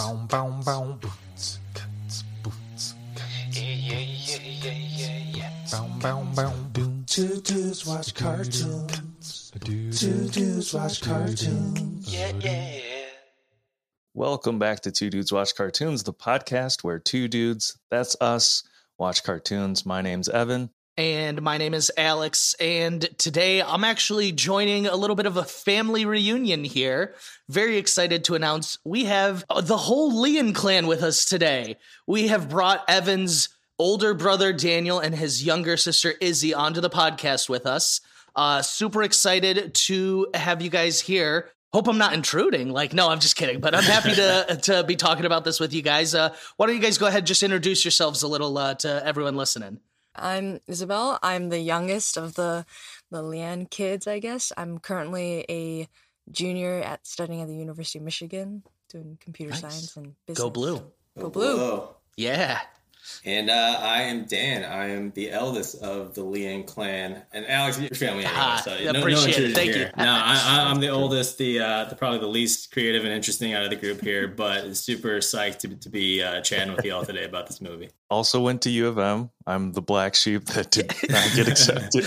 Boom, 0.00 0.26
boom, 0.28 0.60
boom. 0.62 0.98
Boots, 0.98 1.58
cuts, 1.74 2.24
boots, 2.42 2.94
cuts. 3.14 3.60
Yeah, 3.60 3.74
yeah, 3.74 3.98
yeah, 3.98 4.38
yeah, 4.42 4.72
yeah, 4.96 5.18
yeah. 5.34 5.50
Boom, 5.70 5.98
boom, 5.98 6.34
boom, 6.34 6.70
boom. 6.72 7.04
Two 7.06 7.38
dudes 7.42 7.84
watch 7.84 8.14
cartoons. 8.14 9.52
Two 9.60 10.28
dudes 10.30 10.72
watch 10.72 11.02
cartoons. 11.02 12.14
Yeah, 12.14 12.32
yeah. 12.40 12.80
Welcome 14.14 14.58
back 14.58 14.80
to 14.80 14.90
Two 14.90 15.10
Dudes 15.10 15.32
Watch 15.32 15.54
Cartoons, 15.54 16.02
the 16.02 16.14
podcast 16.14 16.82
where 16.82 16.98
two 16.98 17.28
dudes, 17.28 17.78
that's 17.90 18.16
us, 18.22 18.62
watch 18.96 19.22
cartoons. 19.22 19.84
My 19.84 20.00
name's 20.00 20.30
Evan. 20.30 20.70
And 21.00 21.40
my 21.40 21.56
name 21.56 21.72
is 21.72 21.90
Alex. 21.96 22.54
And 22.60 23.08
today 23.16 23.62
I'm 23.62 23.84
actually 23.84 24.32
joining 24.32 24.86
a 24.86 24.96
little 24.96 25.16
bit 25.16 25.24
of 25.24 25.38
a 25.38 25.44
family 25.44 26.04
reunion 26.04 26.62
here. 26.62 27.14
Very 27.48 27.78
excited 27.78 28.22
to 28.24 28.34
announce 28.34 28.76
we 28.84 29.06
have 29.06 29.42
the 29.62 29.78
whole 29.78 30.20
Leon 30.20 30.52
clan 30.52 30.86
with 30.86 31.02
us 31.02 31.24
today. 31.24 31.78
We 32.06 32.28
have 32.28 32.50
brought 32.50 32.84
Evan's 32.86 33.48
older 33.78 34.12
brother 34.12 34.52
Daniel 34.52 34.98
and 34.98 35.14
his 35.14 35.42
younger 35.42 35.78
sister 35.78 36.12
Izzy 36.20 36.52
onto 36.52 36.82
the 36.82 36.90
podcast 36.90 37.48
with 37.48 37.64
us. 37.64 38.02
Uh, 38.36 38.60
super 38.60 39.02
excited 39.02 39.72
to 39.86 40.26
have 40.34 40.60
you 40.60 40.68
guys 40.68 41.00
here. 41.00 41.48
Hope 41.72 41.88
I'm 41.88 41.96
not 41.96 42.12
intruding. 42.12 42.72
Like, 42.74 42.92
no, 42.92 43.08
I'm 43.08 43.20
just 43.20 43.36
kidding. 43.36 43.60
But 43.60 43.74
I'm 43.74 43.84
happy 43.84 44.16
to 44.16 44.58
to 44.64 44.84
be 44.84 44.96
talking 44.96 45.24
about 45.24 45.44
this 45.44 45.60
with 45.60 45.72
you 45.72 45.80
guys. 45.80 46.14
Uh, 46.14 46.34
why 46.58 46.66
don't 46.66 46.76
you 46.76 46.82
guys 46.82 46.98
go 46.98 47.06
ahead, 47.06 47.20
and 47.20 47.26
just 47.26 47.42
introduce 47.42 47.86
yourselves 47.86 48.22
a 48.22 48.28
little 48.28 48.58
uh, 48.58 48.74
to 48.74 49.06
everyone 49.06 49.36
listening. 49.36 49.80
I'm 50.14 50.60
Isabel. 50.66 51.18
I'm 51.22 51.48
the 51.48 51.60
youngest 51.60 52.16
of 52.16 52.34
the 52.34 52.64
the 53.10 53.22
Leanne 53.22 53.70
kids, 53.70 54.06
I 54.06 54.18
guess. 54.18 54.52
I'm 54.56 54.78
currently 54.78 55.44
a 55.48 55.88
junior 56.30 56.80
at 56.80 57.06
studying 57.06 57.40
at 57.40 57.48
the 57.48 57.56
University 57.56 57.98
of 57.98 58.04
Michigan, 58.04 58.62
doing 58.88 59.18
computer 59.20 59.50
Nice. 59.50 59.60
science 59.60 59.96
and 59.96 60.14
business. 60.26 60.42
Go 60.42 60.50
blue. 60.50 60.82
Go 61.18 61.30
blue. 61.30 61.56
Hello. 61.56 61.96
Yeah. 62.16 62.60
And 63.24 63.50
uh, 63.50 63.78
I 63.80 64.02
am 64.02 64.24
Dan. 64.24 64.64
I 64.64 64.88
am 64.88 65.10
the 65.12 65.30
eldest 65.30 65.82
of 65.82 66.14
the 66.14 66.22
Lian 66.22 66.64
clan. 66.64 67.22
And 67.32 67.46
Alex, 67.46 67.78
your 67.78 67.90
family 67.90 68.24
anyway. 68.24 68.32
Ah, 68.34 68.62
so 68.64 68.72
appreciate 68.72 69.38
no, 69.38 69.44
no 69.44 69.50
it. 69.50 69.54
Thank 69.54 69.74
here. 69.74 69.92
you. 69.96 70.04
No, 70.04 70.10
I, 70.10 70.42
I, 70.46 70.70
I'm 70.70 70.80
the 70.80 70.88
oldest, 70.88 71.38
the, 71.38 71.60
uh, 71.60 71.84
the 71.84 71.96
probably 71.96 72.18
the 72.18 72.26
least 72.26 72.72
creative 72.72 73.04
and 73.04 73.12
interesting 73.12 73.52
out 73.54 73.62
of 73.62 73.70
the 73.70 73.76
group 73.76 74.00
here, 74.00 74.28
but 74.36 74.76
super 74.76 75.18
psyched 75.18 75.58
to, 75.58 75.68
to 75.68 75.88
be 75.88 76.22
uh, 76.22 76.40
chatting 76.40 76.74
with 76.74 76.84
you 76.84 76.94
all 76.94 77.04
today 77.04 77.24
about 77.24 77.46
this 77.46 77.60
movie. 77.60 77.90
Also 78.10 78.40
went 78.40 78.62
to 78.62 78.70
U 78.70 78.88
of 78.88 78.98
M. 78.98 79.30
I'm 79.46 79.72
the 79.72 79.82
black 79.82 80.14
sheep 80.14 80.46
that 80.46 80.70
did 80.70 80.92
not 81.08 81.30
get 81.34 81.48
accepted. 81.48 82.04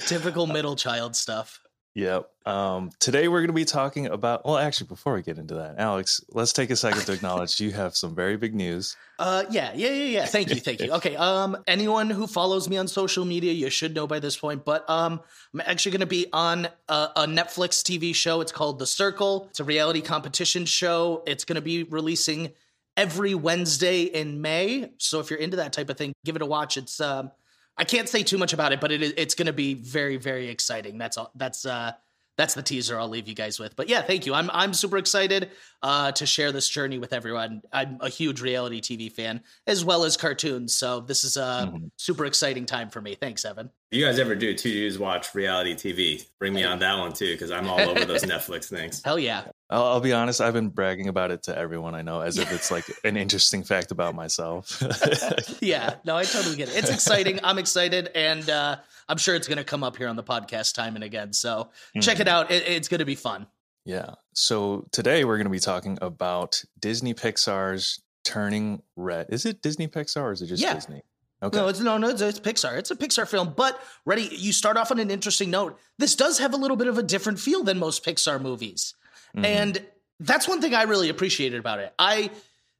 Typical 0.00 0.46
middle 0.46 0.76
child 0.76 1.16
stuff. 1.16 1.60
Yep. 1.96 2.30
Um, 2.44 2.90
today 3.00 3.26
we're 3.26 3.40
going 3.40 3.48
to 3.48 3.54
be 3.54 3.64
talking 3.64 4.06
about, 4.06 4.44
well, 4.44 4.56
actually, 4.56 4.86
before 4.86 5.14
we 5.14 5.22
get 5.22 5.38
into 5.38 5.54
that, 5.54 5.76
Alex, 5.78 6.20
let's 6.30 6.52
take 6.52 6.70
a 6.70 6.76
second 6.76 7.00
to 7.06 7.12
acknowledge 7.12 7.58
you 7.58 7.72
have 7.72 7.96
some 7.96 8.14
very 8.14 8.36
big 8.36 8.54
news. 8.54 8.96
Uh, 9.18 9.44
yeah, 9.50 9.72
yeah, 9.74 9.88
yeah, 9.88 10.04
yeah. 10.04 10.26
Thank 10.26 10.50
you, 10.50 10.56
thank 10.56 10.80
you. 10.80 10.92
Okay, 10.92 11.16
um, 11.16 11.56
anyone 11.66 12.10
who 12.10 12.26
follows 12.26 12.68
me 12.68 12.76
on 12.76 12.86
social 12.86 13.24
media, 13.24 13.52
you 13.52 13.70
should 13.70 13.94
know 13.94 14.06
by 14.06 14.20
this 14.20 14.36
point. 14.36 14.64
But 14.64 14.88
um, 14.88 15.20
I'm 15.54 15.62
actually 15.62 15.92
going 15.92 16.00
to 16.00 16.06
be 16.06 16.26
on 16.32 16.68
a, 16.88 17.08
a 17.16 17.26
Netflix 17.26 17.82
TV 17.82 18.14
show. 18.14 18.40
It's 18.40 18.52
called 18.52 18.78
The 18.78 18.86
Circle. 18.86 19.48
It's 19.50 19.60
a 19.60 19.64
reality 19.64 20.02
competition 20.02 20.66
show. 20.66 21.24
It's 21.26 21.44
going 21.44 21.56
to 21.56 21.62
be 21.62 21.82
releasing 21.82 22.52
every 22.96 23.34
Wednesday 23.34 24.02
in 24.02 24.40
May. 24.40 24.90
So 24.98 25.20
if 25.20 25.30
you're 25.30 25.38
into 25.38 25.56
that 25.56 25.72
type 25.72 25.90
of 25.90 25.96
thing, 25.96 26.12
give 26.24 26.36
it 26.36 26.42
a 26.42 26.46
watch. 26.46 26.76
It's 26.76 27.00
um, 27.00 27.30
I 27.78 27.84
can't 27.84 28.08
say 28.08 28.22
too 28.22 28.38
much 28.38 28.52
about 28.52 28.72
it, 28.72 28.80
but 28.80 28.90
it, 28.92 29.02
is- 29.02 29.14
it's 29.16 29.34
going 29.34 29.46
to 29.46 29.52
be 29.52 29.74
very, 29.74 30.16
very 30.16 30.48
exciting. 30.48 30.98
That's 30.98 31.16
all. 31.18 31.30
That's 31.34 31.66
uh, 31.66 31.92
that's 32.38 32.52
the 32.52 32.62
teaser 32.62 32.98
I'll 33.00 33.08
leave 33.08 33.28
you 33.28 33.34
guys 33.34 33.58
with. 33.58 33.74
But 33.76 33.88
yeah, 33.88 34.02
thank 34.02 34.26
you. 34.26 34.34
I'm 34.34 34.50
I'm 34.52 34.74
super 34.74 34.98
excited 34.98 35.50
uh, 35.82 36.12
to 36.12 36.26
share 36.26 36.52
this 36.52 36.68
journey 36.68 36.98
with 36.98 37.12
everyone. 37.14 37.62
I'm 37.72 37.96
a 38.00 38.08
huge 38.10 38.40
reality 38.42 38.80
TV 38.80 39.10
fan 39.10 39.40
as 39.66 39.84
well 39.84 40.04
as 40.04 40.16
cartoons, 40.18 40.74
so 40.74 41.00
this 41.00 41.24
is 41.24 41.36
a 41.38 41.70
Mhm. 41.72 41.90
super 41.96 42.26
exciting 42.26 42.66
time 42.66 42.90
for 42.90 43.00
me. 43.00 43.14
Thanks, 43.14 43.44
Evan. 43.44 43.70
If 43.92 43.98
you 43.98 44.04
guys 44.04 44.18
ever 44.18 44.34
do 44.34 44.52
two 44.52 44.72
dudes 44.72 44.98
watch 44.98 45.32
reality 45.32 45.74
TV, 45.74 46.26
bring 46.40 46.52
me 46.52 46.64
on 46.64 46.80
that 46.80 46.98
one 46.98 47.12
too, 47.12 47.32
because 47.32 47.52
I'm 47.52 47.68
all 47.68 47.78
over 47.78 48.04
those 48.04 48.22
Netflix 48.24 48.64
things. 48.68 49.00
Hell 49.04 49.18
yeah. 49.18 49.44
I'll, 49.70 49.84
I'll 49.84 50.00
be 50.00 50.12
honest, 50.12 50.40
I've 50.40 50.54
been 50.54 50.70
bragging 50.70 51.06
about 51.08 51.30
it 51.30 51.44
to 51.44 51.56
everyone 51.56 51.94
I 51.94 52.02
know 52.02 52.20
as 52.20 52.36
if 52.36 52.50
it's 52.52 52.72
like 52.72 52.84
an 53.04 53.16
interesting 53.16 53.62
fact 53.62 53.92
about 53.92 54.14
myself. 54.16 54.82
Yeah, 55.60 55.94
no, 56.04 56.16
I 56.16 56.24
totally 56.24 56.56
get 56.56 56.68
it. 56.68 56.76
It's 56.76 56.90
exciting. 56.90 57.40
I'm 57.42 57.58
excited, 57.58 58.10
and 58.14 58.48
uh, 58.50 58.76
I'm 59.08 59.16
sure 59.16 59.34
it's 59.34 59.48
going 59.48 59.58
to 59.58 59.64
come 59.64 59.82
up 59.84 59.96
here 59.96 60.08
on 60.08 60.16
the 60.16 60.22
podcast 60.22 60.74
time 60.74 60.94
and 60.96 61.04
again. 61.04 61.32
So 61.32 61.70
check 62.00 62.20
it 62.20 62.28
out. 62.28 62.50
It, 62.50 62.64
it's 62.68 62.88
going 62.88 62.98
to 63.00 63.04
be 63.04 63.14
fun. 63.14 63.46
Yeah. 63.84 64.14
So 64.34 64.86
today 64.92 65.24
we're 65.24 65.36
going 65.36 65.46
to 65.46 65.50
be 65.50 65.60
talking 65.60 65.96
about 66.02 66.62
Disney 66.78 67.14
Pixar's 67.14 68.00
Turning 68.24 68.82
Red. 68.96 69.26
Is 69.30 69.46
it 69.46 69.62
Disney 69.62 69.86
Pixar 69.88 70.22
or 70.22 70.32
is 70.32 70.42
it 70.42 70.46
just 70.48 70.62
Yeah. 70.62 70.74
Disney? 70.74 71.02
Okay. 71.42 71.58
No, 71.58 71.68
it's 71.68 71.80
no, 71.80 71.98
no, 71.98 72.08
it's, 72.08 72.22
it's 72.22 72.40
Pixar. 72.40 72.78
It's 72.78 72.90
a 72.90 72.96
Pixar 72.96 73.28
film. 73.28 73.52
But 73.56 73.78
ready, 74.06 74.28
you 74.32 74.52
start 74.52 74.76
off 74.76 74.90
on 74.90 74.98
an 74.98 75.10
interesting 75.10 75.50
note. 75.50 75.78
This 75.98 76.14
does 76.16 76.38
have 76.38 76.54
a 76.54 76.56
little 76.56 76.76
bit 76.76 76.86
of 76.88 76.96
a 76.98 77.02
different 77.02 77.38
feel 77.38 77.62
than 77.62 77.78
most 77.78 78.04
Pixar 78.04 78.40
movies, 78.40 78.94
Mhm. 79.36 79.44
and 79.44 79.86
that's 80.18 80.48
one 80.48 80.60
thing 80.62 80.74
I 80.74 80.84
really 80.84 81.10
appreciated 81.10 81.58
about 81.60 81.78
it. 81.78 81.92
I 81.98 82.30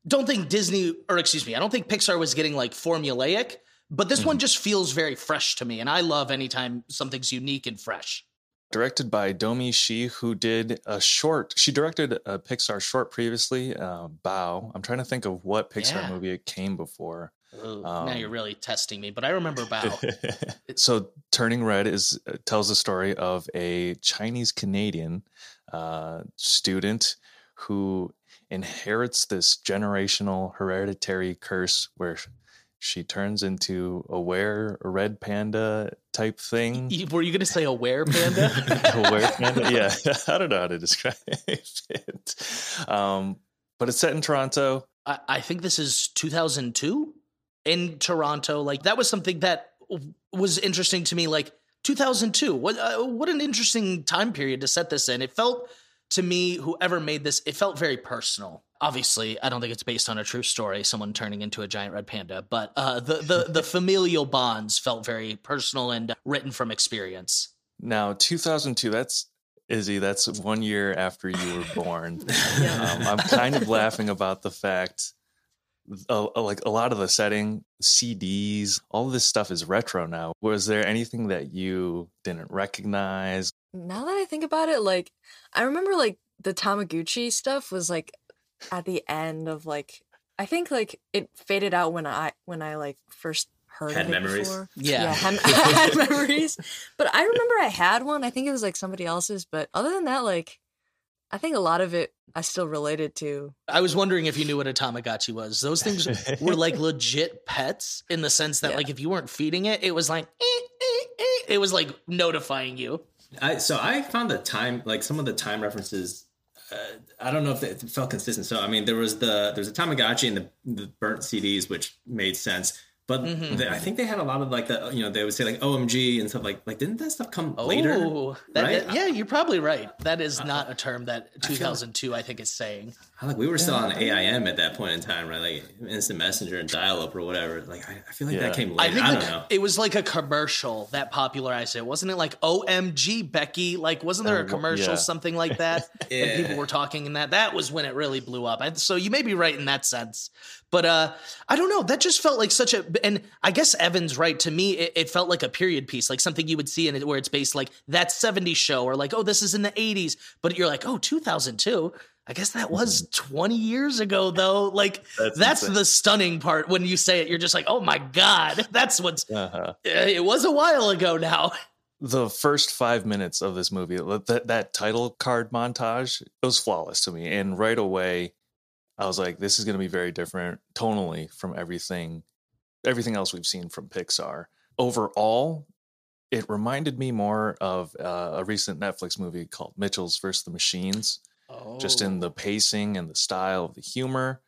don't 0.08 0.26
think 0.26 0.48
Disney, 0.48 0.94
or 1.08 1.18
excuse 1.18 1.46
me, 1.46 1.54
I 1.54 1.58
don't 1.58 1.70
think 1.70 1.88
Pixar 1.88 2.18
was 2.18 2.32
getting 2.32 2.54
like 2.54 2.72
formulaic, 2.72 3.56
but 3.90 4.08
this 4.08 4.24
one 4.24 4.38
just 4.38 4.56
feels 4.58 4.92
very 4.92 5.14
fresh 5.16 5.56
to 5.56 5.64
me, 5.64 5.80
and 5.80 5.90
I 5.90 6.00
love 6.00 6.30
anytime 6.30 6.84
something's 6.88 7.32
unique 7.32 7.66
and 7.66 7.78
fresh. 7.80 8.24
directed 8.72 9.10
by 9.12 9.32
Domee 9.32 9.70
Shi, 9.70 10.08
who 10.08 10.34
did 10.34 10.80
a 10.86 11.00
short. 11.00 11.54
She 11.56 11.70
directed 11.70 12.18
a 12.26 12.36
Pixar 12.40 12.82
short 12.82 13.12
previously, 13.12 13.76
uh, 13.76 14.08
Bao. 14.24 14.72
I'm 14.74 14.82
trying 14.82 14.98
to 14.98 15.04
think 15.04 15.24
of 15.24 15.44
what 15.44 15.70
Pixar 15.70 15.92
Yeah. 16.02 16.10
movie 16.10 16.30
it 16.30 16.44
came 16.46 16.76
before. 16.76 17.32
Ooh, 17.64 17.82
now 17.82 18.06
Um, 18.06 18.16
you're 18.16 18.28
really 18.28 18.54
testing 18.54 19.00
me, 19.00 19.10
but 19.10 19.24
I 19.24 19.30
remember 19.30 19.62
about. 19.62 20.04
so 20.76 21.10
Turning 21.32 21.64
Red 21.64 21.86
is 21.86 22.18
uh, 22.26 22.34
tells 22.44 22.68
the 22.68 22.74
story 22.74 23.14
of 23.14 23.48
a 23.54 23.94
Chinese 23.96 24.52
Canadian 24.52 25.22
uh, 25.72 26.22
student 26.36 27.16
who 27.54 28.12
inherits 28.50 29.26
this 29.26 29.56
generational 29.56 30.54
hereditary 30.56 31.34
curse 31.34 31.88
where 31.96 32.16
she 32.78 33.02
turns 33.02 33.42
into 33.42 34.04
a 34.08 34.20
were 34.20 34.78
a 34.82 34.88
red 34.88 35.20
panda 35.20 35.90
type 36.12 36.38
thing. 36.38 36.90
Were 37.10 37.22
you 37.22 37.32
going 37.32 37.40
to 37.40 37.46
say 37.46 37.64
a 37.64 37.70
aware 37.70 38.04
panda? 38.04 38.50
a 38.94 39.10
were 39.10 39.26
panda? 39.32 39.72
Yeah, 39.72 39.92
I 40.28 40.38
don't 40.38 40.50
know 40.50 40.60
how 40.60 40.68
to 40.68 40.78
describe 40.78 41.16
it. 41.26 42.34
Um, 42.86 43.36
but 43.78 43.88
it's 43.88 43.98
set 43.98 44.12
in 44.12 44.20
Toronto. 44.20 44.86
I, 45.04 45.18
I 45.28 45.40
think 45.40 45.62
this 45.62 45.78
is 45.78 46.08
2002 46.08 47.14
in 47.66 47.99
Toronto. 47.99 48.62
Like 48.62 48.84
that 48.84 48.97
was 48.97 49.09
something 49.09 49.41
that 49.41 49.72
w- 49.91 50.15
was 50.32 50.59
interesting 50.59 51.04
to 51.04 51.15
me. 51.15 51.27
Like 51.27 51.53
2002, 51.84 52.54
what 52.54 52.78
uh, 52.78 53.04
what 53.04 53.28
an 53.28 53.41
interesting 53.41 54.04
time 54.04 54.32
period 54.32 54.60
to 54.62 54.69
set 54.69 54.91
this 54.91 55.09
in. 55.09 55.22
It 55.22 55.32
felt 55.32 55.69
to 56.10 56.22
me, 56.22 56.56
whoever 56.56 57.00
made 57.00 57.25
this, 57.25 57.43
it 57.47 57.56
felt 57.56 57.78
very 57.78 57.97
personal. 57.97 58.62
Obviously, 58.81 59.41
I 59.41 59.49
don't 59.49 59.60
think 59.60 59.72
it's 59.72 59.82
based 59.82 60.09
on 60.09 60.19
a 60.19 60.25
true 60.25 60.43
story, 60.43 60.84
someone 60.84 61.12
turning 61.12 61.43
into 61.43 61.62
a 61.62 61.69
giant 61.69 61.94
red 61.94 62.06
panda, 62.06 62.47
but 62.49 62.72
uh, 62.77 63.00
the 63.00 63.16
the 63.16 63.47
the 63.49 63.62
familial 63.77 64.25
bonds 64.25 64.78
felt 64.78 65.04
very 65.04 65.37
personal 65.37 65.91
and 65.91 66.15
written 66.25 66.50
from 66.50 66.71
experience. 66.71 67.48
Now, 67.81 68.15
2002, 68.15 68.91
that's 68.91 69.27
Izzy, 69.69 69.98
that's 69.98 70.28
one 70.28 70.62
year 70.62 70.94
after 70.94 71.28
you 71.28 71.54
were 71.56 71.83
born. 71.83 72.21
um, 72.21 73.03
I'm 73.03 73.19
kind 73.19 73.56
of 73.56 73.69
laughing 73.69 74.09
about 74.09 74.43
the 74.43 74.50
fact, 74.50 75.12
uh, 76.08 76.26
uh, 76.34 76.42
like 76.42 76.60
a 76.64 76.70
lot 76.70 76.92
of 76.92 76.98
the 76.98 77.08
setting, 77.08 77.64
CDs, 77.82 78.80
all 78.91 79.06
of 79.06 79.12
this 79.12 79.26
stuff 79.26 79.50
is 79.50 79.64
retro 79.64 80.06
now. 80.06 80.32
Was 80.41 80.66
there 80.66 80.86
anything 80.86 81.28
that 81.28 81.52
you 81.52 82.08
didn't 82.24 82.50
recognize? 82.50 83.52
Now 83.72 84.04
that 84.04 84.16
I 84.16 84.24
think 84.24 84.44
about 84.44 84.69
it, 84.69 84.80
like 84.80 85.10
I 85.53 85.62
remember 85.62 85.94
like 85.94 86.18
the 86.42 86.54
Tamagotchi 86.54 87.33
stuff 87.33 87.71
was 87.72 87.88
like 87.91 88.12
at 88.72 88.84
the 88.84 89.03
end 89.09 89.48
of 89.48 89.66
like 89.66 90.03
I 90.38 90.47
think 90.47 90.71
like 90.71 91.00
it 91.12 91.30
faded 91.34 91.74
out 91.74 91.92
when 91.92 92.06
I 92.06 92.33
when 92.44 92.62
I 92.62 92.77
like 92.77 92.98
first 93.09 93.48
heard 93.66 93.92
Had 93.92 94.06
of 94.06 94.09
it 94.09 94.12
memories? 94.12 94.48
before. 94.48 94.68
Yeah. 94.77 95.03
Yeah, 95.04 95.15
had, 95.15 95.34
had 95.44 95.97
memories. 95.97 96.56
But 96.97 97.15
I 97.15 97.22
remember 97.22 97.54
I 97.60 97.68
had 97.68 98.03
one. 98.04 98.24
I 98.24 98.30
think 98.30 98.48
it 98.48 98.53
was 98.53 98.62
like 98.62 98.77
somebody 98.77 99.04
else's. 99.04 99.44
But 99.44 99.68
other 99.74 99.91
than 99.91 100.04
that, 100.04 100.24
like 100.24 100.59
I 101.30 101.38
think 101.38 101.56
a 101.56 101.60
lot 101.60 101.80
of 101.80 101.92
it 101.94 102.12
I 102.34 102.40
still 102.42 102.68
related 102.68 103.14
to. 103.16 103.54
I 103.68 103.80
was 103.80 103.96
wondering 103.96 104.26
if 104.26 104.36
you 104.38 104.44
knew 104.44 104.56
what 104.56 104.66
a 104.66 104.72
Tamagotchi 104.72 105.32
was. 105.32 105.60
Those 105.60 105.82
things 105.82 106.06
were 106.40 106.54
like 106.54 106.78
legit 106.78 107.46
pets 107.46 108.02
in 108.10 108.20
the 108.22 108.30
sense 108.30 108.60
that, 108.60 108.72
Yeah. 108.72 108.76
like, 108.76 108.90
if 108.90 109.00
you 109.00 109.08
weren't 109.08 109.30
feeding 109.30 109.66
it, 109.66 109.82
it 109.82 109.94
was 109.94 110.08
like, 110.10 110.24
"Eh, 110.40 110.44
eh, 110.44 111.04
eh." 111.18 111.24
it 111.54 111.58
was 111.58 111.72
like 111.72 111.88
notifying 112.06 112.76
you. 112.76 113.02
I, 113.42 113.58
so 113.58 113.78
I 113.80 114.02
found 114.02 114.30
the 114.30 114.38
time, 114.38 114.82
like 114.84 115.02
some 115.02 115.18
of 115.18 115.24
the 115.26 115.32
time 115.32 115.60
references. 115.62 116.24
Uh, 116.70 116.76
I 117.20 117.30
don't 117.30 117.44
know 117.44 117.52
if 117.52 117.62
it 117.62 117.80
felt 117.90 118.10
consistent. 118.10 118.46
So 118.46 118.60
I 118.60 118.66
mean, 118.66 118.84
there 118.86 118.96
was 118.96 119.18
the 119.18 119.52
there's 119.54 119.68
a 119.68 119.72
Tamagotchi 119.72 120.28
and 120.28 120.36
the, 120.36 120.50
the 120.64 120.92
burnt 121.00 121.20
CDs, 121.20 121.68
which 121.70 121.96
made 122.06 122.36
sense. 122.36 122.80
But 123.08 123.22
Mhm. 123.22 123.56
the- 123.58 123.70
I 123.70 123.78
think 123.78 123.97
they 123.97 124.04
had 124.04 124.18
a 124.18 124.24
lot 124.24 124.42
of 124.42 124.50
like 124.50 124.66
the 124.66 124.91
you 124.92 125.03
know 125.03 125.10
they 125.10 125.22
would 125.22 125.32
say 125.32 125.44
like 125.44 125.60
OMG 125.62 126.18
and 126.20 126.28
stuff 126.28 126.42
like 126.42 126.62
like 126.66 126.78
didn't 126.78 126.97
that 126.97 127.12
stuff 127.12 127.30
come 127.30 127.54
later? 127.54 127.92
Oh, 127.94 128.36
that, 128.54 128.62
right? 128.64 128.84
that- 128.86 128.94
yeah, 128.94 129.06
you're 129.06 129.26
probably 129.26 129.60
right. 129.60 129.97
That 130.00 130.20
is 130.20 130.42
not 130.44 130.68
a 130.70 130.74
term 130.74 131.04
that 131.04 131.28
I 131.42 131.48
like- 131.48 131.58
2002, 131.58 132.14
I 132.14 132.22
think, 132.22 132.41
is 132.41 132.50
saying. 132.50 132.94
I, 133.22 133.26
like 133.26 133.36
we 133.36 133.47
were 133.47 133.58
still 133.58 133.76
on 133.76 133.92
AIM 133.92 134.47
at 134.48 134.56
that 134.56 134.74
point 134.74 134.92
in 134.94 135.00
time, 135.00 135.28
right? 135.28 135.41
Like 135.41 135.64
instant 135.88 136.18
messenger 136.18 136.58
and 136.58 136.68
dial 136.68 137.00
up 137.00 137.14
or 137.14 137.22
whatever. 137.22 137.62
Like 137.62 137.88
I, 137.88 138.03
I 138.08 138.12
feel 138.12 138.26
like 138.26 138.36
Yeah. 138.36 138.42
that 138.48 138.56
came 138.56 138.72
I 138.78 138.84
later. 138.88 138.94
think 138.94 139.06
I, 139.06 139.14
the- 139.14 139.20
don't 139.20 139.30
know. 139.30 139.44
it 139.50 139.60
was 139.62 139.78
like 139.78 139.94
a 139.94 140.02
commercial 140.02 140.88
that 140.92 141.12
popularized 141.12 141.76
it, 141.76 141.86
wasn't 141.86 142.10
it? 142.10 142.16
Like 142.16 142.41
OMG 142.41 143.22
Becky, 143.22 143.76
like 143.76 144.02
wasn't 144.02 144.26
there 144.26 144.38
Uh, 144.41 144.42
a 144.42 144.47
commercial 144.47 144.91
yeah. 144.94 144.94
something 144.97 145.36
like 145.36 145.59
that? 145.59 145.84
Yeah. 146.10 146.24
And 146.26 146.42
people 146.42 146.56
were 146.56 146.66
talking 146.66 147.06
in 147.06 147.12
that. 147.12 147.30
That 147.30 147.54
was 147.54 147.70
when 147.70 147.84
it 147.84 147.94
really 147.94 148.20
blew 148.20 148.44
up. 148.44 148.60
I, 148.60 148.72
so 148.72 148.97
you 148.97 149.10
may 149.10 149.22
be 149.22 149.34
right 149.34 149.54
in 149.56 149.66
that 149.66 149.86
sense, 149.86 150.30
but 150.76 150.84
uh, 150.84 151.12
I 151.48 151.56
don't 151.56 151.70
know. 151.70 151.82
That 151.82 152.00
just 152.00 152.20
felt 152.20 152.38
like 152.38 152.50
such 152.50 152.74
a. 152.74 152.84
And 153.02 153.22
I 153.42 153.50
guess 153.50 153.74
Evan's 153.76 154.18
right. 154.18 154.38
To 154.40 154.50
me, 154.50 154.72
it, 154.76 154.92
it 154.94 155.08
felt 155.10 155.30
like 155.30 155.42
a 155.42 155.48
period 155.48 155.88
piece, 155.88 156.10
like 156.10 156.20
something 156.20 156.46
you 156.46 156.58
would 156.58 156.68
see 156.68 156.86
in 156.86 156.94
it 156.94 157.06
where 157.06 157.16
it's 157.16 157.30
based 157.30 157.54
like 157.54 157.70
that 157.88 158.10
'70s 158.10 158.56
show, 158.56 158.84
or 158.84 158.94
like 158.94 159.14
oh 159.14 159.22
this 159.22 159.40
is 159.40 159.54
in 159.54 159.62
the 159.62 159.70
'80s, 159.72 160.16
but 160.42 160.58
you're 160.58 160.66
like 160.66 160.84
oh 160.86 160.98
2002. 160.98 161.94
I 162.28 162.32
guess 162.34 162.50
that 162.50 162.70
was 162.70 163.08
20 163.14 163.54
years 163.54 164.00
ago, 164.00 164.32
though. 164.32 164.64
Like, 164.68 165.02
That's 165.18 165.38
that's, 165.38 165.60
the 165.66 165.84
stunning 165.84 166.40
part 166.40 166.68
when 166.68 166.84
you 166.84 166.96
say 166.98 167.20
it. 167.20 167.28
You're 167.28 167.38
just 167.38 167.54
like, 167.54 167.66
oh 167.68 167.80
my 167.80 167.98
God, 167.98 168.66
that's 168.72 169.00
what's 169.00 169.30
Uh-huh. 169.30 169.74
it 169.84 170.24
was 170.24 170.44
a 170.44 170.50
while 170.50 170.90
ago 170.90 171.16
now. 171.16 171.52
the 172.00 172.28
first 172.28 172.72
five 172.72 173.06
minutes 173.06 173.40
of 173.42 173.54
this 173.54 173.70
movie, 173.72 173.96
that 173.96 174.42
that 174.48 174.74
title 174.74 175.10
card 175.10 175.52
montage, 175.52 176.20
it 176.20 176.28
was 176.42 176.58
flawless 176.58 177.00
to 177.04 177.12
me. 177.12 177.28
And 177.28 177.56
right 177.58 177.78
away, 177.78 178.34
I 178.98 179.07
was 179.07 179.19
like, 179.19 179.39
"This 179.39 179.59
is 179.59 179.65
going 179.65 179.75
to 179.75 179.78
be 179.78 179.89
very 179.89 180.13
different 180.13 180.60
tonally 180.75 181.31
from 181.33 181.54
everything, 181.59 182.22
everything 182.84 183.16
else 183.16 183.33
we've 183.33 183.47
seen 183.47 183.69
from 183.69 183.89
Pixar." 183.89 184.47
Overall, 184.78 185.66
it 186.31 186.48
reminded 186.48 186.98
me 186.98 187.13
more 187.13 187.57
of 187.60 187.95
uh, 188.01 188.33
a 188.34 188.45
recent 188.45 188.81
Netflix 188.81 189.19
movie 189.19 189.47
called 189.47 189.75
Mitchells 189.77 190.19
versus 190.19 190.45
the 190.45 190.51
Machines, 190.51 191.21
just 191.78 192.01
in 192.03 192.21
the 192.21 192.31
pacing 192.31 192.97
and 192.97 193.09
the 193.09 193.15
style 193.15 193.65
of 193.66 193.75
the 193.75 193.81
humor. 193.81 194.41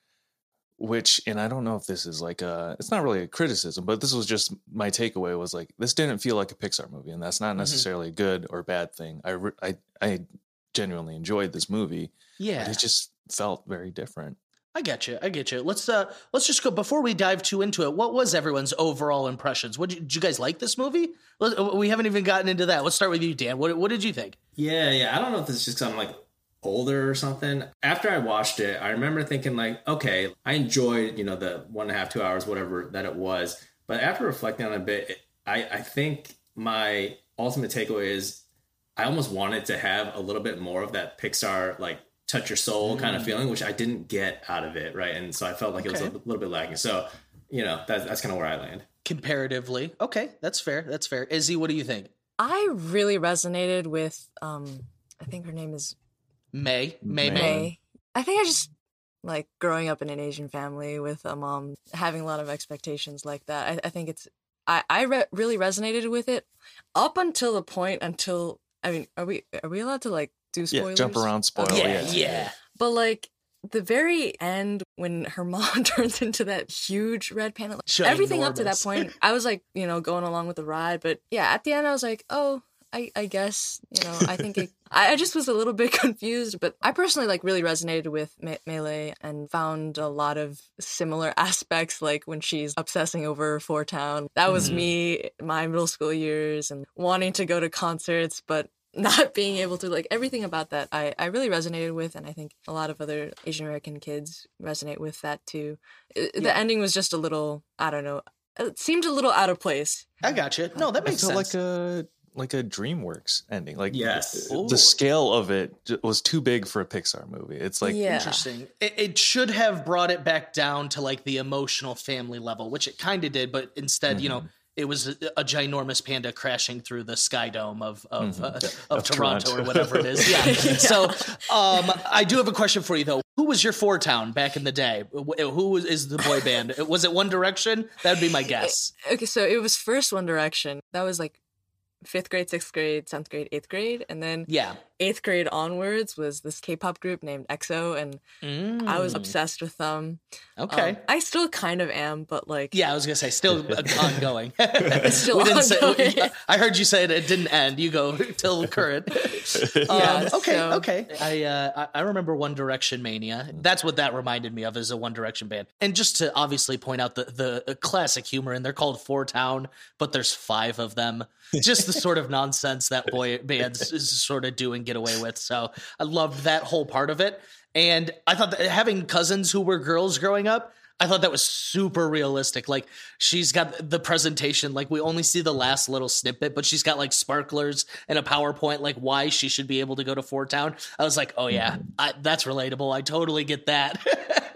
Which, 0.81 1.21
and 1.27 1.41
I 1.41 1.49
don't 1.49 1.65
know 1.65 1.75
if 1.75 1.87
this 1.87 2.07
is 2.07 2.23
like 2.23 2.41
a, 2.41 2.77
it's 2.79 2.93
not 2.93 3.03
really 3.03 3.23
a 3.23 3.27
criticism, 3.27 3.85
but 3.85 4.01
this 4.01 4.15
was 4.15 4.27
just 4.27 4.55
my 4.73 4.91
takeaway 4.91 5.37
was 5.37 5.53
like, 5.53 5.71
this 5.77 5.93
didn't 5.93 6.19
feel 6.19 6.37
like 6.37 6.53
a 6.53 6.55
Pixar 6.55 6.89
movie, 6.89 7.11
and 7.11 7.21
that's 7.21 7.41
not 7.41 7.57
Mhm. 7.57 7.59
necessarily 7.59 8.09
a 8.09 8.13
good 8.13 8.47
or 8.49 8.63
bad 8.63 8.95
thing. 8.95 9.21
I, 9.25 9.37
I, 9.61 9.77
I 10.01 10.21
genuinely 10.75 11.17
enjoyed 11.17 11.53
this 11.53 11.69
movie, 11.69 12.13
yeah, 12.39 12.63
but 12.63 12.71
it 12.71 12.79
just 12.79 13.11
felt 13.33 13.65
very 13.67 13.91
different. 13.91 14.37
I 14.75 14.83
get 14.83 15.09
you. 15.09 15.19
I 15.21 15.29
get 15.31 15.51
you. 15.51 15.63
Let's 15.63 15.89
uh 15.89 16.13
let's 16.33 16.47
just 16.47 16.63
go 16.63 16.71
before 16.71 17.03
we 17.03 17.13
dive 17.15 17.43
too 17.43 17.63
into 17.63 17.83
it. 17.83 17.95
What 17.95 18.15
was 18.15 18.35
everyone's 18.35 18.73
overall 18.79 19.27
impressions? 19.27 19.79
What 19.79 19.91
did 19.91 20.15
you, 20.15 20.21
guys 20.21 20.39
like 20.39 20.59
this 20.61 20.79
movie? 20.79 21.09
Uh, 21.41 21.71
We 21.75 21.89
haven't 21.89 22.07
even 22.07 22.23
gotten 22.23 22.49
into 22.49 22.67
that. 22.67 22.85
Let's 22.85 22.95
start 22.95 23.11
with 23.11 23.23
you, 23.23 23.35
Dan. 23.35 23.59
What 23.59 23.77
what 23.77 23.89
did 23.89 24.05
you 24.05 24.13
think? 24.13 24.37
Yeah, 24.55 24.91
yeah. 24.91 25.17
I 25.17 25.21
don't 25.21 25.33
know 25.33 25.41
if 25.41 25.47
this 25.47 25.57
is 25.57 25.65
just 25.65 25.79
'cause 25.79 25.89
I'm 25.89 25.97
like 25.97 26.15
older 26.63 27.09
or 27.11 27.15
something. 27.15 27.65
After 27.83 28.11
I 28.11 28.19
watched 28.19 28.61
it, 28.61 28.81
I 28.81 28.91
remember 28.91 29.25
thinking 29.25 29.57
like, 29.57 29.87
okay, 29.89 30.33
I 30.45 30.53
enjoyed, 30.55 31.19
you 31.19 31.25
know, 31.25 31.37
the 31.37 31.65
one 31.71 31.89
and 31.89 31.97
a 31.97 31.99
half, 31.99 32.11
two 32.11 32.23
hours, 32.23 32.47
whatever 32.47 32.91
that 32.93 33.05
it 33.05 33.15
was. 33.17 33.65
But 33.87 34.01
after 34.01 34.27
reflecting 34.27 34.67
on 34.67 34.73
it 34.73 34.77
a 34.77 34.81
bit, 34.81 35.11
it- 35.11 35.19
I, 35.47 35.65
I 35.65 35.79
think 35.79 36.35
my 36.55 37.17
ultimate 37.39 37.71
takeaway 37.71 38.09
is 38.09 38.43
I 38.99 39.05
almost 39.05 39.31
wanted 39.31 39.65
to 39.67 39.79
have 39.79 40.15
a 40.15 40.21
little 40.21 40.43
bit 40.43 40.61
more 40.61 40.83
of 40.83 40.93
that 40.93 41.19
Pixar 41.19 41.79
like 41.79 41.99
touch 42.29 42.51
your 42.51 42.57
soul 42.57 42.97
kind 42.97 43.17
of 43.17 43.25
feeling, 43.25 43.49
which 43.49 43.63
I 43.63 43.73
didn't 43.73 44.07
get 44.07 44.45
out 44.49 44.65
of 44.65 44.77
it, 44.77 44.95
right? 44.95 45.17
And 45.17 45.35
so 45.35 45.47
I 45.47 45.55
felt 45.55 45.75
like 45.75 45.85
it 45.87 45.91
was 45.91 46.01
a 46.01 46.11
little 46.11 46.39
bit 46.39 46.51
lacking. 46.51 46.77
So, 46.77 47.09
you 47.51 47.65
know, 47.65 47.83
that's 47.89 48.05
that's 48.05 48.21
kind 48.21 48.33
of 48.33 48.39
where 48.39 48.47
I 48.47 48.57
land. 48.57 48.85
Comparatively, 49.05 49.95
okay, 50.01 50.31
that's 50.41 50.61
fair. 50.61 50.85
That's 50.87 51.07
fair. 51.07 51.25
Izzy, 51.25 51.57
what 51.57 51.71
do 51.71 51.77
you 51.77 51.85
think? 51.85 52.09
I 52.39 52.69
really 52.73 53.19
resonated 53.19 53.87
with 53.87 54.29
um 54.43 54.81
I 55.21 55.25
think 55.25 55.47
her 55.47 55.53
name 55.53 55.75
is 55.75 55.97
May, 56.53 56.97
May, 57.03 57.31
May. 57.31 57.31
May. 57.31 57.41
May. 57.41 57.79
I 58.15 58.23
think 58.23 58.41
I 58.41 58.45
just 58.45 58.71
like 59.25 59.49
growing 59.59 59.89
up 59.89 60.03
in 60.03 60.11
an 60.11 60.21
Asian 60.21 60.49
family 60.49 61.01
with 61.01 61.25
a 61.25 61.35
mom 61.35 61.75
having 61.93 62.21
a 62.23 62.25
lot 62.25 62.41
of 62.41 62.49
expectations 62.49 63.25
like 63.25 63.45
that. 63.47 63.69
I, 63.85 63.87
I 63.87 63.91
think 63.91 64.09
it's 64.09 64.29
I 64.67 64.85
I 64.91 65.03
re- 65.03 65.25
really 65.33 65.57
resonated 65.57 66.11
with 66.11 66.29
it 66.29 66.47
up 66.95 67.17
until 67.17 67.55
the 67.55 67.63
point 67.63 68.03
until 68.03 68.61
I 68.85 68.91
mean 68.91 69.07
are 69.17 69.25
we 69.25 69.45
are 69.63 69.71
we 69.71 69.81
allowed 69.81 70.03
to 70.03 70.11
like 70.11 70.33
do 70.61 70.67
spoilers? 70.67 70.99
Yeah, 70.99 71.05
jump 71.05 71.17
around, 71.17 71.43
spoil. 71.45 71.67
Yeah, 71.73 72.03
yeah, 72.03 72.11
yeah. 72.13 72.51
But 72.79 72.91
like 72.91 73.29
the 73.71 73.83
very 73.83 74.41
end 74.41 74.83
when 74.97 75.25
her 75.25 75.45
mom 75.57 75.85
turns 75.85 76.23
into 76.23 76.45
that 76.47 76.71
huge 76.71 77.33
red 77.33 77.55
panda, 77.55 77.77
like, 77.77 78.09
everything 78.09 78.43
up 78.45 78.55
to 78.57 78.65
that 78.65 78.81
point, 78.83 79.13
I 79.23 79.33
was 79.33 79.45
like, 79.45 79.63
you 79.75 79.87
know, 79.87 80.01
going 80.01 80.25
along 80.25 80.47
with 80.47 80.57
the 80.57 80.65
ride. 80.65 81.01
But 81.01 81.21
yeah, 81.31 81.47
at 81.53 81.65
the 81.65 81.73
end, 81.73 81.87
I 81.87 81.93
was 81.93 82.03
like, 82.03 82.25
oh, 82.31 82.63
I, 82.91 83.11
I 83.15 83.27
guess, 83.27 83.81
you 83.91 84.03
know, 84.03 84.23
I 84.27 84.37
think 84.39 84.57
it, 84.57 84.71
I, 84.91 85.13
I 85.13 85.17
just 85.17 85.35
was 85.35 85.47
a 85.49 85.53
little 85.53 85.75
bit 85.75 85.93
confused. 85.93 86.59
But 86.61 86.77
I 86.81 86.93
personally 86.93 87.29
like 87.29 87.45
really 87.45 87.63
resonated 87.63 88.07
with 88.07 88.35
Me- 88.41 88.57
Melee 88.65 89.13
and 89.21 89.51
found 89.51 89.99
a 89.99 90.09
lot 90.09 90.39
of 90.39 90.59
similar 90.81 91.35
aspects, 91.37 92.01
like 92.01 92.25
when 92.25 92.41
she's 92.41 92.73
obsessing 92.79 93.27
over 93.27 93.61
Four 93.61 93.85
Town. 93.85 94.29
That 94.37 94.51
was 94.53 94.71
Mhm. 94.71 94.75
me, 94.75 95.31
my 95.43 95.67
middle 95.67 95.87
school 95.89 96.13
years, 96.13 96.71
and 96.71 96.87
wanting 96.97 97.33
to 97.35 97.45
go 97.45 97.61
to 97.61 97.69
concerts, 97.69 98.43
but 98.47 98.71
not 98.95 99.35
being 99.35 99.57
able 99.59 99.77
to 99.79 99.89
like 99.89 100.07
everything 100.11 100.45
about 100.45 100.71
that 100.71 100.89
I, 100.93 101.15
I 101.19 101.27
really 101.27 101.49
resonated 101.49 101.95
with 101.95 102.15
and 102.17 102.27
i 102.27 102.33
think 102.33 102.53
a 102.67 102.73
lot 102.73 102.89
of 102.91 103.01
other 103.01 103.33
asian 103.47 103.67
american 103.67 104.01
kids 104.01 104.47
resonate 104.63 104.99
with 104.99 105.21
that 105.21 105.45
too 105.47 105.79
I- 106.17 106.31
Yeah. 106.35 106.41
the 106.41 106.57
ending 106.57 106.81
was 106.81 106.95
just 106.95 107.13
a 107.13 107.19
little 107.19 107.63
i 107.79 107.91
don't 107.91 108.05
know 108.05 108.23
it 108.59 108.79
seemed 108.79 109.05
a 109.05 109.13
little 109.13 109.31
out 109.33 109.51
of 109.51 109.61
place 109.61 110.07
I 110.23 110.33
got 110.33 110.59
you. 110.59 110.69
No, 110.77 110.91
that 110.91 111.03
I 111.03 111.11
makes 111.11 111.21
felt 111.21 111.35
sense. 111.35 111.55
like 111.55 111.63
a 111.63 112.07
like 112.35 112.55
a 112.55 112.63
DreamWorks 112.65 113.43
ending. 113.51 113.77
Like 113.77 113.95
Yes. 113.95 114.49
the, 114.49 114.55
Ooh. 114.57 114.69
the 114.69 114.79
scale 114.79 115.33
of 115.33 115.51
it 115.53 115.75
was 116.03 116.21
too 116.21 116.41
big 116.41 116.67
for 116.67 116.81
a 116.81 116.85
Pixar 116.87 117.29
movie. 117.29 117.57
It's 117.57 117.81
like 117.81 117.95
Yeah. 117.95 118.17
Interesting. 118.17 118.67
It, 118.81 118.95
it 118.97 119.19
should 119.19 119.51
have 119.51 119.85
brought 119.85 120.11
it 120.11 120.25
back 120.25 120.53
down 120.53 120.89
to 120.91 121.01
like 121.01 121.23
the 121.25 121.37
emotional 121.37 121.95
family 121.95 122.39
level, 122.41 122.69
which 122.71 122.89
it 122.89 122.99
kind 122.99 123.23
of 123.25 123.31
did, 123.33 123.53
but 123.53 123.71
instead, 123.77 124.21
you 124.21 124.29
know, 124.29 124.39
Mm-hmm. 124.41 124.47
It 124.79 124.85
was 124.87 125.09
a, 125.09 125.13
a 125.37 125.45
ginormous 125.45 126.03
panda 126.05 126.33
crashing 126.33 126.81
through 126.81 127.05
the 127.05 127.17
sky 127.17 127.49
dome 127.49 127.83
of 127.83 128.07
of, 128.11 128.37
Mhm. 128.37 128.43
uh, 128.43 128.47
of, 128.47 128.99
Of 128.99 129.05
Toronto, 129.05 129.51
Toronto. 129.51 129.63
or 129.63 129.67
whatever 129.67 129.99
it 129.99 130.07
is. 130.07 130.29
Yeah. 130.31 130.77
So, 130.77 131.05
um, 131.55 131.93
I 132.11 132.25
do 132.25 132.37
have 132.39 132.49
a 132.49 132.53
question 132.53 132.83
for 132.83 132.97
you 132.97 133.05
though. 133.05 133.21
Who 133.37 133.45
was 133.45 133.63
your 133.65 133.73
Four 133.73 133.99
Town 133.99 134.33
back 134.33 134.57
in 134.57 134.65
the 134.65 134.73
day? 134.73 135.05
Wh- 135.13 135.41
Who 135.41 135.71
was, 135.71 135.85
is 135.85 136.09
the 136.09 136.19
boy 136.19 136.41
band? 136.41 136.75
Was 136.89 137.05
it 137.05 137.13
One 137.13 137.29
Direction? 137.29 137.89
That 138.03 138.13
would 138.15 138.21
be 138.21 138.29
my 138.31 138.43
guess. 138.43 138.93
okay 139.13 139.27
so 139.27 139.45
it 139.45 139.61
was 139.61 139.77
first 139.77 140.13
one 140.13 140.27
direction 140.27 140.81
that 140.93 141.03
was 141.03 141.19
like 141.19 141.41
fifth 142.05 142.31
grade 142.31 142.49
sixth 142.49 142.73
grade 142.73 143.09
seventh 143.09 143.29
grade 143.31 143.49
eighth 143.53 143.69
grade 143.69 144.05
and 144.09 144.23
then 144.23 144.45
Yeah. 144.49 144.77
Eighth 145.01 145.23
grade 145.23 145.49
onwards 145.49 146.17
was 146.17 146.41
this 146.41 146.61
k-pop 146.61 146.99
group 147.01 147.23
named 147.23 147.47
exo 147.49 147.97
and 148.01 148.19
i 148.89 148.99
was 148.99 149.15
Mm. 149.15 149.17
obsessed 149.17 149.63
with 149.63 149.77
them 149.79 150.19
Okay. 150.59 150.91
Um, 150.91 150.97
i 151.09 151.19
still 151.21 151.49
kind 151.49 151.81
of 151.81 151.89
am 151.91 152.25
but 152.25 152.49
like 152.49 152.75
yeah, 152.75 152.91
I 152.91 152.95
was 152.95 153.07
gonna 153.07 153.15
say 153.15 153.31
still 153.31 153.59
ongoing. 154.01 154.53
Still 155.11 155.45
didn't 155.45 155.63
say- 155.63 155.79
ongoing. 155.79 156.31
I 156.49 156.59
heard 156.59 156.77
you 156.77 156.85
say 156.85 157.05
it, 157.05 157.13
it 157.13 157.29
didn't 157.29 157.47
end. 157.49 157.79
You 157.79 157.91
go 157.91 158.17
till 158.37 158.67
current. 158.67 159.09
Yeah, 159.77 159.85
Um, 159.85 160.27
okay, 160.35 160.53
so- 160.57 160.73
okay. 160.73 161.07
I, 161.21 161.45
uh, 161.45 161.87
I 161.95 162.01
remember 162.01 162.35
One 162.35 162.55
Direction 162.55 163.03
mania. 163.03 163.51
That's 163.55 163.83
what 163.85 163.97
that 163.97 164.13
reminded 164.15 164.53
me 164.53 164.65
of 164.65 164.77
as 164.77 164.91
a 164.91 164.97
One 164.97 165.13
Direction 165.15 165.49
band. 165.49 165.69
And 165.81 165.95
just 165.97 166.17
to 166.17 166.35
obviously 166.35 166.77
point 166.77 167.01
out 167.01 167.15
the 167.15 167.25
the 167.25 167.65
uh, 167.71 167.75
classic 167.75 168.27
humor, 168.27 168.53
and 168.53 168.65
they're 168.65 168.73
called 168.75 169.01
Four 169.01 169.25
Town, 169.25 169.69
but 169.99 170.13
there's 170.13 170.35
five 170.35 170.79
of 170.81 170.97
them. 170.97 171.25
Just 171.63 171.87
the 171.87 171.93
sort 171.95 172.19
of 172.19 172.29
nonsense 172.29 172.89
that 172.91 173.07
boy 173.07 173.39
bands 173.39 173.91
is 173.93 174.11
sort 174.11 174.45
of 174.45 174.55
do 174.57 174.75
and 174.75 174.85
get 174.89 174.97
away 174.97 175.21
with. 175.21 175.39
So 175.39 175.71
I 176.01 176.05
loved 176.05 176.45
that 176.45 176.65
whole 176.65 176.87
part 176.87 177.11
of 177.11 177.21
it. 177.21 177.41
And 177.75 178.11
I 178.27 178.35
thought 178.35 178.51
that 178.53 178.61
having 178.61 179.07
cousins 179.07 179.53
who 179.53 179.61
were 179.61 179.79
girls 179.79 180.19
growing 180.19 180.49
up, 180.49 180.73
I 181.01 181.07
thought 181.07 181.21
that 181.21 181.31
was 181.31 181.45
super 181.45 182.09
realistic. 182.09 182.69
Like 182.69 182.87
she's 183.19 183.53
got 183.53 183.89
the 183.89 184.01
presentation, 184.01 184.75
like 184.75 184.91
we 184.91 185.01
only 185.01 185.23
see 185.23 185.43
the 185.43 185.55
last 185.55 185.89
little 185.89 186.09
snippet, 186.09 186.55
but 186.57 186.65
she's 186.65 186.83
got 186.83 186.99
like 186.99 187.13
sparklers 187.13 187.87
and 188.09 188.19
a 188.19 188.23
PowerPoint, 188.23 188.81
like 188.81 188.97
why 188.97 189.29
she 189.29 189.49
should 189.49 189.69
be 189.69 189.79
able 189.79 189.95
to 189.97 190.05
go 190.05 190.15
to 190.15 190.23
Four 190.23 190.47
Town. 190.47 190.75
I 190.99 191.05
was 191.05 191.17
like, 191.17 191.35
oh 191.37 191.47
yeah, 191.47 191.77
I, 191.99 192.15
that's 192.21 192.45
relatable. 192.45 192.93
I 192.93 193.03
totally 193.03 193.45
get 193.45 193.67
that. 193.67 194.01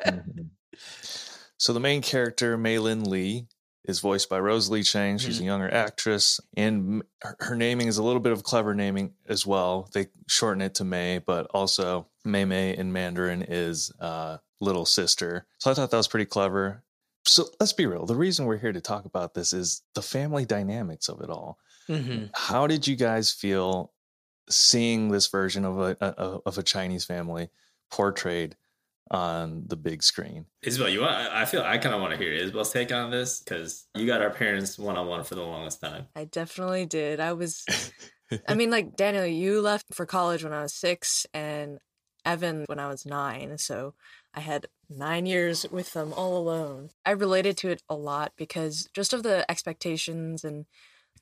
Mhm. 0.04 0.48
So 1.58 1.72
the 1.72 1.78
main 1.80 2.02
character, 2.02 2.58
Meilin 2.58 3.06
Lee, 3.06 3.46
is 3.84 4.00
voiced 4.00 4.28
by 4.28 4.38
Rosalie 4.38 4.82
Chiang. 4.82 5.18
She's 5.18 5.40
a 5.40 5.44
younger 5.44 5.72
actress, 5.72 6.40
and 6.56 7.02
her, 7.20 7.36
her 7.40 7.56
naming 7.56 7.88
is 7.88 7.98
a 7.98 8.02
little 8.02 8.20
bit 8.20 8.32
of 8.32 8.44
clever 8.44 8.74
naming 8.74 9.14
as 9.28 9.46
well. 9.46 9.88
They 9.92 10.06
shorten 10.28 10.62
it 10.62 10.76
to 10.76 10.84
May, 10.84 11.18
but 11.18 11.46
also 11.52 12.06
May 12.24 12.44
May 12.44 12.76
in 12.76 12.92
Mandarin 12.92 13.42
is 13.42 13.92
uh, 14.00 14.38
little 14.60 14.86
sister. 14.86 15.46
So 15.58 15.70
I 15.70 15.74
thought 15.74 15.90
that 15.90 15.96
was 15.96 16.08
pretty 16.08 16.26
clever. 16.26 16.84
So 17.26 17.46
let's 17.60 17.72
be 17.72 17.86
real. 17.86 18.06
The 18.06 18.16
reason 18.16 18.46
we're 18.46 18.58
here 18.58 18.72
to 18.72 18.80
talk 18.80 19.04
about 19.04 19.34
this 19.34 19.52
is 19.52 19.82
the 19.94 20.02
family 20.02 20.44
dynamics 20.44 21.08
of 21.08 21.20
it 21.20 21.30
all. 21.30 21.58
mm-hmm. 21.88 22.26
How 22.34 22.66
did 22.66 22.86
you 22.86 22.96
guys 22.96 23.32
feel 23.32 23.92
seeing 24.48 25.08
this 25.08 25.28
version 25.28 25.64
of 25.64 25.78
a, 25.78 25.96
a 26.00 26.40
of 26.46 26.58
a 26.58 26.62
Chinese 26.62 27.04
family 27.04 27.48
portrayed 27.90 28.56
on 29.10 29.64
the 29.66 29.76
big 29.76 30.02
screen. 30.02 30.46
Isabel, 30.62 30.88
you 30.88 31.00
want? 31.00 31.12
I 31.12 31.42
I 31.42 31.44
feel 31.44 31.62
I 31.62 31.78
kind 31.78 31.94
of 31.94 32.00
want 32.00 32.12
to 32.12 32.18
hear 32.18 32.32
Isabel's 32.32 32.72
take 32.72 32.92
on 32.92 33.10
this 33.10 33.40
because 33.40 33.86
you 33.94 34.06
got 34.06 34.22
our 34.22 34.30
parents 34.30 34.78
one 34.78 34.96
on 34.96 35.06
one 35.06 35.24
for 35.24 35.34
the 35.34 35.42
longest 35.42 35.80
time. 35.80 36.06
I 36.16 36.24
definitely 36.24 36.86
did. 36.86 37.20
I 37.20 37.32
was, 37.32 37.64
I 38.48 38.54
mean, 38.54 38.70
like 38.70 38.96
Daniel, 38.96 39.26
you 39.26 39.60
left 39.60 39.94
for 39.94 40.06
college 40.06 40.44
when 40.44 40.52
I 40.52 40.62
was 40.62 40.74
six, 40.74 41.26
and 41.34 41.78
Evan 42.24 42.64
when 42.66 42.78
I 42.78 42.88
was 42.88 43.04
nine. 43.04 43.58
So 43.58 43.94
I 44.34 44.40
had 44.40 44.66
nine 44.88 45.26
years 45.26 45.66
with 45.70 45.92
them 45.92 46.12
all 46.12 46.36
alone. 46.36 46.90
I 47.04 47.10
related 47.12 47.56
to 47.58 47.68
it 47.68 47.82
a 47.88 47.94
lot 47.94 48.32
because 48.36 48.88
just 48.94 49.12
of 49.12 49.22
the 49.22 49.48
expectations 49.50 50.44
and 50.44 50.66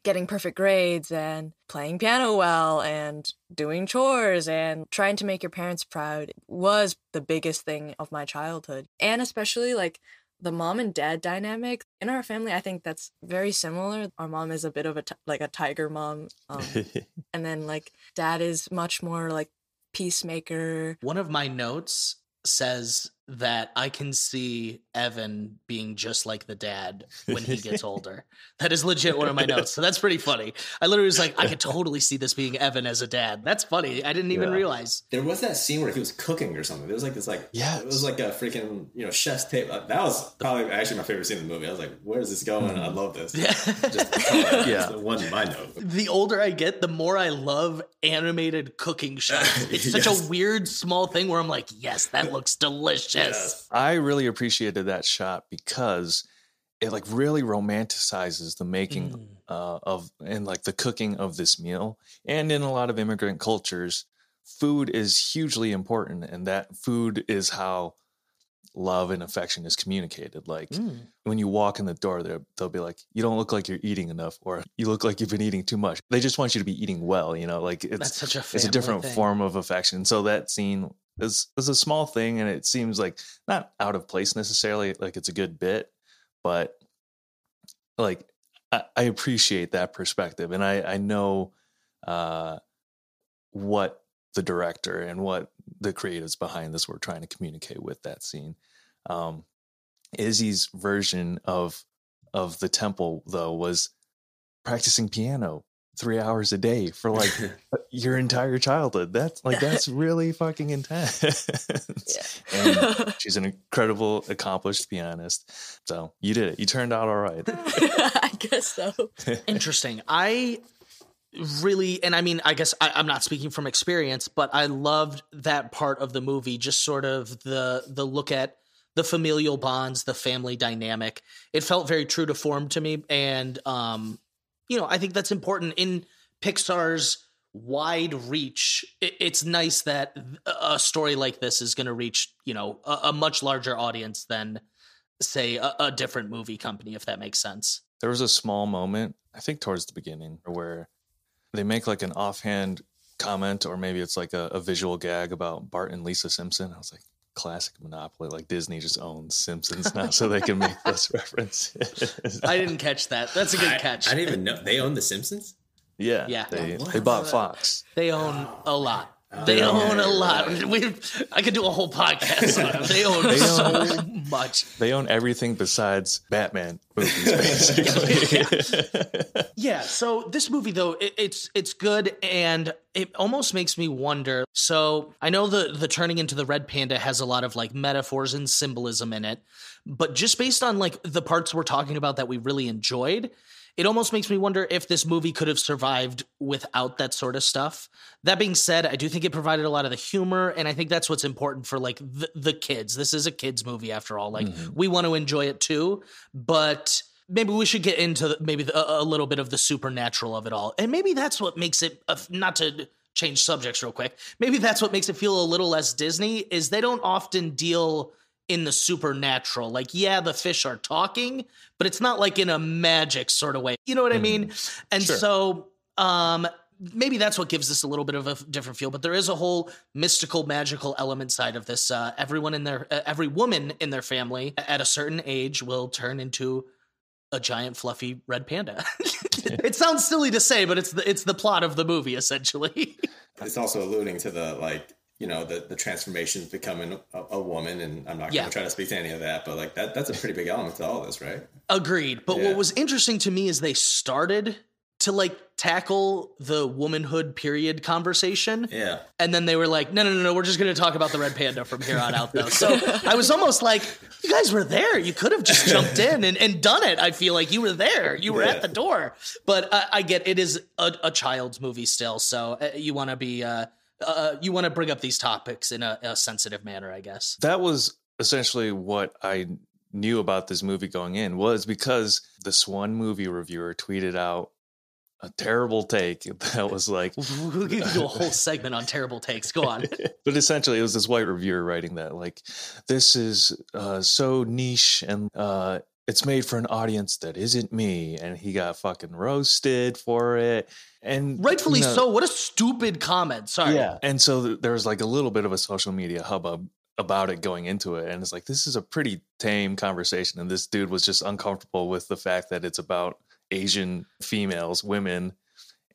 getting 0.03 0.27
perfect 0.27 0.57
grades 0.57 1.13
and 1.13 1.53
playing 1.69 1.99
piano 1.99 2.35
well 2.37 2.81
and 2.81 3.33
doing 3.55 3.87
chores 3.87 4.49
and 4.49 4.91
trying 4.91 5.17
to 5.17 5.27
make 5.27 5.43
your 5.43 5.51
parents 5.51 5.85
proud 5.85 6.33
was 6.49 6.97
the 7.13 7.21
biggest 7.21 7.63
thing 7.63 7.95
of 7.99 8.11
my 8.11 8.25
childhood. 8.25 8.87
And 8.99 9.21
especially 9.21 9.75
like 9.75 10.01
the 10.41 10.53
mom 10.53 10.81
and 10.81 10.95
dad 10.95 11.21
dynamic 11.21 11.85
in 12.01 12.09
our 12.09 12.23
family, 12.23 12.53
I 12.53 12.61
think 12.61 12.83
that's 12.83 13.11
very 13.23 13.53
similar. 13.53 14.11
Our 14.19 14.29
mom 14.29 14.51
is 14.51 14.65
a 14.65 14.71
bit 14.71 14.87
of 14.87 14.97
a 14.97 15.03
t- 15.03 15.15
like 15.27 15.41
a 15.41 15.49
tiger 15.49 15.91
mom, 15.91 16.29
um, 16.49 16.63
and 17.35 17.45
then 17.45 17.67
like 17.67 17.93
dad 18.15 18.41
is 18.41 18.71
much 18.71 19.03
more 19.03 19.31
like 19.31 19.51
peacemaker. 19.93 20.97
One 21.03 21.19
of 21.19 21.31
my 21.31 21.49
notes 21.49 22.17
says 22.45 23.11
that 23.39 23.71
I 23.77 23.89
can 23.89 24.13
see 24.13 24.83
Evan 24.95 25.59
being 25.67 25.97
just 25.97 26.27
like 26.27 26.47
the 26.47 26.55
dad 26.55 27.05
when 27.27 27.43
he 27.45 27.57
gets 27.57 27.85
older. 27.91 28.25
that 28.59 28.73
is 28.73 28.85
legit 28.85 29.17
one 29.17 29.29
of 29.29 29.35
my 29.35 29.45
notes. 29.45 29.71
So 29.71 29.81
that's 29.81 29.99
pretty 29.99 30.19
funny. 30.19 30.53
I 30.83 30.87
literally 30.87 31.07
was 31.07 31.19
like, 31.19 31.39
I 31.39 31.47
could 31.47 31.61
totally 31.61 32.01
see 32.01 32.17
this 32.17 32.35
being 32.35 32.59
Evan 32.59 32.87
as 32.87 33.03
a 33.03 33.07
dad. 33.07 33.45
That's 33.45 33.65
funny. 33.65 34.05
I 34.05 34.13
didn't 34.13 34.33
even 34.33 34.49
Yeah. 34.51 34.57
realize. 34.57 35.03
There 35.11 35.23
was 35.23 35.41
that 35.41 35.57
scene 35.57 35.81
where 35.83 35.93
he 35.93 36.01
was 36.01 36.13
cooking 36.13 36.57
or 36.57 36.65
something. 36.65 36.87
There 36.87 36.95
was 36.95 37.03
like 37.05 37.15
this 37.15 37.29
like 37.29 37.49
yeah, 37.53 37.79
it 37.79 37.87
was 37.87 38.03
like 38.03 38.19
a 38.21 38.31
freaking 38.31 38.87
you 38.95 39.05
know 39.05 39.11
chef's 39.11 39.45
tape. 39.45 39.69
Uh, 39.71 39.87
That 39.87 40.03
was 40.03 40.35
probably 40.35 40.71
actually 40.71 40.99
my 40.99 41.03
favorite 41.05 41.27
scene 41.27 41.39
in 41.39 41.49
the 41.49 41.55
movie. 41.55 41.67
I 41.67 41.71
was 41.71 41.79
like, 41.79 41.93
where 42.03 42.21
is 42.21 42.31
this 42.31 42.43
going? 42.43 42.79
I 42.79 42.89
love 42.89 43.15
this. 43.15 43.35
Yeah. 43.35 43.53
Just 43.53 44.15
Yeah. 44.35 44.67
yeah, 44.67 44.91
one 44.97 45.21
my 45.31 45.45
note. 45.45 45.75
the 45.77 46.09
older 46.09 46.41
I 46.41 46.51
get, 46.51 46.81
the 46.81 46.89
more 46.89 47.17
I 47.17 47.29
love 47.29 47.83
animated 48.03 48.77
cooking 48.77 49.17
shows. 49.19 49.47
It's 49.71 49.91
such 49.93 50.07
Yes. 50.07 50.27
a 50.27 50.29
weird 50.29 50.67
small 50.69 51.07
thing 51.07 51.29
where 51.29 51.39
I'm 51.41 51.49
like, 51.49 51.69
yes, 51.79 52.07
that 52.07 52.33
looks 52.33 52.57
delicious. 52.57 53.20
Yes. 53.29 53.67
I 53.71 53.93
really 53.95 54.27
appreciated 54.27 54.87
that 54.87 55.05
shot 55.05 55.45
because 55.51 56.27
it 56.81 56.91
like 56.93 57.05
really 57.09 57.43
romanticizes 57.43 58.57
the 58.59 58.65
making 58.65 59.11
Mm. 59.11 59.27
uh, 59.49 59.79
of 59.83 60.11
and 60.25 60.47
like 60.47 60.63
the 60.63 60.73
cooking 60.73 61.17
of 61.17 61.37
this 61.37 61.61
meal. 61.61 61.99
And 62.25 62.51
in 62.51 62.63
a 62.63 62.73
lot 62.73 62.89
of 62.91 62.99
immigrant 62.99 63.39
cultures, 63.41 64.07
food 64.45 64.89
is 64.91 65.33
hugely 65.33 65.73
important, 65.73 66.25
and 66.25 66.47
that 66.47 66.75
food 66.77 67.25
is 67.29 67.51
how 67.51 67.95
love 68.75 69.11
and 69.11 69.23
affection 69.23 69.67
is 69.67 69.75
communicated. 69.75 70.47
Like 70.47 70.71
Mm. 70.71 71.09
when 71.25 71.39
you 71.39 71.49
walk 71.49 71.81
in 71.81 71.87
the 71.87 71.95
door, 71.95 72.23
they'll 72.23 72.47
they'll 72.57 72.69
be 72.69 72.79
like, 72.79 72.99
"You 73.13 73.23
don't 73.23 73.37
look 73.37 73.53
like 73.53 73.69
you're 73.69 73.81
eating 73.83 74.09
enough," 74.11 74.39
or 74.43 74.63
"You 74.79 74.87
look 74.87 75.03
like 75.05 75.21
you've 75.21 75.31
been 75.31 75.43
eating 75.43 75.65
too 75.65 75.77
much." 75.77 76.01
They 76.09 76.21
just 76.21 76.39
want 76.39 76.55
you 76.55 76.61
to 76.61 76.65
be 76.65 76.81
eating 76.81 77.01
well. 77.05 77.37
You 77.37 77.47
know, 77.49 77.61
like 77.61 77.85
it's 77.85 77.99
That's 77.99 78.15
such 78.17 78.37
a 78.37 78.45
it's 78.57 78.65
a 78.65 78.71
different 78.71 79.03
thing. 79.03 79.15
form 79.15 79.41
of 79.41 79.57
affection. 79.57 80.05
So 80.05 80.23
that 80.23 80.51
scene 80.51 80.95
is 81.19 81.49
is 81.57 81.69
a 81.69 81.75
small 81.75 82.07
thing, 82.07 82.41
and 82.41 82.49
it 82.49 82.67
seems 82.67 82.99
like 82.99 83.19
not 83.49 83.73
out 83.81 83.95
of 83.95 84.09
place 84.09 84.37
necessarily. 84.37 84.95
Like 84.99 85.17
it's 85.17 85.29
a 85.29 85.35
good 85.35 85.59
bit, 85.59 85.91
but 86.43 86.75
like 87.99 88.27
I, 88.73 88.83
I 88.97 89.03
appreciate 89.03 89.73
that 89.73 89.93
perspective, 89.93 90.53
and 90.53 90.65
I 90.65 90.83
I 90.83 90.97
know 90.99 91.53
uh, 92.07 92.59
what 93.53 94.03
the 94.35 94.43
director 94.43 95.01
and 95.01 95.21
what 95.21 95.51
the 95.81 95.93
creatives 95.93 96.39
behind 96.39 96.73
this 96.73 96.89
were 96.89 96.99
trying 96.99 97.23
to 97.23 97.37
communicate 97.37 97.83
with 97.83 98.01
that 98.03 98.23
scene. 98.23 98.55
Um, 99.09 99.45
Izzy's 100.19 100.69
version 100.75 101.41
of 101.45 101.83
of 102.33 102.59
the 102.61 102.69
temple 102.69 103.25
though 103.27 103.53
was 103.53 103.91
practicing 104.65 105.09
piano 105.09 105.65
three 105.99 106.19
hours 106.19 106.53
a 106.53 106.59
day 106.59 106.91
for 106.91 107.11
like 107.11 107.33
your 107.91 108.17
entire 108.17 108.59
childhood. 108.59 109.13
That's 109.13 109.45
like 109.45 109.61
that's 109.61 109.89
really 109.89 110.33
fucking 110.33 110.71
intense. 110.71 111.23
and 112.53 113.15
she's 113.19 113.37
an 113.37 113.45
incredible, 113.45 114.25
accomplished 114.29 114.89
pianist. 114.91 115.51
So 115.87 116.13
you 116.21 116.35
did 116.35 116.53
it. 116.53 116.61
You 116.61 116.67
turned 116.67 116.93
out 116.93 117.09
all 117.09 117.17
right. 117.17 117.45
I 117.47 118.31
guess 118.39 118.67
so. 118.67 118.93
Interesting. 119.47 120.01
I 120.09 120.61
really, 121.63 122.03
and 122.03 122.15
I 122.15 122.21
mean, 122.21 122.41
I 122.45 122.55
guess 122.55 122.75
I, 122.81 122.93
I'm 122.95 123.07
not 123.07 123.23
speaking 123.23 123.51
from 123.51 123.67
experience, 123.67 124.29
but 124.29 124.51
I 124.53 124.67
loved 124.67 125.23
that 125.33 125.73
part 125.73 126.01
of 126.01 126.13
the 126.13 126.21
movie. 126.21 126.59
Just 126.59 126.85
sort 126.85 127.05
of 127.05 127.43
the 127.43 127.85
the 127.87 128.07
look 128.07 128.33
at 128.33 128.57
the 128.97 129.05
familial 129.05 129.57
bonds, 129.57 130.05
the 130.05 130.15
family 130.15 130.57
dynamic. 130.57 131.23
It 131.53 131.63
felt 131.63 131.89
very 131.89 132.05
true 132.05 132.27
to 132.27 132.35
form 132.35 132.69
to 132.71 132.81
me, 132.81 133.05
and 133.09 133.59
um, 133.67 134.19
you 134.71 134.79
know, 134.79 134.87
I 134.89 134.97
think 134.97 135.13
that's 135.13 135.33
important 135.33 135.75
in 135.77 136.07
Pixar's 136.41 137.27
wide 137.53 138.15
reach. 138.15 138.85
It's 139.01 139.45
nice 139.45 139.83
that 139.83 140.17
a 140.47 140.79
story 140.79 141.17
like 141.17 141.41
this 141.41 141.61
is 141.61 141.75
going 141.75 141.89
to 141.89 141.93
reach 141.93 142.33
you 142.45 142.55
know 142.55 142.79
a, 142.85 142.99
a 143.05 143.13
much 143.13 143.43
larger 143.43 143.77
audience 143.77 144.25
than 144.25 144.61
say 145.21 145.57
a, 145.57 145.75
a 145.81 145.91
different 145.91 146.31
movie 146.31 146.57
company, 146.57 146.95
if 146.95 147.05
that 147.07 147.19
makes 147.19 147.41
sense. 147.41 147.83
There 148.01 148.09
was 148.09 148.21
a 148.21 148.29
small 148.29 148.67
moment, 148.67 149.17
I 149.35 149.41
think 149.41 149.61
towards 149.61 149.87
the 149.87 149.93
beginning, 149.93 150.39
where 150.47 150.89
they 151.53 151.65
make 151.65 151.89
like 151.89 152.03
an 152.03 152.13
offhand 152.13 152.81
comment, 153.19 153.67
or 153.67 153.77
maybe 153.77 153.99
it's 154.01 154.17
like 154.17 154.33
a, 154.33 154.47
a 154.53 154.61
visual 154.61 154.97
gag 154.97 155.33
about 155.33 155.69
Bart 155.69 155.93
and 155.93 156.05
Lisa 156.05 156.31
Simpson. 156.31 156.73
I 156.73 156.79
was 156.79 156.93
like, 156.93 157.03
classic 157.35 157.75
Monopoly. 157.81 158.29
Like 158.31 158.49
Disney 158.49 158.81
just 158.81 159.01
owns 159.01 159.37
Simpsons 159.37 159.95
now, 159.95 160.11
so 160.11 160.29
they 160.29 160.41
can 160.41 160.59
make 160.59 160.77
those 160.85 161.11
references. 161.15 162.41
I 162.43 162.59
didn't 162.59 162.79
catch 162.79 163.09
that. 163.09 163.33
That's 163.35 163.55
a 163.55 163.57
good 163.59 163.69
I, 163.69 163.79
catch. 163.79 164.09
I 164.09 164.15
didn't 164.15 164.29
even 164.29 164.45
know 164.45 164.63
they 164.63 164.81
own 164.81 164.95
The 164.95 165.03
Simpsons. 165.03 165.55
yeah, 165.99 166.27
Yeah. 166.29 166.47
They, 166.51 166.77
What? 166.77 166.93
they 166.93 167.01
bought 167.01 167.27
Fox. 167.27 167.85
They 167.95 168.11
own 168.13 168.47
a 168.67 168.77
lot. 168.77 169.17
They 169.47 169.63
oh, 169.63 169.79
yeah, 169.79 169.91
own 169.91 169.99
yeah, 169.99 170.07
a 170.07 170.09
lot. 170.09 170.47
right. 170.49 170.65
We, 170.67 170.93
I 171.31 171.41
could 171.41 171.55
do 171.55 171.65
a 171.65 171.71
whole 171.71 171.89
podcast 171.89 172.65
on 172.65 172.73
them. 172.73 172.83
They 172.89 173.05
own 173.05 173.23
They 173.23 173.39
so 173.39 174.03
much. 174.29 174.65
They 174.79 174.93
own 174.93 175.07
everything 175.07 175.55
besides 175.55 176.23
Batman 176.31 176.81
movies, 176.97 177.25
basically. 177.25 179.45
Yeah. 179.57 179.83
So 179.83 180.29
this 180.33 180.51
movie, 180.51 180.73
though, 180.73 180.93
it, 180.93 181.15
it's 181.19 181.51
it's 181.55 181.75
good, 181.75 182.17
and 182.23 182.73
it 182.95 183.15
almost 183.15 183.55
makes 183.55 183.79
me 183.79 183.89
wonder. 183.89 184.45
So 184.53 185.15
I 185.21 185.31
know 185.31 185.47
the 185.47 185.75
the 185.77 185.87
turning 185.87 186.19
into 186.19 186.35
the 186.35 186.47
red 186.47 186.67
panda 186.67 186.99
has 186.99 187.21
a 187.21 187.27
lot 187.27 187.45
of 187.45 187.55
like 187.55 187.75
metaphors 187.75 188.35
and 188.35 188.49
symbolism 188.49 189.13
in 189.13 189.25
it, 189.25 189.43
but 189.87 190.15
just 190.15 190.39
based 190.39 190.63
on 190.63 190.79
like 190.79 191.01
the 191.03 191.23
parts 191.23 191.55
we're 191.55 191.63
talking 191.63 191.97
about 191.97 192.17
that 192.17 192.27
we 192.27 192.39
really 192.39 192.69
enjoyed. 192.69 193.31
It 193.81 193.87
almost 193.87 194.13
makes 194.13 194.29
me 194.29 194.37
wonder 194.37 194.67
if 194.69 194.89
this 194.89 195.07
movie 195.07 195.33
could 195.33 195.49
have 195.49 195.59
survived 195.59 196.25
without 196.39 196.99
that 196.99 197.15
sort 197.15 197.35
of 197.35 197.43
stuff. 197.43 197.89
That 198.25 198.39
being 198.39 198.55
said, 198.55 198.85
I 198.85 198.95
do 198.97 199.09
think 199.09 199.25
it 199.25 199.33
provided 199.33 199.65
a 199.65 199.71
lot 199.71 199.87
of 199.87 199.91
the 199.91 199.97
humor, 199.97 200.51
and 200.51 200.69
I 200.69 200.75
think 200.75 200.91
that's 200.91 201.09
what's 201.09 201.25
important 201.25 201.67
for 201.67 201.79
like 201.79 201.97
the, 201.97 202.31
the 202.35 202.53
kids. 202.53 202.95
This 202.95 203.15
is 203.15 203.27
a 203.27 203.31
kids 203.31 203.65
movie 203.65 203.91
after 203.91 204.19
all. 204.19 204.31
Like 204.33 204.49
we 204.75 204.87
want 204.87 205.07
to 205.07 205.15
enjoy 205.15 205.47
it 205.47 205.61
too, 205.61 206.03
but 206.35 207.03
maybe 207.27 207.55
we 207.55 207.65
should 207.65 207.83
get 207.83 207.99
into 207.99 208.29
the, 208.29 208.37
maybe 208.39 208.65
the, 208.65 208.77
a, 208.77 209.01
a 209.01 209.03
little 209.03 209.27
bit 209.27 209.39
of 209.39 209.49
the 209.49 209.57
supernatural 209.57 210.37
of 210.37 210.47
it 210.47 210.53
all, 210.53 210.75
and 210.79 210.93
maybe 210.93 211.15
that's 211.15 211.41
what 211.41 211.57
makes 211.57 211.83
it. 211.83 212.03
Uh, 212.07 212.17
not 212.29 212.57
to 212.57 212.87
change 213.15 213.43
subjects 213.43 213.83
real 213.83 213.93
quick, 213.93 214.19
maybe 214.41 214.59
that's 214.59 214.83
what 214.83 214.93
makes 214.93 215.09
it 215.09 215.17
feel 215.17 215.43
a 215.43 215.47
little 215.47 215.71
less 215.71 215.95
Disney. 215.95 216.41
Is 216.41 216.69
they 216.69 216.83
don't 216.83 217.01
often 217.03 217.53
deal 217.53 218.13
in 218.51 218.65
the 218.65 218.73
supernatural. 218.73 219.71
Like, 219.71 219.89
yeah, 219.93 220.21
the 220.21 220.35
fish 220.35 220.67
are 220.67 220.77
talking, 220.77 221.45
but 221.79 221.87
it's 221.87 222.01
not 222.01 222.19
like 222.19 222.39
in 222.39 222.51
a 222.51 222.59
magic 222.59 223.31
sort 223.31 223.55
of 223.57 223.63
way. 223.63 223.77
You 223.87 223.95
know 223.95 224.03
what 224.03 224.13
I 224.13 224.19
mean? 224.19 224.53
And 224.91 225.03
Sure. 225.03 225.17
so, 225.17 225.69
um, 225.97 226.49
maybe 226.95 227.17
that's 227.19 227.39
what 227.39 227.49
gives 227.49 227.69
this 227.69 227.83
a 227.83 227.87
little 227.87 228.05
bit 228.05 228.15
of 228.17 228.27
a 228.27 228.35
different 228.51 228.77
feel. 228.79 228.91
But 228.91 229.03
there 229.03 229.13
is 229.13 229.29
a 229.29 229.35
whole 229.37 229.71
mystical, 229.95 230.47
magical 230.47 230.95
element 230.99 231.31
side 231.31 231.55
of 231.55 231.67
this. 231.67 231.91
Uh, 231.91 232.13
everyone 232.19 232.55
in 232.55 232.65
their, 232.65 232.87
uh, 232.91 233.01
every 233.07 233.29
woman 233.29 233.73
in 233.81 233.91
their 233.91 234.03
family 234.03 234.55
at 234.59 234.81
a 234.81 234.85
certain 234.85 235.23
age 235.25 235.63
will 235.63 235.89
turn 235.89 236.19
into 236.19 236.65
a 237.33 237.39
giant 237.39 237.77
fluffy 237.77 238.21
red 238.27 238.47
panda. 238.47 238.85
it 239.45 239.77
sounds 239.77 240.05
silly 240.07 240.31
to 240.33 240.41
say, 240.41 240.65
but 240.65 240.79
it's 240.79 240.91
the 240.91 241.09
it's 241.09 241.23
the 241.23 241.35
plot 241.35 241.63
of 241.63 241.77
the 241.77 241.85
movie 241.85 242.17
essentially. 242.17 242.97
It's 243.43 243.57
also 243.57 243.83
alluding 243.83 244.19
to 244.19 244.31
the 244.31 244.55
like 244.57 244.93
you 245.21 245.29
know 245.29 245.45
the 245.45 245.65
the 245.69 245.77
transformations 245.77 246.47
becoming 246.49 246.99
a, 247.15 247.23
a 247.31 247.41
woman, 247.41 247.81
and 247.81 248.09
I'm 248.09 248.19
not 248.19 248.33
Yeah. 248.33 248.41
going 248.43 248.51
to 248.51 248.55
try 248.59 248.65
to 248.65 248.71
speak 248.71 248.89
to 248.89 248.97
any 248.99 249.11
of 249.11 249.21
that, 249.21 249.45
but 249.45 249.57
like 249.57 249.75
that 249.77 249.95
that's 249.95 250.11
a 250.11 250.15
pretty 250.15 250.35
big 250.35 250.49
element 250.49 250.75
to 250.77 250.85
all 250.87 251.03
this, 251.03 251.21
right? 251.21 251.47
Agreed. 251.69 252.27
But 252.27 252.39
Yeah. 252.39 252.49
what 252.49 252.57
was 252.57 252.73
interesting 252.73 253.19
to 253.21 253.31
me 253.31 253.47
is 253.49 253.61
they 253.61 253.75
started 253.75 254.57
to 255.01 255.13
like 255.13 255.39
tackle 255.57 256.33
the 256.41 256.67
womanhood 256.67 257.35
period 257.37 257.83
conversation. 257.83 258.69
Yeah. 258.71 258.99
And 259.19 259.33
then 259.33 259.47
they 259.47 259.57
were 259.57 259.67
like, 259.67 259.93
no, 259.95 260.03
no, 260.03 260.13
no, 260.13 260.23
no, 260.23 260.35
we're 260.35 260.43
just 260.43 260.59
going 260.59 260.75
to 260.75 260.79
talk 260.79 260.95
about 260.95 261.11
the 261.11 261.19
red 261.19 261.35
panda 261.37 261.65
from 261.65 261.81
here 261.83 261.99
on 261.99 262.15
out, 262.15 262.33
though. 262.33 262.49
So 262.51 262.79
I 263.07 263.15
was 263.15 263.31
almost 263.31 263.63
like, 263.63 263.83
you 264.23 264.29
guys 264.31 264.53
were 264.53 264.65
there. 264.65 264.99
You 264.99 265.13
could 265.15 265.33
have 265.33 265.43
just 265.43 265.67
jumped 265.67 265.99
in 266.09 266.25
and, 266.25 266.37
and 266.37 266.63
done 266.63 266.83
it. 266.85 266.99
I 266.99 267.13
feel 267.13 267.33
like 267.35 267.51
you 267.53 267.63
were 267.63 267.73
there. 267.73 268.15
You 268.15 268.33
were 268.35 268.43
Yeah. 268.43 268.51
at 268.51 268.63
the 268.63 268.69
door. 268.69 269.15
But 269.47 269.73
I, 269.73 269.85
I 269.93 270.03
get 270.03 270.29
it 270.29 270.39
is 270.39 270.61
a, 270.79 270.93
a 271.05 271.11
child's 271.11 271.61
movie 271.63 271.87
still. 271.87 272.19
So 272.19 272.59
uh, 272.61 272.71
you 272.75 272.93
want 272.95 273.09
to 273.11 273.17
be 273.17 273.43
uh, 273.43 273.67
uh, 274.07 274.37
you 274.41 274.53
want 274.53 274.65
to 274.65 274.71
bring 274.71 274.91
up 274.91 275.01
these 275.01 275.19
topics 275.19 275.73
in 275.73 275.83
a, 275.83 275.99
a 276.03 276.17
sensitive 276.17 276.65
manner, 276.65 276.93
I 276.93 277.01
guess. 277.01 277.37
that 277.41 277.61
was 277.61 277.99
essentially 278.19 278.71
what 278.73 279.15
I 279.23 279.47
knew 279.93 280.21
about 280.21 280.47
this 280.47 280.63
movie 280.63 280.89
going 280.89 281.17
in 281.17 281.37
was 281.37 281.67
because 281.67 282.21
this 282.45 282.69
one 282.69 282.95
movie 282.95 283.29
reviewer 283.29 283.75
tweeted 283.75 284.15
out 284.15 284.51
a 285.23 285.31
terrible 285.37 285.83
take 285.83 286.23
that 286.55 286.71
was 286.71 286.89
like 286.89 287.15
We 287.17 287.69
could 287.69 287.93
do 287.93 288.05
a 288.05 288.09
whole 288.09 288.31
segment 288.31 288.75
on 288.75 288.87
terrible 288.87 289.21
takes. 289.21 289.53
Go 289.53 289.65
on. 289.65 289.85
but 290.25 290.37
essentially 290.37 290.79
it 290.79 290.83
was 290.83 290.95
this 290.95 291.09
white 291.09 291.27
reviewer 291.27 291.63
writing 291.63 291.97
that 291.97 292.15
like 292.15 292.41
this 292.89 293.17
is 293.17 293.61
uh, 293.75 294.01
so 294.01 294.45
niche 294.45 295.05
and 295.07 295.31
uh, 295.35 295.81
it's 296.11 296.27
made 296.27 296.45
for 296.45 296.59
an 296.59 296.67
audience 296.67 297.17
that 297.19 297.37
isn't 297.37 297.73
me 297.73 298.17
and 298.17 298.37
he 298.37 298.53
got 298.53 298.77
fucking 298.77 299.13
roasted 299.13 299.97
for 299.97 300.37
it 300.37 300.69
and 301.03 301.43
Rightfully 301.43 301.79
you 301.79 301.87
know, 301.87 301.95
so. 301.95 302.11
What 302.11 302.25
a 302.25 302.29
stupid 302.29 303.01
comment. 303.01 303.49
Sorry. 303.49 303.77
yeah 303.77 303.99
and 304.03 304.21
so 304.21 304.45
th- 304.45 304.61
there 304.61 304.73
was 304.73 304.85
like 304.85 305.01
a 305.01 305.07
little 305.07 305.31
bit 305.31 305.45
of 305.45 305.53
a 305.53 305.59
social 305.59 305.93
media 305.93 306.23
hubbub 306.23 306.69
about 306.99 307.31
it 307.31 307.41
going 307.41 307.65
into 307.65 307.95
it 307.95 308.11
and 308.11 308.21
it's 308.23 308.33
like 308.33 308.45
this 308.45 308.67
is 308.67 308.75
a 308.77 308.83
pretty 308.83 309.23
tame 309.39 309.77
conversation 309.77 310.41
and 310.41 310.51
this 310.51 310.67
dude 310.67 310.91
was 310.91 311.03
just 311.03 311.23
uncomfortable 311.23 311.89
with 311.89 312.09
the 312.09 312.17
fact 312.17 312.51
that 312.51 312.65
it's 312.65 312.79
about 312.79 313.19
asian 313.53 314.05
females 314.21 314.85
women 314.85 315.33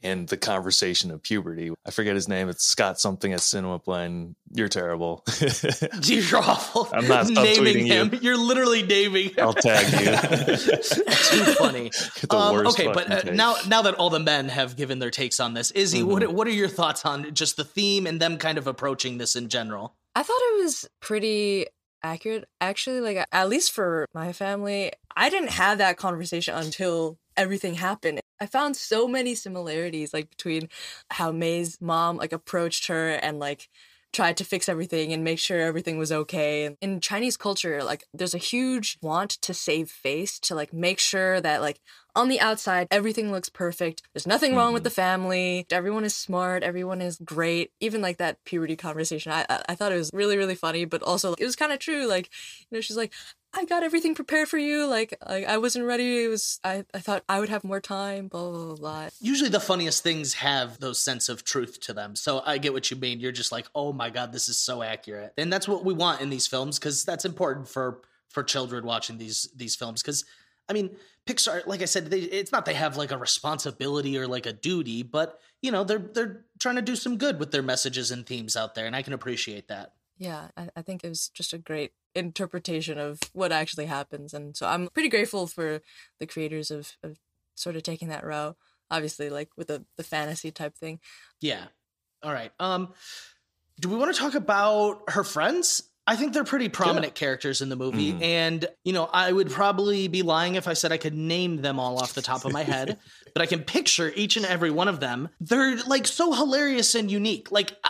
and 0.05 0.27
the 0.29 0.37
conversation 0.37 1.11
of 1.11 1.21
puberty 1.21 1.71
i 1.85 1.91
forget 1.91 2.15
his 2.15 2.27
name 2.27 2.47
it's 2.49 2.65
scott 2.65 2.99
something 2.99 3.33
at 3.33 3.41
cinema 3.41 3.79
blend 3.79 4.35
you're 4.53 4.69
terrible 4.69 5.23
You're 6.03 6.37
awful. 6.39 6.87
I'm 6.93 7.07
not 7.07 7.27
naming 7.27 7.55
subtweeting 7.75 7.87
you. 7.87 7.93
him. 7.93 8.19
You're 8.21 8.37
literally 8.37 8.83
naming 8.83 9.29
him. 9.29 9.35
i'll 9.39 9.53
tag 9.53 9.85
you 9.91 10.55
Too 10.57 11.43
funny. 11.55 11.91
The 12.29 12.35
Um, 12.35 12.53
worst 12.53 12.79
okay, 12.79 12.91
but 12.93 13.11
uh, 13.29 13.31
now 13.33 13.55
now 13.67 13.81
that 13.81 13.95
all 13.95 14.09
the 14.09 14.19
men 14.19 14.49
have 14.49 14.75
given 14.75 14.99
their 14.99 15.11
takes 15.11 15.39
on 15.39 15.53
this, 15.53 15.71
Izzy, 15.71 15.99
Mm-hmm. 16.01 16.09
what 16.11 16.33
what 16.33 16.47
are 16.47 16.51
your 16.51 16.67
thoughts 16.69 17.05
on 17.05 17.33
just 17.33 17.57
the 17.57 17.63
theme 17.65 18.07
and 18.07 18.21
them 18.21 18.37
kind 18.37 18.57
of 18.57 18.67
approaching 18.67 19.17
this 19.17 19.35
in 19.35 19.49
general? 19.49 19.95
I 20.15 20.23
thought 20.23 20.39
it 20.39 20.63
was 20.63 20.87
pretty 21.01 21.67
accurate. 22.03 22.47
Actually, 22.61 23.01
like 23.01 23.27
at 23.31 23.49
least 23.49 23.71
for 23.71 24.05
my 24.13 24.31
family, 24.33 24.91
I 25.15 25.29
didn't 25.29 25.51
have 25.51 25.79
that 25.79 25.97
conversation 25.97 26.55
until 26.55 27.17
everything 27.37 27.75
happened. 27.75 28.21
I 28.39 28.45
found 28.45 28.75
so 28.75 29.07
many 29.07 29.35
similarities 29.35 30.13
like 30.13 30.29
between 30.29 30.69
how 31.11 31.31
May's 31.31 31.79
mom 31.81 32.17
like 32.17 32.33
approached 32.33 32.87
her 32.87 33.09
and 33.11 33.39
like 33.39 33.69
tried 34.15 34.37
to 34.37 34.45
fix 34.45 34.69
everything 34.69 35.11
and 35.11 35.23
make 35.23 35.37
sure 35.37 35.59
everything 35.59 35.97
was 35.97 36.11
okay. 36.11 36.75
In 36.81 37.01
Chinese 37.01 37.35
culture, 37.35 37.83
like 37.83 38.05
there's 38.13 38.33
a 38.33 38.39
huge 38.39 38.97
want 39.01 39.31
to 39.31 39.53
save 39.53 39.89
face 39.89 40.39
to 40.39 40.55
like 40.55 40.71
make 40.73 40.99
sure 40.99 41.41
that 41.41 41.61
like 41.61 41.81
on 42.15 42.29
the 42.29 42.39
outside 42.39 42.87
everything 42.89 43.31
looks 43.31 43.49
perfect. 43.49 44.03
There's 44.13 44.25
nothing 44.25 44.55
wrong 44.55 44.73
with 44.73 44.83
the 44.83 44.89
mm-hmm. 44.89 44.95
family. 44.95 45.65
Everyone 45.69 46.05
is 46.05 46.15
smart. 46.15 46.63
Everyone 46.63 47.01
is 47.01 47.19
great. 47.23 47.71
Even 47.81 48.01
like 48.01 48.17
that 48.17 48.43
puberty 48.45 48.77
conversation, 48.77 49.33
I 49.33 49.45
I, 49.49 49.63
I 49.69 49.75
thought 49.75 49.91
it 49.91 49.97
was 49.97 50.11
really 50.13 50.37
really 50.37 50.55
funny, 50.55 50.85
but 50.85 51.03
also 51.03 51.31
like, 51.31 51.41
it 51.41 51.45
was 51.45 51.57
kind 51.57 51.73
of 51.73 51.79
true. 51.79 52.07
Like 52.07 52.29
you 52.69 52.77
know, 52.77 52.81
she's 52.81 52.97
like. 52.97 53.13
I 53.57 53.63
got 53.65 53.83
everything 53.83 54.15
prepared 54.15 54.49
for 54.49 54.57
you. 54.57 54.85
Like, 54.85 55.17
like 55.27 55.45
I 55.45 55.57
wasn't 55.57 55.85
ready. 55.85 56.25
It 56.25 56.27
was 56.27 56.59
I, 56.63 56.83
I 56.93 56.99
thought 56.99 57.23
I 57.29 57.39
would 57.39 57.49
have 57.49 57.63
more 57.63 57.79
time. 57.79 58.27
Blah 58.27 58.51
blah 58.51 58.65
blah. 58.65 58.75
blah. 58.75 59.09
Usually, 59.21 59.49
the 59.49 59.59
funniest 59.59 60.03
things 60.03 60.33
have 60.35 60.79
those 60.79 60.99
sense 60.99 61.29
of 61.29 61.43
truth 61.43 61.79
to 61.81 61.93
them. 61.93 62.15
So 62.15 62.41
I 62.45 62.57
get 62.57 62.73
what 62.73 62.91
you 62.91 62.97
mean. 62.97 63.19
You're 63.19 63.31
just 63.31 63.51
like, 63.51 63.67
oh 63.73 63.93
my 63.93 64.09
god, 64.09 64.33
this 64.33 64.49
is 64.49 64.57
so 64.57 64.83
accurate, 64.83 65.33
and 65.37 65.51
that's 65.51 65.67
what 65.67 65.85
we 65.85 65.93
want 65.93 66.21
in 66.21 66.29
these 66.29 66.47
films 66.47 66.77
because 66.77 67.03
that's 67.03 67.25
important 67.25 67.67
for 67.69 68.01
for 68.29 68.43
children 68.43 68.85
watching 68.85 69.17
these 69.17 69.49
these 69.55 69.75
films. 69.75 70.01
Because 70.01 70.25
I 70.67 70.73
mean, 70.73 70.95
Pixar, 71.25 71.65
like 71.65 71.81
I 71.81 71.85
said, 71.85 72.09
they, 72.11 72.19
it's 72.19 72.51
not 72.51 72.65
they 72.65 72.73
have 72.73 72.97
like 72.97 73.11
a 73.11 73.17
responsibility 73.17 74.17
or 74.17 74.27
like 74.27 74.45
a 74.45 74.53
duty, 74.53 75.03
but 75.03 75.39
you 75.61 75.71
know, 75.71 75.83
they're 75.83 75.99
they're 75.99 76.45
trying 76.59 76.75
to 76.75 76.81
do 76.81 76.95
some 76.95 77.17
good 77.17 77.39
with 77.39 77.51
their 77.51 77.63
messages 77.63 78.11
and 78.11 78.25
themes 78.25 78.55
out 78.57 78.75
there, 78.75 78.85
and 78.85 78.95
I 78.95 79.01
can 79.01 79.13
appreciate 79.13 79.69
that. 79.69 79.93
yeah, 80.17 80.49
I, 80.57 80.69
I 80.75 80.81
think 80.81 81.03
it 81.03 81.09
was 81.09 81.29
just 81.29 81.53
a 81.53 81.57
great 81.57 81.93
interpretation 82.15 82.97
of 82.97 83.19
what 83.33 83.51
actually 83.51 83.85
happens. 83.85 84.33
And 84.33 84.55
so 84.55 84.67
I'm 84.67 84.87
pretty 84.89 85.09
grateful 85.09 85.47
for 85.47 85.81
the 86.19 86.25
creators 86.25 86.71
of, 86.71 86.93
of 87.03 87.17
sort 87.55 87.75
of 87.75 87.83
taking 87.83 88.07
that 88.09 88.25
route. 88.25 88.55
Obviously, 88.91 89.29
like 89.29 89.49
with 89.57 89.67
the, 89.67 89.83
the 89.97 90.03
fantasy 90.03 90.51
type 90.51 90.75
thing. 90.77 90.99
Yeah. 91.41 91.65
All 92.23 92.31
right. 92.31 92.51
Um, 92.59 92.93
do 93.79 93.89
we 93.89 93.95
want 93.97 94.13
to 94.13 94.19
talk 94.19 94.35
about 94.35 95.01
her 95.09 95.23
friends? 95.23 95.81
I 96.07 96.15
think 96.15 96.33
they're 96.33 96.43
pretty 96.43 96.69
prominent 96.69 97.15
characters 97.15 97.61
in 97.63 97.69
the 97.69 97.75
movie, 97.75 98.13
Mhm. 98.13 98.21
and 98.21 98.65
you 98.83 98.93
know, 98.93 99.09
I 99.11 99.31
would 99.31 99.49
probably 99.49 100.07
be 100.07 100.21
lying 100.21 100.53
if 100.53 100.67
I 100.67 100.73
said 100.73 100.91
I 100.91 100.97
could 100.97 101.15
name 101.15 101.63
them 101.63 101.79
all 101.79 101.97
off 101.97 102.13
the 102.13 102.21
top 102.21 102.45
of 102.45 102.51
my 102.53 102.61
head, 102.61 102.99
but 103.33 103.41
I 103.41 103.47
can 103.47 103.63
picture 103.63 104.13
each 104.15 104.37
and 104.37 104.45
every 104.45 104.69
one 104.69 104.87
of 104.87 104.99
them. 104.99 105.29
They're 105.41 105.77
like 105.87 106.05
so 106.05 106.31
hilarious 106.31 106.93
and 106.93 107.09
unique. 107.11 107.51
Like 107.51 107.71
uh, 107.83 107.89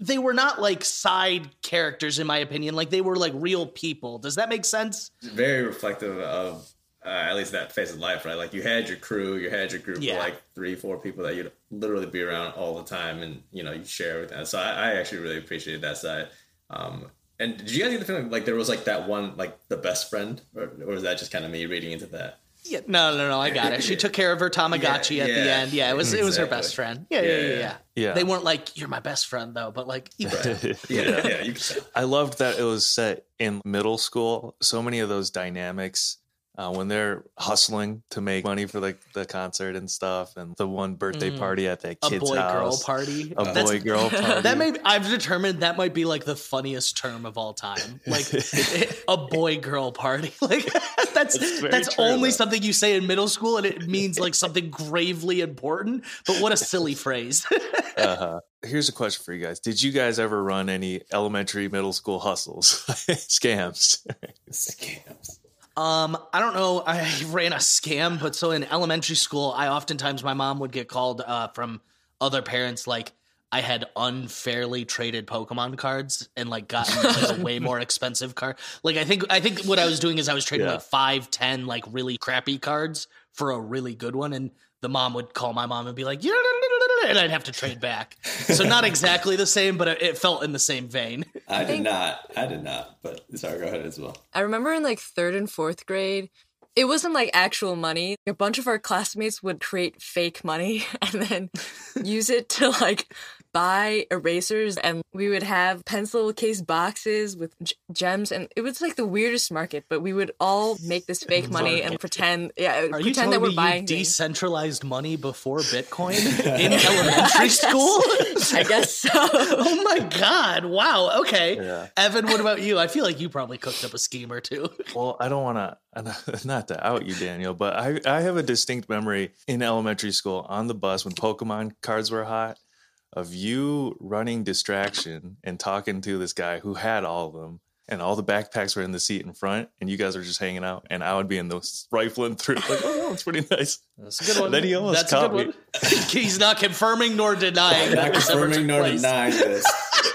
they 0.00 0.18
were 0.18 0.34
not 0.34 0.60
like 0.60 0.84
side 0.84 1.48
characters, 1.62 2.18
in 2.18 2.26
my 2.26 2.38
opinion. 2.38 2.74
Like 2.74 2.90
they 2.90 3.00
were 3.00 3.16
like 3.16 3.32
real 3.34 3.66
people. 3.66 4.18
Does 4.18 4.34
that 4.36 4.48
make 4.48 4.64
sense? 4.64 5.10
very 5.22 5.62
reflective 5.62 6.18
of 6.18 6.68
uh, 7.04 7.08
at 7.08 7.36
least 7.36 7.52
that 7.52 7.70
phase 7.72 7.92
of 7.92 7.98
life, 7.98 8.24
right? 8.24 8.36
Like 8.36 8.54
you 8.54 8.62
had 8.62 8.88
your 8.88 8.96
crew, 8.96 9.36
you 9.36 9.50
had 9.50 9.70
your 9.72 9.80
group 9.80 9.98
Yeah. 10.00 10.14
of 10.14 10.18
like 10.20 10.40
three, 10.54 10.74
four 10.74 10.96
people 10.98 11.22
that 11.24 11.34
you'd 11.34 11.52
literally 11.70 12.06
be 12.06 12.22
around 12.22 12.52
all 12.52 12.76
the 12.76 12.84
time, 12.84 13.22
and 13.22 13.42
you 13.52 13.62
know 13.62 13.72
you 13.72 13.84
share 13.84 14.20
with 14.20 14.30
them. 14.30 14.44
So 14.46 14.58
I, 14.58 14.70
I 14.70 14.94
actually 14.94 15.18
really 15.18 15.38
appreciated 15.38 15.82
that 15.82 15.98
side. 15.98 16.28
Um, 16.70 17.10
and 17.38 17.56
did 17.58 17.70
you 17.72 17.82
guys 17.82 17.90
get 17.92 18.00
the 18.00 18.06
feeling 18.06 18.30
like 18.30 18.44
there 18.46 18.54
was 18.54 18.68
like 18.68 18.84
that 18.84 19.08
one, 19.08 19.36
like 19.36 19.58
the 19.68 19.76
best 19.76 20.08
friend, 20.08 20.40
or, 20.56 20.70
or 20.82 20.86
was 20.86 21.02
that 21.02 21.18
just 21.18 21.30
kind 21.30 21.44
of 21.44 21.50
me 21.50 21.66
reading 21.66 21.92
into 21.92 22.06
that? 22.06 22.38
Yeah. 22.64 22.80
No, 22.86 23.16
no, 23.16 23.28
no. 23.28 23.40
I 23.40 23.50
got 23.50 23.72
it. 23.72 23.82
She 23.84 23.94
took 23.96 24.12
care 24.12 24.32
of 24.32 24.40
her 24.40 24.50
Tamagotchi 24.58 25.16
Yeah, 25.16 25.24
at 25.24 25.28
the 25.28 25.52
end. 25.52 25.72
Yeah, 25.72 25.90
it 25.90 25.96
was 25.96 26.12
it 26.14 26.24
was 26.24 26.36
her 26.38 26.46
best 26.46 26.74
friend. 26.74 27.06
Yeah, 27.10 27.20
yeah, 27.20 27.28
yeah, 27.28 27.36
Yeah, 27.36 27.46
yeah. 27.48 27.58
yeah. 27.58 27.76
Yeah. 27.96 28.12
They 28.14 28.24
weren't 28.24 28.42
like 28.44 28.76
you're 28.76 28.88
my 28.88 29.00
best 29.00 29.26
friend 29.26 29.54
though, 29.54 29.70
but 29.70 29.86
like 29.86 30.10
you 30.18 30.28
Yeah, 30.48 30.74
yeah, 30.88 31.42
you 31.42 31.52
can 31.52 31.62
tell. 31.62 31.82
I 31.94 32.02
loved 32.04 32.38
that 32.38 32.58
it 32.58 32.62
was 32.64 32.86
set 32.86 33.24
in 33.38 33.60
middle 33.64 33.98
school. 33.98 34.56
So 34.60 34.82
many 34.82 34.98
of 35.00 35.08
those 35.08 35.30
dynamics 35.30 36.18
uh, 36.56 36.72
when 36.72 36.88
they're 36.88 37.24
hustling 37.38 38.02
to 38.10 38.20
make 38.20 38.44
money 38.44 38.66
for 38.66 38.78
like 38.80 38.98
the 39.12 39.24
concert 39.26 39.74
and 39.76 39.90
stuff, 39.90 40.36
and 40.36 40.54
the 40.56 40.66
one 40.68 40.94
birthday 40.94 41.30
Mhm. 41.30 41.38
party 41.38 41.66
at 41.68 41.80
that 41.80 41.98
a 42.02 42.08
kid's 42.10 42.28
boy 42.30 42.36
girl 42.36 42.42
house, 42.70 42.82
party. 42.84 43.34
a 43.36 43.44
That's- 43.44 43.64
boy 43.70 43.80
girl 43.80 44.08
party. 44.10 44.40
That 44.42 44.56
may 44.58 44.72
I've 44.84 45.08
determined 45.08 45.60
that 45.60 45.76
might 45.76 45.94
be 45.94 46.04
like 46.04 46.24
the 46.24 46.36
funniest 46.36 46.96
term 46.96 47.26
of 47.26 47.36
all 47.38 47.54
time. 47.54 48.00
Like 48.06 48.26
a 49.08 49.16
boy 49.16 49.58
girl 49.58 49.90
party. 49.92 50.32
Like 50.40 50.68
that's 51.12 51.34
It's 51.36 51.60
very 51.60 51.70
that's 51.70 51.94
true, 51.94 52.04
only 52.04 52.30
though. 52.30 52.36
something 52.36 52.62
you 52.62 52.72
say 52.72 52.96
in 52.96 53.06
middle 53.06 53.28
school 53.28 53.56
and 53.56 53.66
it 53.66 53.86
means 53.88 54.18
like 54.20 54.34
something 54.34 54.70
gravely 54.70 55.40
important. 55.40 56.04
But 56.26 56.40
what 56.40 56.52
a 56.52 56.56
silly 56.56 56.94
phrase. 56.94 57.46
uh-huh. 57.96 58.40
Here's 58.64 58.88
a 58.88 58.92
question 58.92 59.22
for 59.24 59.32
you 59.34 59.44
guys: 59.44 59.60
Did 59.60 59.82
you 59.82 59.92
guys 59.92 60.18
ever 60.18 60.42
run 60.42 60.68
any 60.70 61.02
elementary, 61.12 61.68
middle 61.68 61.92
school 61.92 62.18
hustles, 62.20 62.84
scams? 62.88 64.06
Scams. 64.50 65.38
Um, 65.76 66.16
I 66.32 66.40
don't 66.40 66.54
know. 66.54 66.82
I 66.86 67.22
ran 67.26 67.52
a 67.52 67.56
scam, 67.56 68.20
but 68.20 68.34
so 68.34 68.50
in 68.52 68.64
elementary 68.64 69.16
school, 69.16 69.52
I 69.56 69.68
oftentimes 69.68 70.22
my 70.22 70.34
mom 70.34 70.58
would 70.60 70.72
get 70.72 70.88
called 70.88 71.20
uh, 71.20 71.48
from 71.48 71.80
other 72.20 72.42
parents 72.42 72.86
like 72.86 73.12
I 73.50 73.60
had 73.60 73.86
unfairly 73.94 74.84
traded 74.84 75.26
Pokemon 75.26 75.78
cards 75.78 76.28
and 76.36 76.48
like 76.48 76.66
gotten 76.66 77.02
like, 77.02 77.38
a 77.38 77.42
way 77.42 77.58
more 77.60 77.78
expensive 77.78 78.34
card. 78.34 78.56
Like 78.82 78.96
I 78.96 79.04
think 79.04 79.24
I 79.30 79.40
think 79.40 79.62
what 79.64 79.78
I 79.78 79.86
was 79.86 80.00
doing 80.00 80.18
is 80.18 80.28
I 80.28 80.34
was 80.34 80.44
trading 80.44 80.66
Yeah. 80.66 80.74
like 80.74 80.82
five, 80.82 81.30
ten 81.30 81.66
like 81.66 81.84
really 81.90 82.18
crappy 82.18 82.58
cards 82.58 83.06
for 83.32 83.52
a 83.52 83.60
really 83.60 83.94
good 83.94 84.16
one, 84.16 84.32
and 84.32 84.50
the 84.80 84.88
mom 84.88 85.14
would 85.14 85.34
call 85.34 85.52
my 85.52 85.66
mom 85.66 85.86
and 85.86 85.94
be 85.94 86.04
like, 86.04 86.24
"Yeah," 86.24 86.32
and 87.08 87.18
I'd 87.18 87.30
have 87.30 87.44
to 87.44 87.52
trade 87.52 87.80
back. 87.80 88.16
So 88.24 88.64
not 88.64 88.84
exactly 88.84 89.36
the 89.36 89.46
same, 89.46 89.76
but 89.78 89.88
it, 89.88 90.02
it 90.02 90.18
felt 90.18 90.42
in 90.44 90.52
the 90.52 90.58
same 90.58 90.88
vein. 90.88 91.24
I 91.48 91.60
did 91.60 91.66
think- 91.68 91.84
not. 91.84 92.20
I 92.36 92.46
did 92.46 92.62
not. 92.62 92.98
But 93.02 93.22
sorry, 93.36 93.58
go 93.58 93.66
ahead 93.66 93.84
as 93.84 93.98
well. 93.98 94.16
I 94.32 94.40
remember 94.40 94.72
in 94.72 94.82
like 94.82 94.98
third 94.98 95.34
and 95.34 95.50
fourth 95.50 95.86
grade, 95.86 96.30
it 96.76 96.86
wasn't 96.86 97.14
like 97.14 97.30
actual 97.32 97.76
money. 97.76 98.16
A 98.26 98.34
bunch 98.34 98.58
of 98.58 98.66
our 98.66 98.78
classmates 98.78 99.42
would 99.42 99.60
create 99.60 100.02
fake 100.02 100.44
money 100.44 100.84
and 101.02 101.22
then 101.22 101.50
use 102.02 102.30
it 102.30 102.48
to 102.50 102.70
like 102.70 103.06
buy 103.54 104.04
erasers 104.10 104.76
and 104.76 105.00
we 105.14 105.28
would 105.30 105.42
have 105.44 105.82
pencil 105.86 106.32
case 106.34 106.60
boxes 106.60 107.36
with 107.36 107.54
g- 107.62 107.74
gems 107.92 108.30
and 108.32 108.48
it 108.56 108.62
was 108.62 108.82
like 108.82 108.96
the 108.96 109.06
weirdest 109.06 109.50
market 109.52 109.84
but 109.88 110.00
we 110.00 110.12
would 110.12 110.32
all 110.40 110.76
make 110.84 111.06
this 111.06 111.22
fake 111.22 111.48
money 111.50 111.80
and 111.80 111.98
pretend 112.00 112.52
yeah 112.58 112.80
Are 112.80 112.84
you 112.84 112.90
pretend 112.90 113.14
telling 113.14 113.30
that 113.30 113.40
we're 113.40 113.46
me 113.48 113.52
you 113.52 113.56
buying 113.56 113.86
things. 113.86 114.08
decentralized 114.08 114.82
money 114.84 115.16
before 115.16 115.60
Bitcoin 115.60 116.18
in 116.60 116.72
elementary 116.72 117.48
school? 117.62 118.00
I 118.52 118.64
guess 118.68 118.92
so. 118.94 119.08
oh 119.14 119.82
my 119.84 120.00
god! 120.18 120.64
Wow. 120.64 121.20
Okay, 121.20 121.56
Yeah. 121.56 121.88
Evan, 121.96 122.26
what 122.26 122.40
about 122.40 122.60
you? 122.62 122.78
I 122.78 122.88
feel 122.88 123.04
like 123.04 123.20
you 123.20 123.28
probably 123.28 123.56
cooked 123.58 123.84
up 123.84 123.94
a 123.94 123.98
scheme 123.98 124.32
or 124.32 124.40
two. 124.40 124.68
Well, 124.94 125.16
I 125.20 125.28
don't 125.28 125.42
want 125.44 125.58
to, 125.58 126.46
not 126.46 126.68
to 126.68 126.86
out 126.86 127.06
you, 127.06 127.14
Daniel, 127.14 127.54
but 127.54 127.74
I, 127.76 128.00
I 128.06 128.20
have 128.22 128.36
a 128.36 128.42
distinct 128.42 128.88
memory 128.88 129.32
in 129.46 129.62
elementary 129.62 130.12
school 130.12 130.44
on 130.48 130.66
the 130.66 130.74
bus 130.74 131.04
when 131.04 131.14
Pokemon 131.14 131.72
cards 131.82 132.10
were 132.10 132.24
hot 132.24 132.58
of 133.14 133.34
you 133.34 133.96
running 134.00 134.44
distraction 134.44 135.36
and 135.42 135.58
talking 135.58 136.00
to 136.02 136.18
this 136.18 136.32
guy 136.32 136.58
who 136.58 136.74
had 136.74 137.04
all 137.04 137.28
of 137.28 137.34
them 137.34 137.60
and 137.88 138.00
all 138.00 138.16
the 138.16 138.24
backpacks 138.24 138.76
were 138.76 138.82
in 138.82 138.92
the 138.92 139.00
seat 139.00 139.26
in 139.26 139.34
front, 139.34 139.68
and 139.80 139.90
you 139.90 139.96
guys 139.98 140.16
were 140.16 140.22
just 140.22 140.40
hanging 140.40 140.64
out, 140.64 140.86
and 140.88 141.04
I 141.04 141.14
would 141.16 141.28
be 141.28 141.36
in 141.36 141.48
those 141.48 141.86
rifling 141.90 142.34
through. 142.36 142.54
Like, 142.56 142.80
oh, 142.82 143.12
it's 143.12 143.24
pretty 143.24 143.46
nice. 143.50 143.78
That's 143.98 144.20
a 144.20 144.32
good 144.32 144.40
one. 144.40 144.52
Then 144.52 144.64
he 144.64 144.74
almost 144.74 145.00
That's 145.00 145.12
a 145.12 145.16
caught 145.16 145.32
good 145.32 145.48
me. 145.48 145.52
one. 145.82 146.02
He's 146.08 146.38
not 146.38 146.58
confirming 146.58 147.16
nor 147.16 147.36
denying. 147.36 147.94
Not 147.94 148.12
that 148.12 148.12
confirming 148.14 148.66
nor 148.66 148.84
denying 148.84 149.32
this. 149.32 149.66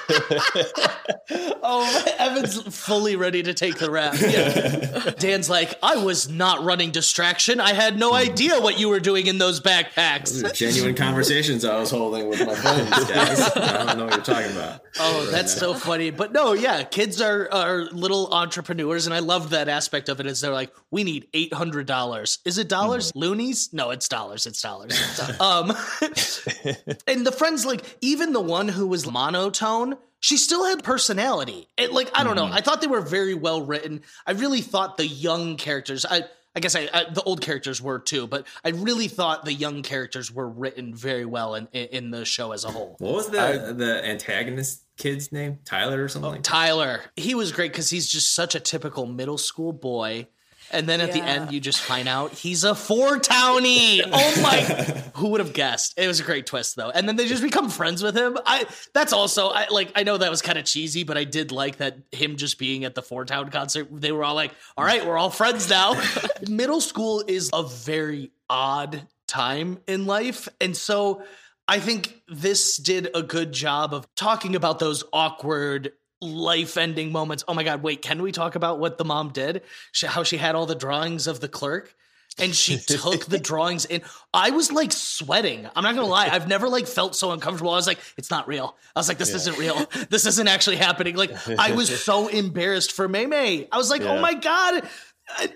Oh, 1.32 2.14
Evan's 2.18 2.62
fully 2.76 3.16
ready 3.16 3.44
to 3.44 3.54
take 3.54 3.78
the 3.78 3.90
rap. 3.92 4.16
Yeah. 4.20 5.12
Dan's 5.18 5.50
like, 5.50 5.78
I 5.84 5.98
was 6.04 6.30
not 6.30 6.64
running 6.64 6.92
distraction. 6.92 7.60
I 7.60 7.74
had 7.74 7.98
no 7.98 8.14
idea 8.14 8.60
what 8.60 8.80
you 8.80 8.90
were 8.90 9.00
doing 9.00 9.28
in 9.28 9.38
those 9.38 9.60
backpacks. 9.62 10.54
Genuine 10.54 10.96
conversations 10.96 11.66
I 11.66 11.80
was 11.80 11.92
holding 11.92 12.28
with 12.30 12.46
my 12.46 12.56
friends, 12.56 12.90
guys. 12.90 13.42
I 13.56 13.86
don't 13.86 13.98
know 13.98 14.06
what 14.06 14.16
you're 14.16 14.24
talking 14.24 14.52
about. 14.52 14.82
Oh, 15.00 15.26
that's 15.32 15.54
so 15.54 15.74
funny. 15.74 16.12
But 16.12 16.32
no, 16.32 16.54
yeah, 16.54 16.84
kids 16.84 17.22
are 17.22 17.50
are 17.52 17.86
little 17.92 18.34
entrepreneurs, 18.34 19.06
and 19.06 19.14
I 19.14 19.20
love 19.20 19.52
that 19.52 19.68
aspect 19.68 20.10
of 20.10 20.20
it. 20.20 20.26
Is 20.26 20.42
they're 20.42 20.52
like, 20.52 20.74
we 20.92 21.04
need 21.04 21.28
eight 21.34 21.54
hundred 21.54 21.86
dollars. 21.88 22.40
Is 22.46 22.58
it 22.58 22.68
dollars? 22.68 23.12
Loonies? 23.16 23.72
No, 23.74 23.92
it's 23.92 24.08
dollars. 24.08 24.46
It's 24.46 24.62
dollars. 24.62 24.94
um, 25.40 25.70
and 27.08 27.26
the 27.26 27.34
friends, 27.36 27.66
like 27.66 27.98
even 28.02 28.34
the 28.34 28.42
one 28.42 28.68
who 28.68 28.88
was 28.88 29.10
monotone. 29.10 29.98
She 30.20 30.38
still 30.38 30.66
had 30.66 30.84
personality. 30.84 31.68
It, 31.78 31.94
like 31.94 32.10
I 32.14 32.24
don't 32.24 32.36
know. 32.36 32.46
Mm-hmm. 32.46 32.56
I 32.56 32.62
thought 32.62 32.82
they 32.82 32.88
were 32.88 33.02
very 33.02 33.34
well 33.34 33.62
written. 33.62 34.02
I 34.26 34.32
really 34.32 34.62
thought 34.62 34.98
the 34.98 35.08
young 35.08 35.56
characters. 35.58 36.06
I 36.06 36.24
I 36.56 36.60
guess 36.60 36.76
I, 36.76 36.90
I 36.94 37.06
the 37.10 37.22
old 37.24 37.42
characters 37.42 37.82
were 37.82 38.00
too, 38.00 38.28
but 38.28 38.48
I 38.66 38.70
really 38.70 39.08
thought 39.08 39.46
the 39.46 39.54
young 39.54 39.82
characters 39.82 40.32
were 40.32 40.50
written 40.50 40.94
very 40.94 41.26
well 41.26 41.56
in 41.56 41.68
in, 41.72 41.88
in 41.88 42.12
the 42.12 42.26
show 42.26 42.52
as 42.52 42.66
a 42.66 42.70
whole. 42.70 42.96
What 43.00 43.14
was 43.14 43.30
the 43.30 43.74
the 43.78 44.06
antagonist 44.06 44.84
kid's 44.98 45.32
name? 45.32 45.60
Tyler 45.64 46.04
or 46.04 46.10
something 46.10 46.32
like 46.32 46.44
that? 46.44 46.50
Tyler, 46.50 47.02
he 47.16 47.36
was 47.36 47.52
great 47.52 47.72
because 47.72 47.90
he's 47.90 48.08
just 48.08 48.34
such 48.34 48.56
a 48.56 48.60
typical 48.60 49.06
middle 49.06 49.38
school 49.38 49.72
boy. 49.72 50.28
And 50.72 50.88
then 50.88 51.02
at 51.02 51.14
the 51.14 51.22
end, 51.22 51.52
you 51.52 51.60
just 51.60 51.80
find 51.80 52.08
out 52.08 52.32
he's 52.32 52.64
a 52.64 52.76
four 52.76 53.18
townie. 53.18 54.02
Oh 54.12 54.42
my! 54.42 54.62
Who 55.16 55.30
would 55.30 55.40
have 55.40 55.54
guessed? 55.54 55.94
It 55.98 56.08
was 56.08 56.20
a 56.20 56.24
great 56.24 56.46
twist, 56.46 56.76
though. 56.76 56.90
And 56.90 57.08
then 57.08 57.16
they 57.16 57.28
just 57.28 57.44
become 57.44 57.70
friends 57.70 58.02
with 58.04 58.16
him. 58.16 58.38
I 58.46 58.66
that's 58.94 59.14
also 59.14 59.50
I 59.50 59.68
like. 59.70 59.92
I 59.96 60.04
know 60.04 60.18
that 60.18 60.30
was 60.30 60.42
kind 60.42 60.58
of 60.58 60.66
cheesy, 60.66 61.04
but 61.04 61.18
I 61.18 61.24
did 61.24 61.52
like 61.52 61.78
that 61.78 61.98
him 62.12 62.36
just 62.36 62.58
being 62.58 62.86
at 62.86 62.96
the 62.96 63.02
Four 63.02 63.26
Town 63.26 63.50
concert. 63.50 63.88
They 63.92 64.12
were 64.12 64.24
all 64.24 64.36
like, 64.36 64.52
"All 64.78 64.84
right, 64.84 65.06
we're 65.06 65.18
all 65.18 65.30
friends 65.30 65.70
now." 65.70 66.02
Middle 66.50 66.82
school 66.82 67.24
is 67.28 67.50
a 67.54 67.64
very 67.64 68.32
odd 68.50 69.08
time 69.28 69.80
in 69.88 70.06
life, 70.06 70.50
and 70.60 70.76
so 70.76 71.24
I 71.68 71.80
think 71.80 72.24
this 72.28 72.78
did 72.78 73.10
a 73.14 73.22
good 73.22 73.52
job 73.52 73.94
of 73.94 74.08
talking 74.16 74.56
about 74.56 74.80
those 74.80 75.04
awkward 75.14 75.92
life 76.22 76.78
ending 76.78 77.12
moments. 77.12 77.44
Oh 77.48 77.54
my 77.54 77.64
God, 77.64 77.82
wait, 77.82 78.02
can 78.02 78.22
we 78.22 78.32
talk 78.32 78.56
about 78.56 78.80
what 78.80 78.98
the 78.98 79.06
mom 79.06 79.30
did? 79.30 79.62
She, 79.92 80.08
how 80.08 80.24
she 80.24 80.38
had 80.38 80.56
all 80.56 80.66
the 80.66 80.76
drawings 80.76 81.28
of 81.28 81.40
the 81.40 81.48
clerk 81.48 81.96
and 82.38 82.56
she 82.56 82.78
took 82.88 83.26
the 83.26 83.40
drawings 83.40 83.86
in. 83.86 84.02
I 84.34 84.52
was 84.52 84.72
like 84.72 84.92
sweating. 84.92 85.68
I'm 85.76 85.84
not 85.84 85.96
gonna 85.96 86.08
lie. 86.08 86.28
I've 86.28 86.48
never 86.48 86.70
like 86.70 86.88
felt 86.88 87.16
so 87.16 87.32
uncomfortable. 87.32 87.72
I 87.72 87.76
was 87.76 87.88
like, 87.88 88.00
it's 88.18 88.32
not 88.32 88.48
real. 88.48 88.76
I 88.96 89.00
was 89.00 89.08
like, 89.08 89.18
this 89.18 89.34
isn't 89.34 89.58
real. 89.58 89.90
This 90.10 90.26
isn't 90.26 90.48
actually 90.48 90.78
happening. 90.78 91.16
Like, 91.16 91.32
I 91.58 91.72
was 91.74 92.04
so 92.04 92.28
embarrassed 92.28 92.92
for 92.92 93.08
May 93.08 93.26
May. 93.26 93.68
I 93.72 93.78
was 93.78 93.90
like, 93.90 94.02
oh 94.02 94.20
my 94.20 94.34
God. 94.34 94.88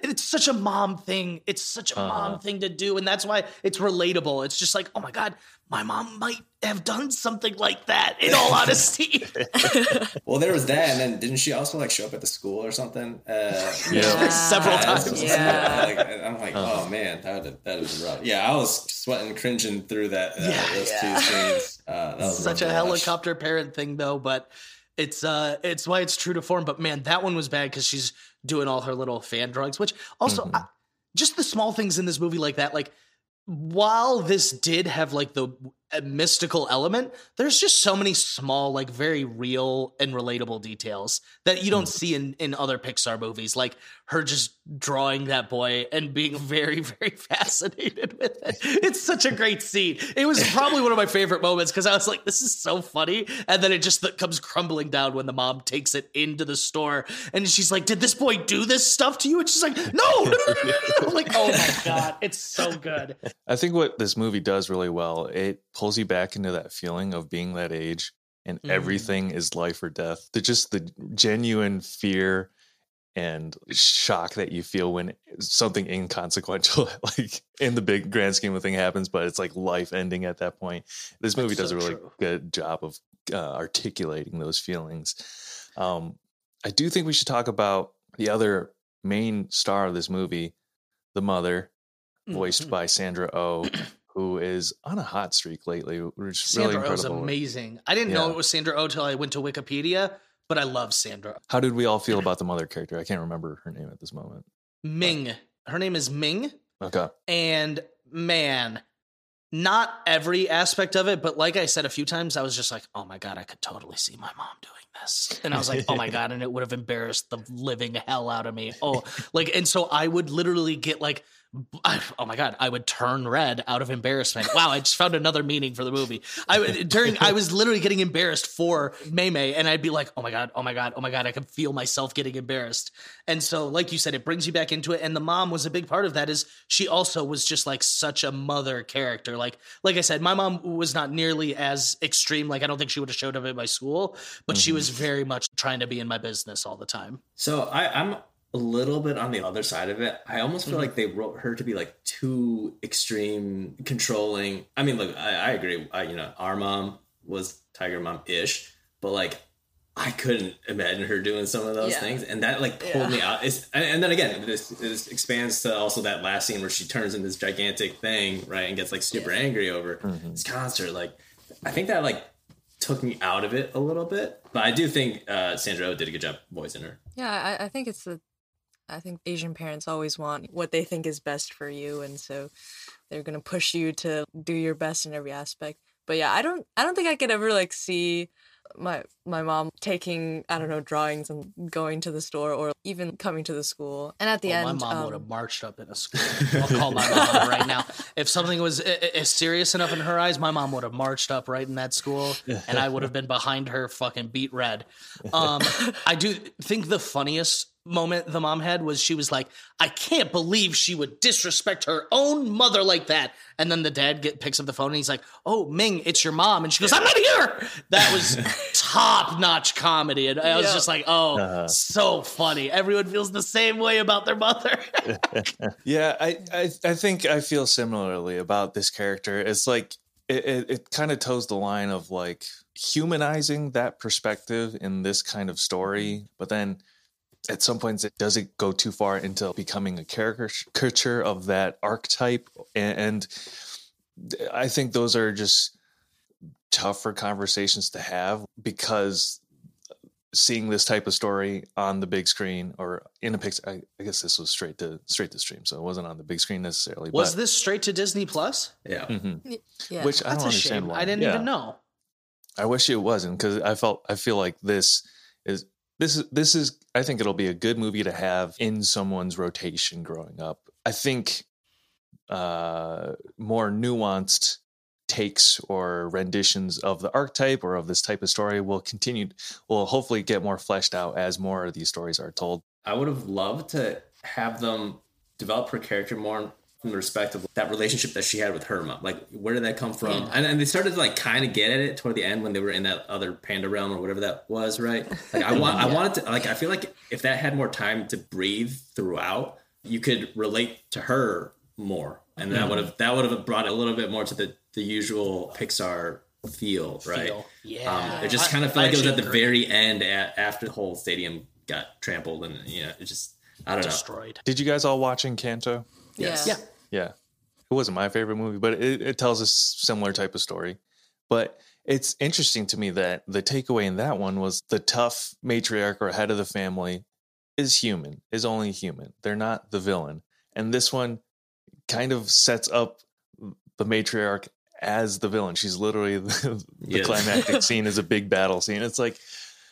It's 0.04 0.24
such 0.24 0.48
a 0.48 0.54
mom 0.54 0.98
thing. 0.98 1.42
It's 1.48 1.62
such 1.62 1.92
a 1.94 1.96
mom 1.96 2.40
thing 2.40 2.60
to 2.60 2.70
do. 2.70 2.98
And 2.98 3.08
that's 3.08 3.26
why 3.26 3.44
it's 3.64 3.80
relatable. 3.80 4.46
It's 4.46 4.58
just 4.58 4.76
like, 4.76 4.90
oh 4.96 5.00
my 5.00 5.12
God, 5.12 5.36
my 5.70 5.82
mom 5.84 6.20
might 6.20 6.42
have 6.62 6.84
done 6.84 7.10
something 7.10 7.56
like 7.56 7.88
that, 7.88 8.18
in 8.22 8.34
all 8.34 8.54
honesty. 8.54 9.26
Well, 10.26 10.40
there 10.40 10.54
was 10.54 10.68
that, 10.68 10.90
and 10.90 11.00
then 11.00 11.20
didn't 11.20 11.38
she 11.38 11.52
also 11.54 11.78
like 11.78 11.92
show 11.92 12.06
up 12.06 12.14
at 12.14 12.22
the 12.22 12.28
school 12.28 12.64
or 12.64 12.72
something? 12.72 13.20
Uh, 13.28 13.74
Yeah. 13.92 14.30
Several 14.30 14.76
yeah, 14.76 14.82
times. 14.82 15.24
Yeah. 15.24 15.84
Like, 15.86 16.24
I'm 16.24 16.40
like, 16.40 16.54
oh 16.56 16.88
man, 16.90 17.22
that 17.22 17.44
would, 17.44 17.64
that 17.64 17.80
was 17.80 18.04
rough. 18.04 18.24
Yeah, 18.24 18.50
I 18.50 18.56
was 18.56 18.92
sweating, 18.92 19.36
cringing 19.36 19.82
through 19.84 20.10
that. 20.10 20.34
Uh, 20.34 20.50
Yeah. 20.50 20.74
those 20.74 20.92
Yeah. 20.92 21.16
two 21.16 21.22
scenes. 21.22 21.82
Uh, 21.88 21.92
that 22.16 22.18
was 22.20 22.38
such 22.40 22.62
a 22.62 22.70
helicopter 22.70 23.36
parent 23.36 23.74
thing 23.74 23.98
though 23.98 24.18
but 24.20 24.50
it's 24.98 25.24
uh 25.24 25.58
it's 25.64 25.88
why 25.88 26.02
it's 26.02 26.16
true 26.16 26.34
to 26.34 26.42
form 26.42 26.66
but 26.66 26.80
man 26.80 27.04
that 27.04 27.24
one 27.24 27.36
was 27.36 27.50
bad 27.50 27.70
because 27.70 27.86
she's 27.86 28.14
doing 28.46 28.68
all 28.68 28.82
her 28.82 28.94
little 28.94 29.20
fan 29.20 29.52
drugs 29.52 29.80
which 29.80 29.94
also 30.20 30.50
I, 30.54 30.64
just 31.16 31.36
the 31.36 31.44
small 31.44 31.72
things 31.72 31.98
in 32.00 32.06
this 32.06 32.20
movie 32.20 32.38
like 32.38 32.58
that 32.58 32.74
like 32.74 32.92
while 33.46 34.20
this 34.20 34.52
did 34.52 34.88
have 34.88 35.14
like 35.14 35.34
the 35.34 35.50
mystical 36.02 36.68
element 36.72 37.14
there's 37.38 37.60
just 37.60 37.82
so 37.82 37.96
many 37.96 38.14
small 38.14 38.72
like 38.72 38.90
very 38.90 39.24
real 39.24 39.94
and 40.00 40.14
relatable 40.14 40.62
details 40.62 41.22
that 41.46 41.64
you 41.64 41.72
don't 41.72 41.84
hmm. 41.84 41.98
see 41.98 42.16
in 42.16 42.34
in 42.40 42.56
other 42.56 42.78
pixar 42.78 43.20
movies 43.20 43.56
like 43.56 43.76
her 44.06 44.24
just 44.24 44.54
drawing 44.78 45.26
that 45.26 45.50
boy 45.50 45.86
and 45.92 46.14
being 46.14 46.38
very 46.38 46.80
very 47.00 47.12
fascinated 47.12 48.14
with 48.20 48.38
it. 48.44 48.58
It's 48.84 49.02
such 49.02 49.26
a 49.26 49.32
great 49.32 49.62
scene. 49.62 49.98
It 50.16 50.26
was 50.26 50.44
probably 50.52 50.82
one 50.82 50.92
of 50.92 50.98
my 50.98 51.06
favorite 51.06 51.42
moments 51.42 51.72
because 51.72 51.86
i 51.86 51.94
was 51.94 52.08
like 52.08 52.26
this 52.26 52.42
is 52.42 52.56
so 52.56 52.82
funny. 52.82 53.28
And 53.48 53.64
then 53.64 53.72
it 53.72 53.82
just 53.82 54.06
comes 54.18 54.40
crumbling 54.40 54.90
down 54.90 55.14
when 55.14 55.26
the 55.26 55.34
mom 55.34 55.62
takes 55.62 55.96
it 55.96 56.10
into 56.14 56.46
the 56.46 56.56
store 56.56 57.06
and 57.34 57.48
she's 57.48 57.72
like 57.72 57.86
did 57.86 58.00
this 58.00 58.14
boy 58.14 58.38
do 58.38 58.66
this 58.66 58.90
stuff 58.90 59.18
to 59.20 59.30
you? 59.30 59.40
And 59.40 59.50
she's 59.50 59.64
like 59.64 59.76
no 59.76 59.84
no 59.94 60.24
no 60.24 60.32
no, 60.32 60.64
no, 60.64 60.72
no. 60.72 61.08
i'm 61.08 61.14
like 61.14 61.30
oh 61.36 61.52
my 61.52 61.76
god 61.86 62.16
it's 62.22 62.38
so 62.38 62.76
good. 62.78 63.16
I 63.48 63.56
think 63.56 63.74
what 63.74 63.98
this 64.00 64.16
movie 64.16 64.40
does 64.40 64.70
really 64.70 64.90
well, 64.90 65.26
it 65.28 65.62
pulls 65.74 65.83
you 65.98 66.06
back 66.06 66.36
into 66.36 66.52
that 66.52 66.72
feeling 66.74 67.14
of 67.14 67.30
being 67.30 67.54
that 67.54 67.72
age 67.72 68.12
and 68.46 68.62
Mhm. 68.62 68.70
everything 68.70 69.32
is 69.32 69.56
life 69.56 69.82
or 69.84 69.90
death. 69.90 70.30
The 70.34 70.42
just 70.42 70.72
the 70.72 70.82
genuine 71.16 71.82
fear 71.82 72.50
and 73.16 73.56
shock 73.70 74.34
that 74.34 74.52
you 74.52 74.64
feel 74.64 74.92
when 74.92 75.14
something 75.40 75.86
inconsequential, 75.88 76.90
like 77.18 77.44
in 77.62 77.76
the 77.76 77.82
big 77.82 78.10
grand 78.12 78.36
scheme 78.36 78.56
of 78.56 78.62
thing 78.64 78.74
happens, 78.74 79.08
but 79.08 79.26
it's 79.28 79.38
like 79.38 79.56
life 79.56 79.94
ending 79.94 80.26
at 80.26 80.40
that 80.40 80.60
point. 80.60 80.86
This 81.22 81.38
movie 81.38 81.50
That's 81.50 81.70
does 81.70 81.72
a 81.72 81.76
really 81.76 81.94
true. 81.96 82.12
good 82.20 82.52
job 82.52 82.80
of 82.84 82.98
uh, 83.32 83.54
articulating 83.54 84.40
those 84.40 84.58
feelings. 84.60 85.16
Um, 85.78 86.18
I 86.66 86.70
do 86.72 86.90
think 86.90 87.06
we 87.06 87.14
should 87.14 87.28
talk 87.28 87.48
about 87.48 87.94
the 88.18 88.30
other 88.30 88.72
main 89.04 89.50
star 89.52 89.86
of 89.86 89.94
this 89.94 90.10
movie, 90.10 90.56
the 91.14 91.22
mother, 91.22 91.70
voiced 92.28 92.64
Mhm. 92.68 92.70
by 92.70 92.86
Sandra 92.88 93.30
Oh, 93.34 93.70
who 94.14 94.38
is 94.38 94.74
on 94.84 95.00
a 95.00 95.04
hot 95.04 95.34
streak 95.34 95.66
lately, 95.66 96.00
which 96.00 96.44
is 96.44 96.52
Sandra 96.52 96.80
really 96.80 96.90
incredible. 96.90 97.24
amazing. 97.24 97.80
I 97.88 97.96
didn't 97.96 98.14
know 98.14 98.30
it 98.30 98.36
was 98.36 98.50
Sandra 98.50 98.74
Oh 98.76 98.88
till 98.88 99.04
I 99.04 99.16
went 99.16 99.34
to 99.34 99.40
Wikipedia, 99.40 100.14
but 100.48 100.58
I 100.58 100.64
love 100.64 100.94
Sandra. 100.94 101.40
How 101.48 101.60
did 101.60 101.74
we 101.74 101.86
all 101.86 102.00
feel 102.00 102.18
oh. 102.18 102.22
about 102.22 102.38
the 102.38 102.46
mother 102.46 102.68
character? 102.68 103.00
I 103.00 103.04
can't 103.04 103.22
remember 103.22 103.62
her 103.64 103.72
name 103.72 103.90
at 103.92 104.00
this 104.00 104.14
moment. 104.14 104.46
Ming. 104.84 105.32
Her 105.66 105.80
name 105.80 105.96
is 105.96 106.10
Ming. 106.10 106.52
Okay. 106.82 107.08
And 107.28 107.80
man, 108.12 108.82
not 109.52 109.94
every 110.06 110.50
aspect 110.50 110.96
of 110.96 111.08
it, 111.08 111.22
but 111.22 111.38
like 111.38 111.58
I 111.58 111.66
said 111.66 111.86
a 111.86 111.90
few 111.90 112.06
times, 112.06 112.38
I 112.38 112.42
was 112.42 112.56
just 112.56 112.72
like, 112.72 112.84
oh 112.94 113.06
my 113.06 113.18
God, 113.18 113.38
I 113.38 113.44
could 113.44 113.62
totally 113.62 113.98
see 113.98 114.16
my 114.18 114.30
mom 114.38 114.48
doing 114.62 114.74
this. 115.02 115.40
And 115.44 115.54
I 115.54 115.58
was 115.58 115.70
like, 115.70 115.86
oh 115.88 115.96
my 115.96 116.10
God. 116.12 116.32
And 116.32 116.42
it 116.42 116.52
would 116.52 116.62
have 116.62 116.74
embarrassed 116.74 117.30
the 117.30 117.38
living 117.50 117.96
hell 118.08 118.30
out 118.30 118.46
of 118.46 118.54
me. 118.54 118.74
Oh, 118.82 119.04
like, 119.32 119.52
and 119.56 119.68
so 119.68 119.86
I 119.86 120.08
would 120.08 120.30
literally 120.30 120.76
get 120.76 121.02
like, 121.02 121.24
oh 121.86 122.26
my 122.26 122.36
god, 122.36 122.56
I 122.60 122.68
would 122.70 122.88
turn 122.88 123.28
red 123.28 123.64
out 123.68 123.82
of 123.82 123.90
embarrassment. 123.90 124.48
Wow, 124.56 124.70
I 124.70 124.80
just 124.80 124.96
found 124.96 125.16
another 125.16 125.44
meaning 125.44 125.76
for 125.76 125.84
the 125.84 125.92
movie. 125.92 126.22
I 126.48 126.84
during 126.84 127.18
I 127.20 127.32
was 127.32 127.52
literally 127.52 127.80
getting 127.80 128.00
embarrassed 128.00 128.48
for 128.48 128.94
May 129.12 129.30
May, 129.30 129.54
and 129.54 129.68
I'd 129.68 129.82
be 129.82 129.90
like, 129.90 130.12
oh 130.18 130.22
my 130.22 130.32
god, 130.32 130.52
oh 130.56 130.64
my 130.64 130.74
god, 130.74 130.94
oh 130.96 131.02
my 131.02 131.12
god, 131.12 131.28
I 131.28 131.32
can 131.32 131.44
feel 131.44 131.74
myself 131.74 132.14
getting 132.14 132.36
embarrassed. 132.36 132.92
And 133.28 133.42
so, 133.42 133.68
like 133.68 133.92
you 133.92 133.98
said, 133.98 134.16
it 134.16 134.26
brings 134.26 134.48
you 134.48 134.54
back 134.54 134.72
into 134.72 134.94
it. 134.94 135.02
And 135.02 135.16
the 135.16 135.20
mom 135.20 135.52
was 135.52 135.66
a 135.66 135.72
big 135.72 135.88
part 135.88 136.06
of 136.06 136.14
that. 136.16 136.30
Is 136.30 136.46
she 136.68 136.88
also 136.88 137.24
was 137.24 137.46
just 137.46 137.68
like 137.68 137.84
such 137.84 138.24
a 138.24 138.32
mother 138.32 138.84
character. 138.84 139.38
Like 139.38 139.58
like 139.84 139.98
I 139.98 140.02
said, 140.02 140.22
my 140.22 140.34
mom 140.34 140.62
was 140.64 140.94
not 140.94 141.12
nearly 141.12 141.56
as 141.56 141.98
extreme. 142.02 142.48
Like 142.48 142.64
I 142.64 142.68
don't 142.68 142.78
think 142.78 142.90
she 142.90 143.00
would 143.00 143.10
have 143.10 143.16
showed 143.16 143.36
up 143.36 143.46
at 143.46 143.56
my 143.56 143.66
school, 143.66 144.18
but 144.48 144.58
she 144.58 144.72
mm-hmm. 144.72 144.76
was 144.76 144.90
very 144.90 145.24
much 145.24 145.48
trying 145.56 145.82
to 145.82 145.88
be 145.88 146.00
in 146.00 146.08
my 146.08 146.18
business 146.18 146.66
all 146.66 146.78
the 146.78 146.86
time. 146.86 147.20
So 147.36 147.64
I, 147.64 148.02
I'm 148.02 148.18
a 148.54 148.58
little 148.58 149.00
bit 149.00 149.18
on 149.18 149.32
the 149.32 149.42
other 149.44 149.64
side 149.64 149.90
of 149.90 150.00
it. 150.02 150.16
I 150.28 150.40
almost 150.42 150.66
feel 150.66 150.76
Mhm. 150.76 150.82
like 150.82 150.96
they 150.96 151.08
wrote 151.08 151.40
her 151.40 151.56
to 151.56 151.64
be 151.64 151.74
like 151.74 152.04
too 152.04 152.78
extreme, 152.84 153.76
controlling. 153.86 154.66
I 154.78 154.84
mean, 154.84 154.98
look, 154.98 155.16
I, 155.18 155.36
I 155.36 155.52
agree. 155.52 155.88
I, 155.92 156.04
you 156.04 156.16
know, 156.16 156.32
our 156.38 156.56
mom 156.56 157.00
was 157.26 157.62
Tiger 157.74 158.00
Mom 158.00 158.22
ish, 158.28 158.72
but 159.02 159.12
like 159.12 159.38
I 159.96 160.10
couldn't 160.12 160.56
imagine 160.68 161.04
her 161.08 161.20
doing 161.20 161.46
some 161.46 161.68
of 161.68 161.76
those 161.76 161.92
Yeah. 161.92 162.00
things, 162.00 162.24
and 162.24 162.42
that 162.44 162.62
like 162.62 162.80
pulled 162.92 163.12
me 163.12 163.22
out. 163.22 163.44
It's, 163.44 163.68
and, 163.74 163.84
and 163.84 164.04
then 164.04 164.10
again, 164.12 164.44
this, 164.46 164.70
this 164.70 165.08
expands 165.08 165.62
to 165.62 165.76
also 165.76 166.02
that 166.02 166.24
last 166.24 166.48
scene 166.48 166.62
where 166.62 166.70
she 166.72 166.86
turns 166.86 167.14
into 167.14 167.28
this 167.28 167.36
gigantic 167.36 167.98
thing, 168.00 168.44
right, 168.48 168.68
and 168.68 168.76
gets 168.76 168.92
like 168.92 169.04
super 169.04 169.30
angry 169.32 169.70
over 169.70 169.98
Mhm. 169.98 170.32
this 170.32 170.44
concert. 170.44 170.92
Like, 170.94 171.16
I 171.64 171.72
think 171.72 171.88
that 171.90 172.02
like 172.04 172.24
took 172.80 173.04
me 173.04 173.18
out 173.22 173.44
of 173.46 173.54
it 173.54 173.72
a 173.76 173.80
little 173.80 174.06
bit, 174.06 174.42
but 174.52 174.64
I 174.64 174.72
do 174.72 174.88
think 174.88 175.30
uh, 175.30 175.58
Sandra 175.58 175.88
Oh 175.88 175.96
did 175.96 176.08
a 176.08 176.12
good 176.12 176.22
job 176.22 176.38
voicing 176.52 176.82
her. 176.82 177.00
Yeah, 177.16 177.58
I, 177.60 177.66
I 177.66 177.70
think 177.70 177.88
it's 177.88 178.04
the. 178.04 178.20
I 178.90 179.00
think 179.00 179.20
Asian 179.26 179.54
parents 179.54 179.88
always 179.88 180.20
want 180.20 180.48
what 180.52 180.72
they 180.72 180.84
think 180.84 181.06
is 181.06 181.20
best 181.20 181.54
for 181.54 181.70
you, 181.70 182.02
and 182.02 182.20
so 182.20 182.50
they're 183.10 183.24
gonna 183.24 183.40
push 183.42 183.74
you 183.74 183.92
to 183.94 184.26
do 184.42 184.54
your 184.54 184.76
best 184.76 185.06
in 185.06 185.14
every 185.14 185.32
aspect. 185.32 185.80
But 186.06 186.18
yeah, 186.18 186.32
I 186.32 186.42
don't. 186.42 186.66
I 186.76 186.84
don't 186.84 186.96
think 186.96 187.08
I 187.08 187.16
could 187.16 187.32
ever 187.32 187.54
like 187.54 187.74
see 187.74 188.30
my 188.76 189.04
my 189.26 189.42
mom 189.44 189.70
taking 189.80 190.44
I 190.50 190.58
don't 190.58 190.70
know 190.70 190.80
drawings 190.80 191.30
and 191.30 191.54
going 191.70 192.02
to 192.02 192.12
the 192.12 192.22
store 192.22 192.54
or 192.54 192.72
even 192.84 193.18
coming 193.18 193.44
to 193.46 193.54
the 193.54 193.64
school. 193.64 194.16
And 194.20 194.30
at 194.30 194.42
the 194.42 194.52
Oh, 194.52 194.56
end, 194.56 194.66
my 194.66 194.74
mom 194.74 194.98
um, 194.98 195.04
would 195.06 195.14
have 195.14 195.28
marched 195.28 195.64
up 195.64 195.80
in 195.80 195.90
a 195.90 195.96
school. 195.96 196.22
I'll 196.62 196.68
call 196.68 196.92
my 196.92 197.08
mom 197.10 197.50
right 197.50 197.68
now. 197.68 197.86
If 198.16 198.28
something 198.28 198.62
was 198.62 198.82
uh, 198.82 199.24
serious 199.24 199.76
enough 199.76 199.94
in 199.94 200.00
her 200.00 200.20
eyes, 200.20 200.40
my 200.40 200.52
mom 200.52 200.72
would 200.72 200.84
have 200.84 200.94
marched 200.94 201.32
up 201.32 201.48
right 201.48 201.68
in 201.68 201.76
that 201.76 201.94
school, 201.94 202.36
and 202.68 202.78
I 202.78 202.90
would 202.90 203.04
have 203.04 203.14
been 203.14 203.28
behind 203.28 203.70
her, 203.70 203.88
fucking 203.88 204.28
beet 204.28 204.54
red. 204.54 204.86
Um, 205.32 205.62
I 206.08 206.16
do 206.16 206.34
think 206.62 206.88
the 206.88 207.00
funniest 207.00 207.68
moment 207.86 208.28
the 208.28 208.40
mom 208.40 208.60
had 208.62 208.82
was 208.82 209.02
she 209.02 209.14
was 209.16 209.32
like, 209.32 209.48
"I 209.80 209.90
can't 209.90 210.32
believe 210.32 210.76
she 210.76 210.96
would 210.96 211.20
disrespect 211.20 211.86
her 211.86 212.08
own 212.12 212.50
mother 212.50 212.82
like 212.84 213.08
that." 213.08 213.34
And 213.60 213.72
then 213.72 213.84
the 213.84 213.92
dad 213.92 214.22
get 214.22 214.40
picks 214.40 214.60
up 214.60 214.66
the 214.66 214.74
phone 214.74 214.88
and 214.88 214.96
he's 214.96 215.10
like, 215.10 215.22
"Oh, 215.46 215.70
Ming, 215.70 216.00
it's 216.06 216.24
your 216.24 216.34
mom," 216.34 216.64
and 216.64 216.72
she 216.74 216.82
goes, 216.82 216.94
"I'm 216.94 217.04
not 217.04 217.18
here." 217.18 217.68
That 217.90 218.12
was 218.14 218.38
top 218.74 219.40
notch 219.40 219.76
comedy, 219.76 220.28
and 220.28 220.40
I 220.40 220.56
was 220.58 220.66
Yeah. 220.68 220.74
just 220.74 220.88
like, 220.88 221.04
"Oh, 221.08 221.38
Uh-huh. 221.40 221.68
so 221.68 222.22
funny." 222.22 222.72
Everyone 222.72 223.06
feels 223.06 223.32
the 223.32 223.44
same 223.44 223.78
way 223.80 223.98
about 223.98 224.26
their 224.26 224.36
mother. 224.36 224.78
Yeah, 225.86 226.16
I, 226.20 226.38
I 226.54 226.72
I 226.86 226.94
think 226.96 227.26
I 227.26 227.42
feel 227.42 227.68
similarly 227.68 228.38
about 228.38 228.74
this 228.74 228.90
character. 228.90 229.40
It's 229.40 229.68
like 229.68 229.96
it, 230.30 230.46
it, 230.46 230.70
it 230.70 230.90
kind 230.92 231.12
of 231.12 231.20
toes 231.20 231.48
the 231.48 231.56
line 231.56 231.90
of 231.90 232.10
like 232.12 232.46
humanizing 232.76 233.72
that 233.72 234.00
perspective 234.00 234.78
in 234.80 235.02
this 235.04 235.22
kind 235.22 235.50
of 235.50 235.60
story, 235.60 236.26
but 236.38 236.50
then 236.50 236.78
at 237.50 237.62
some 237.62 237.78
points 237.80 238.04
it 238.04 238.14
does 238.18 238.38
it 238.38 238.56
go 238.58 238.72
too 238.72 238.92
far 238.92 239.18
into 239.18 239.54
becoming 239.54 240.00
a 240.00 240.06
caricature 240.06 241.22
of 241.22 241.46
that 241.48 241.78
archetype, 241.84 242.50
and, 242.76 242.98
and 243.00 243.28
I 244.54 244.68
think 244.68 244.94
those 244.94 245.16
are 245.16 245.32
just 245.32 245.78
tougher 246.72 247.14
conversations 247.14 247.90
to 247.92 248.00
have 248.00 248.46
because 248.62 249.40
seeing 250.34 250.70
this 250.70 250.84
type 250.86 251.06
of 251.06 251.14
story 251.14 251.64
on 251.78 252.00
the 252.00 252.08
big 252.08 252.28
screen 252.28 252.74
or 252.80 253.04
in 253.22 253.36
a 253.36 253.38
picture 253.38 253.62
I, 253.68 253.82
I 254.00 254.04
guess 254.04 254.22
this 254.24 254.40
was 254.40 254.50
straight 254.50 254.80
to 254.80 255.00
straight 255.06 255.30
to 255.32 255.38
stream 255.40 255.64
so 255.64 255.78
it 255.78 255.84
wasn't 255.84 256.08
on 256.08 256.18
the 256.18 256.24
big 256.24 256.40
screen 256.40 256.64
necessarily 256.64 257.12
Was 257.12 257.36
but, 257.36 257.42
this 257.42 257.54
straight 257.54 257.84
to 257.84 257.94
Disney 257.94 258.26
Plus? 258.26 258.74
Yeah. 258.90 259.06
Mhm. 259.06 259.60
yeah. 259.92 260.04
which 260.04 260.26
i 260.26 260.30
That's 260.30 260.44
don't 260.44 260.52
a 260.52 260.56
understand 260.56 260.84
shame. 260.86 260.88
why 260.88 261.02
I 261.02 261.06
didn't 261.06 261.22
Yeah. 261.22 261.34
even 261.36 261.46
know. 261.46 261.76
i 262.58 262.66
wish 262.66 262.90
it 262.90 262.96
wasn't 262.96 263.38
because 263.38 263.62
i 263.62 263.76
felt 263.76 264.04
i 264.10 264.16
feel 264.16 264.38
like 264.38 264.60
this 264.62 265.08
is 265.46 265.66
this 266.04 266.18
is 266.18 266.30
this 266.32 266.56
is 266.56 266.78
i 266.94 267.02
think 267.02 267.22
it'll 267.22 267.34
be 267.34 267.48
a 267.48 267.54
good 267.54 267.78
movie 267.78 268.04
to 268.04 268.12
have 268.12 268.56
in 268.60 268.84
someone's 268.84 269.38
rotation 269.38 270.04
growing 270.04 270.42
up. 270.42 270.60
I 270.86 270.92
think 270.92 271.46
uh 272.30 273.14
more 273.38 273.72
nuanced 273.72 274.58
takes 275.08 275.60
or 275.70 276.10
renditions 276.10 276.80
of 276.80 277.02
the 277.02 277.14
archetype 277.14 277.64
or 277.64 277.76
of 277.76 277.88
this 277.88 278.02
type 278.02 278.22
of 278.22 278.30
story 278.30 278.60
will 278.60 278.82
continue 278.82 279.30
will 279.70 279.86
hopefully 279.86 280.24
get 280.24 280.44
more 280.44 280.58
fleshed 280.58 280.94
out 280.94 281.18
as 281.18 281.40
more 281.40 281.66
of 281.66 281.74
these 281.74 281.90
stories 281.90 282.20
are 282.20 282.32
told. 282.32 282.64
I 282.86 282.94
would 282.96 283.08
have 283.08 283.26
loved 283.26 283.70
to 283.70 284.02
have 284.24 284.60
them 284.60 285.00
develop 285.38 285.70
her 285.70 285.80
character 285.80 286.18
more 286.18 286.54
from 286.84 286.92
the 286.92 286.98
respect 286.98 287.34
of 287.34 287.48
that 287.54 287.70
relationship 287.70 288.12
that 288.12 288.26
she 288.26 288.40
had 288.40 288.54
with 288.54 288.66
her 288.66 288.84
mom. 288.84 289.00
Like, 289.02 289.26
where 289.30 289.54
did 289.54 289.64
that 289.64 289.78
come 289.78 289.94
from? 289.94 290.30
And, 290.34 290.46
and 290.46 290.60
they 290.60 290.66
started 290.66 290.92
to 290.94 291.00
like 291.00 291.16
kind 291.16 291.46
of 291.46 291.54
get 291.54 291.72
at 291.72 291.80
it 291.80 291.96
toward 291.96 292.16
the 292.16 292.26
end 292.26 292.44
when 292.44 292.52
they 292.52 292.60
were 292.60 292.72
in 292.72 292.84
that 292.84 293.06
other 293.10 293.32
panda 293.32 293.70
realm 293.70 293.94
or 293.94 294.02
whatever 294.02 294.20
that 294.20 294.44
was, 294.50 294.82
right? 294.82 295.10
Like, 295.34 295.44
I 295.44 295.58
want, 295.58 295.78
I 295.78 295.86
wanted 295.94 296.16
to, 296.16 296.24
like, 296.30 296.46
I 296.46 296.54
feel 296.56 296.70
like 296.70 296.94
if 297.10 297.22
that 297.22 297.40
had 297.40 297.56
more 297.56 297.70
time 297.70 298.06
to 298.10 298.18
breathe 298.18 298.74
throughout, 298.98 299.60
you 299.84 300.02
could 300.02 300.30
relate 300.36 300.80
to 300.92 301.00
her 301.00 301.54
more, 301.78 302.22
and 302.36 302.52
that 302.52 302.70
would 302.70 302.80
have 302.80 302.98
that 302.98 303.16
would 303.16 303.30
have 303.30 303.46
brought 303.46 303.68
a 303.68 303.72
little 303.72 303.96
bit 303.96 304.12
more 304.12 304.24
to 304.24 304.36
the 304.36 304.56
the 304.74 304.84
usual 304.84 305.54
Pixar 305.58 306.20
feel, 306.52 307.02
right? 307.06 307.28
Feel. 307.28 307.46
Yeah. 307.64 307.94
Um, 307.94 308.24
it 308.24 308.30
just 308.30 308.50
kind 308.52 308.66
of 308.66 308.74
felt 308.74 308.84
I 308.84 308.88
like 308.88 308.94
it 308.94 309.00
was 309.00 309.08
at 309.08 309.16
the 309.16 309.24
agree. 309.28 309.40
very 309.42 309.68
end 309.68 310.04
at, 310.04 310.38
after 310.38 310.66
the 310.66 310.72
whole 310.72 310.96
stadium 310.96 311.48
got 311.68 312.02
trampled, 312.02 312.44
and 312.44 312.68
you 312.68 312.84
know, 312.84 312.92
it 313.00 313.06
just 313.06 313.36
I 313.66 313.76
don't 313.76 313.84
know. 313.84 313.90
destroyed. 313.90 314.40
Did 314.46 314.60
you 314.60 314.66
guys 314.66 314.86
all 314.86 315.00
watch 315.00 315.24
Encanto? 315.24 315.86
Yes. 316.18 316.46
Yeah. 316.48 316.58
Yeah. 316.58 316.66
It 317.02 317.74
wasn't 317.74 317.96
my 317.96 318.10
favorite 318.10 318.36
movie, 318.36 318.60
but 318.60 318.74
it, 318.74 319.02
it 319.02 319.18
tells 319.18 319.42
a 319.42 319.48
similar 319.48 320.14
type 320.14 320.36
of 320.36 320.42
story. 320.42 320.78
But 321.30 321.60
it's 321.86 322.16
interesting 322.20 322.66
to 322.68 322.78
me 322.80 322.92
that 322.92 323.24
the 323.28 323.42
takeaway 323.42 323.86
in 323.86 323.98
that 323.98 324.18
one 324.18 324.40
was 324.40 324.62
the 324.70 324.80
tough 324.80 325.34
matriarch 325.44 325.98
or 326.00 326.12
head 326.12 326.32
of 326.32 326.38
the 326.38 326.46
family 326.46 327.04
is 327.58 327.82
human, 327.82 328.22
is 328.32 328.46
only 328.46 328.72
human. 328.72 329.14
They're 329.22 329.36
not 329.36 329.72
the 329.72 329.80
villain. 329.80 330.22
And 330.56 330.74
this 330.74 330.94
one 330.94 331.20
kind 331.88 332.12
of 332.12 332.30
sets 332.30 332.70
up 332.70 333.00
the 333.78 333.86
matriarch 333.86 334.48
as 334.82 335.20
the 335.20 335.30
villain. 335.30 335.56
She's 335.56 335.78
literally 335.78 336.18
the, 336.20 336.64
the 336.80 336.98
Yes. 336.98 337.06
climactic 337.06 337.64
scene 337.64 337.88
is 337.88 337.98
a 337.98 338.04
big 338.04 338.30
battle 338.30 338.62
scene. 338.62 338.82
It's 338.82 339.00
like 339.00 339.18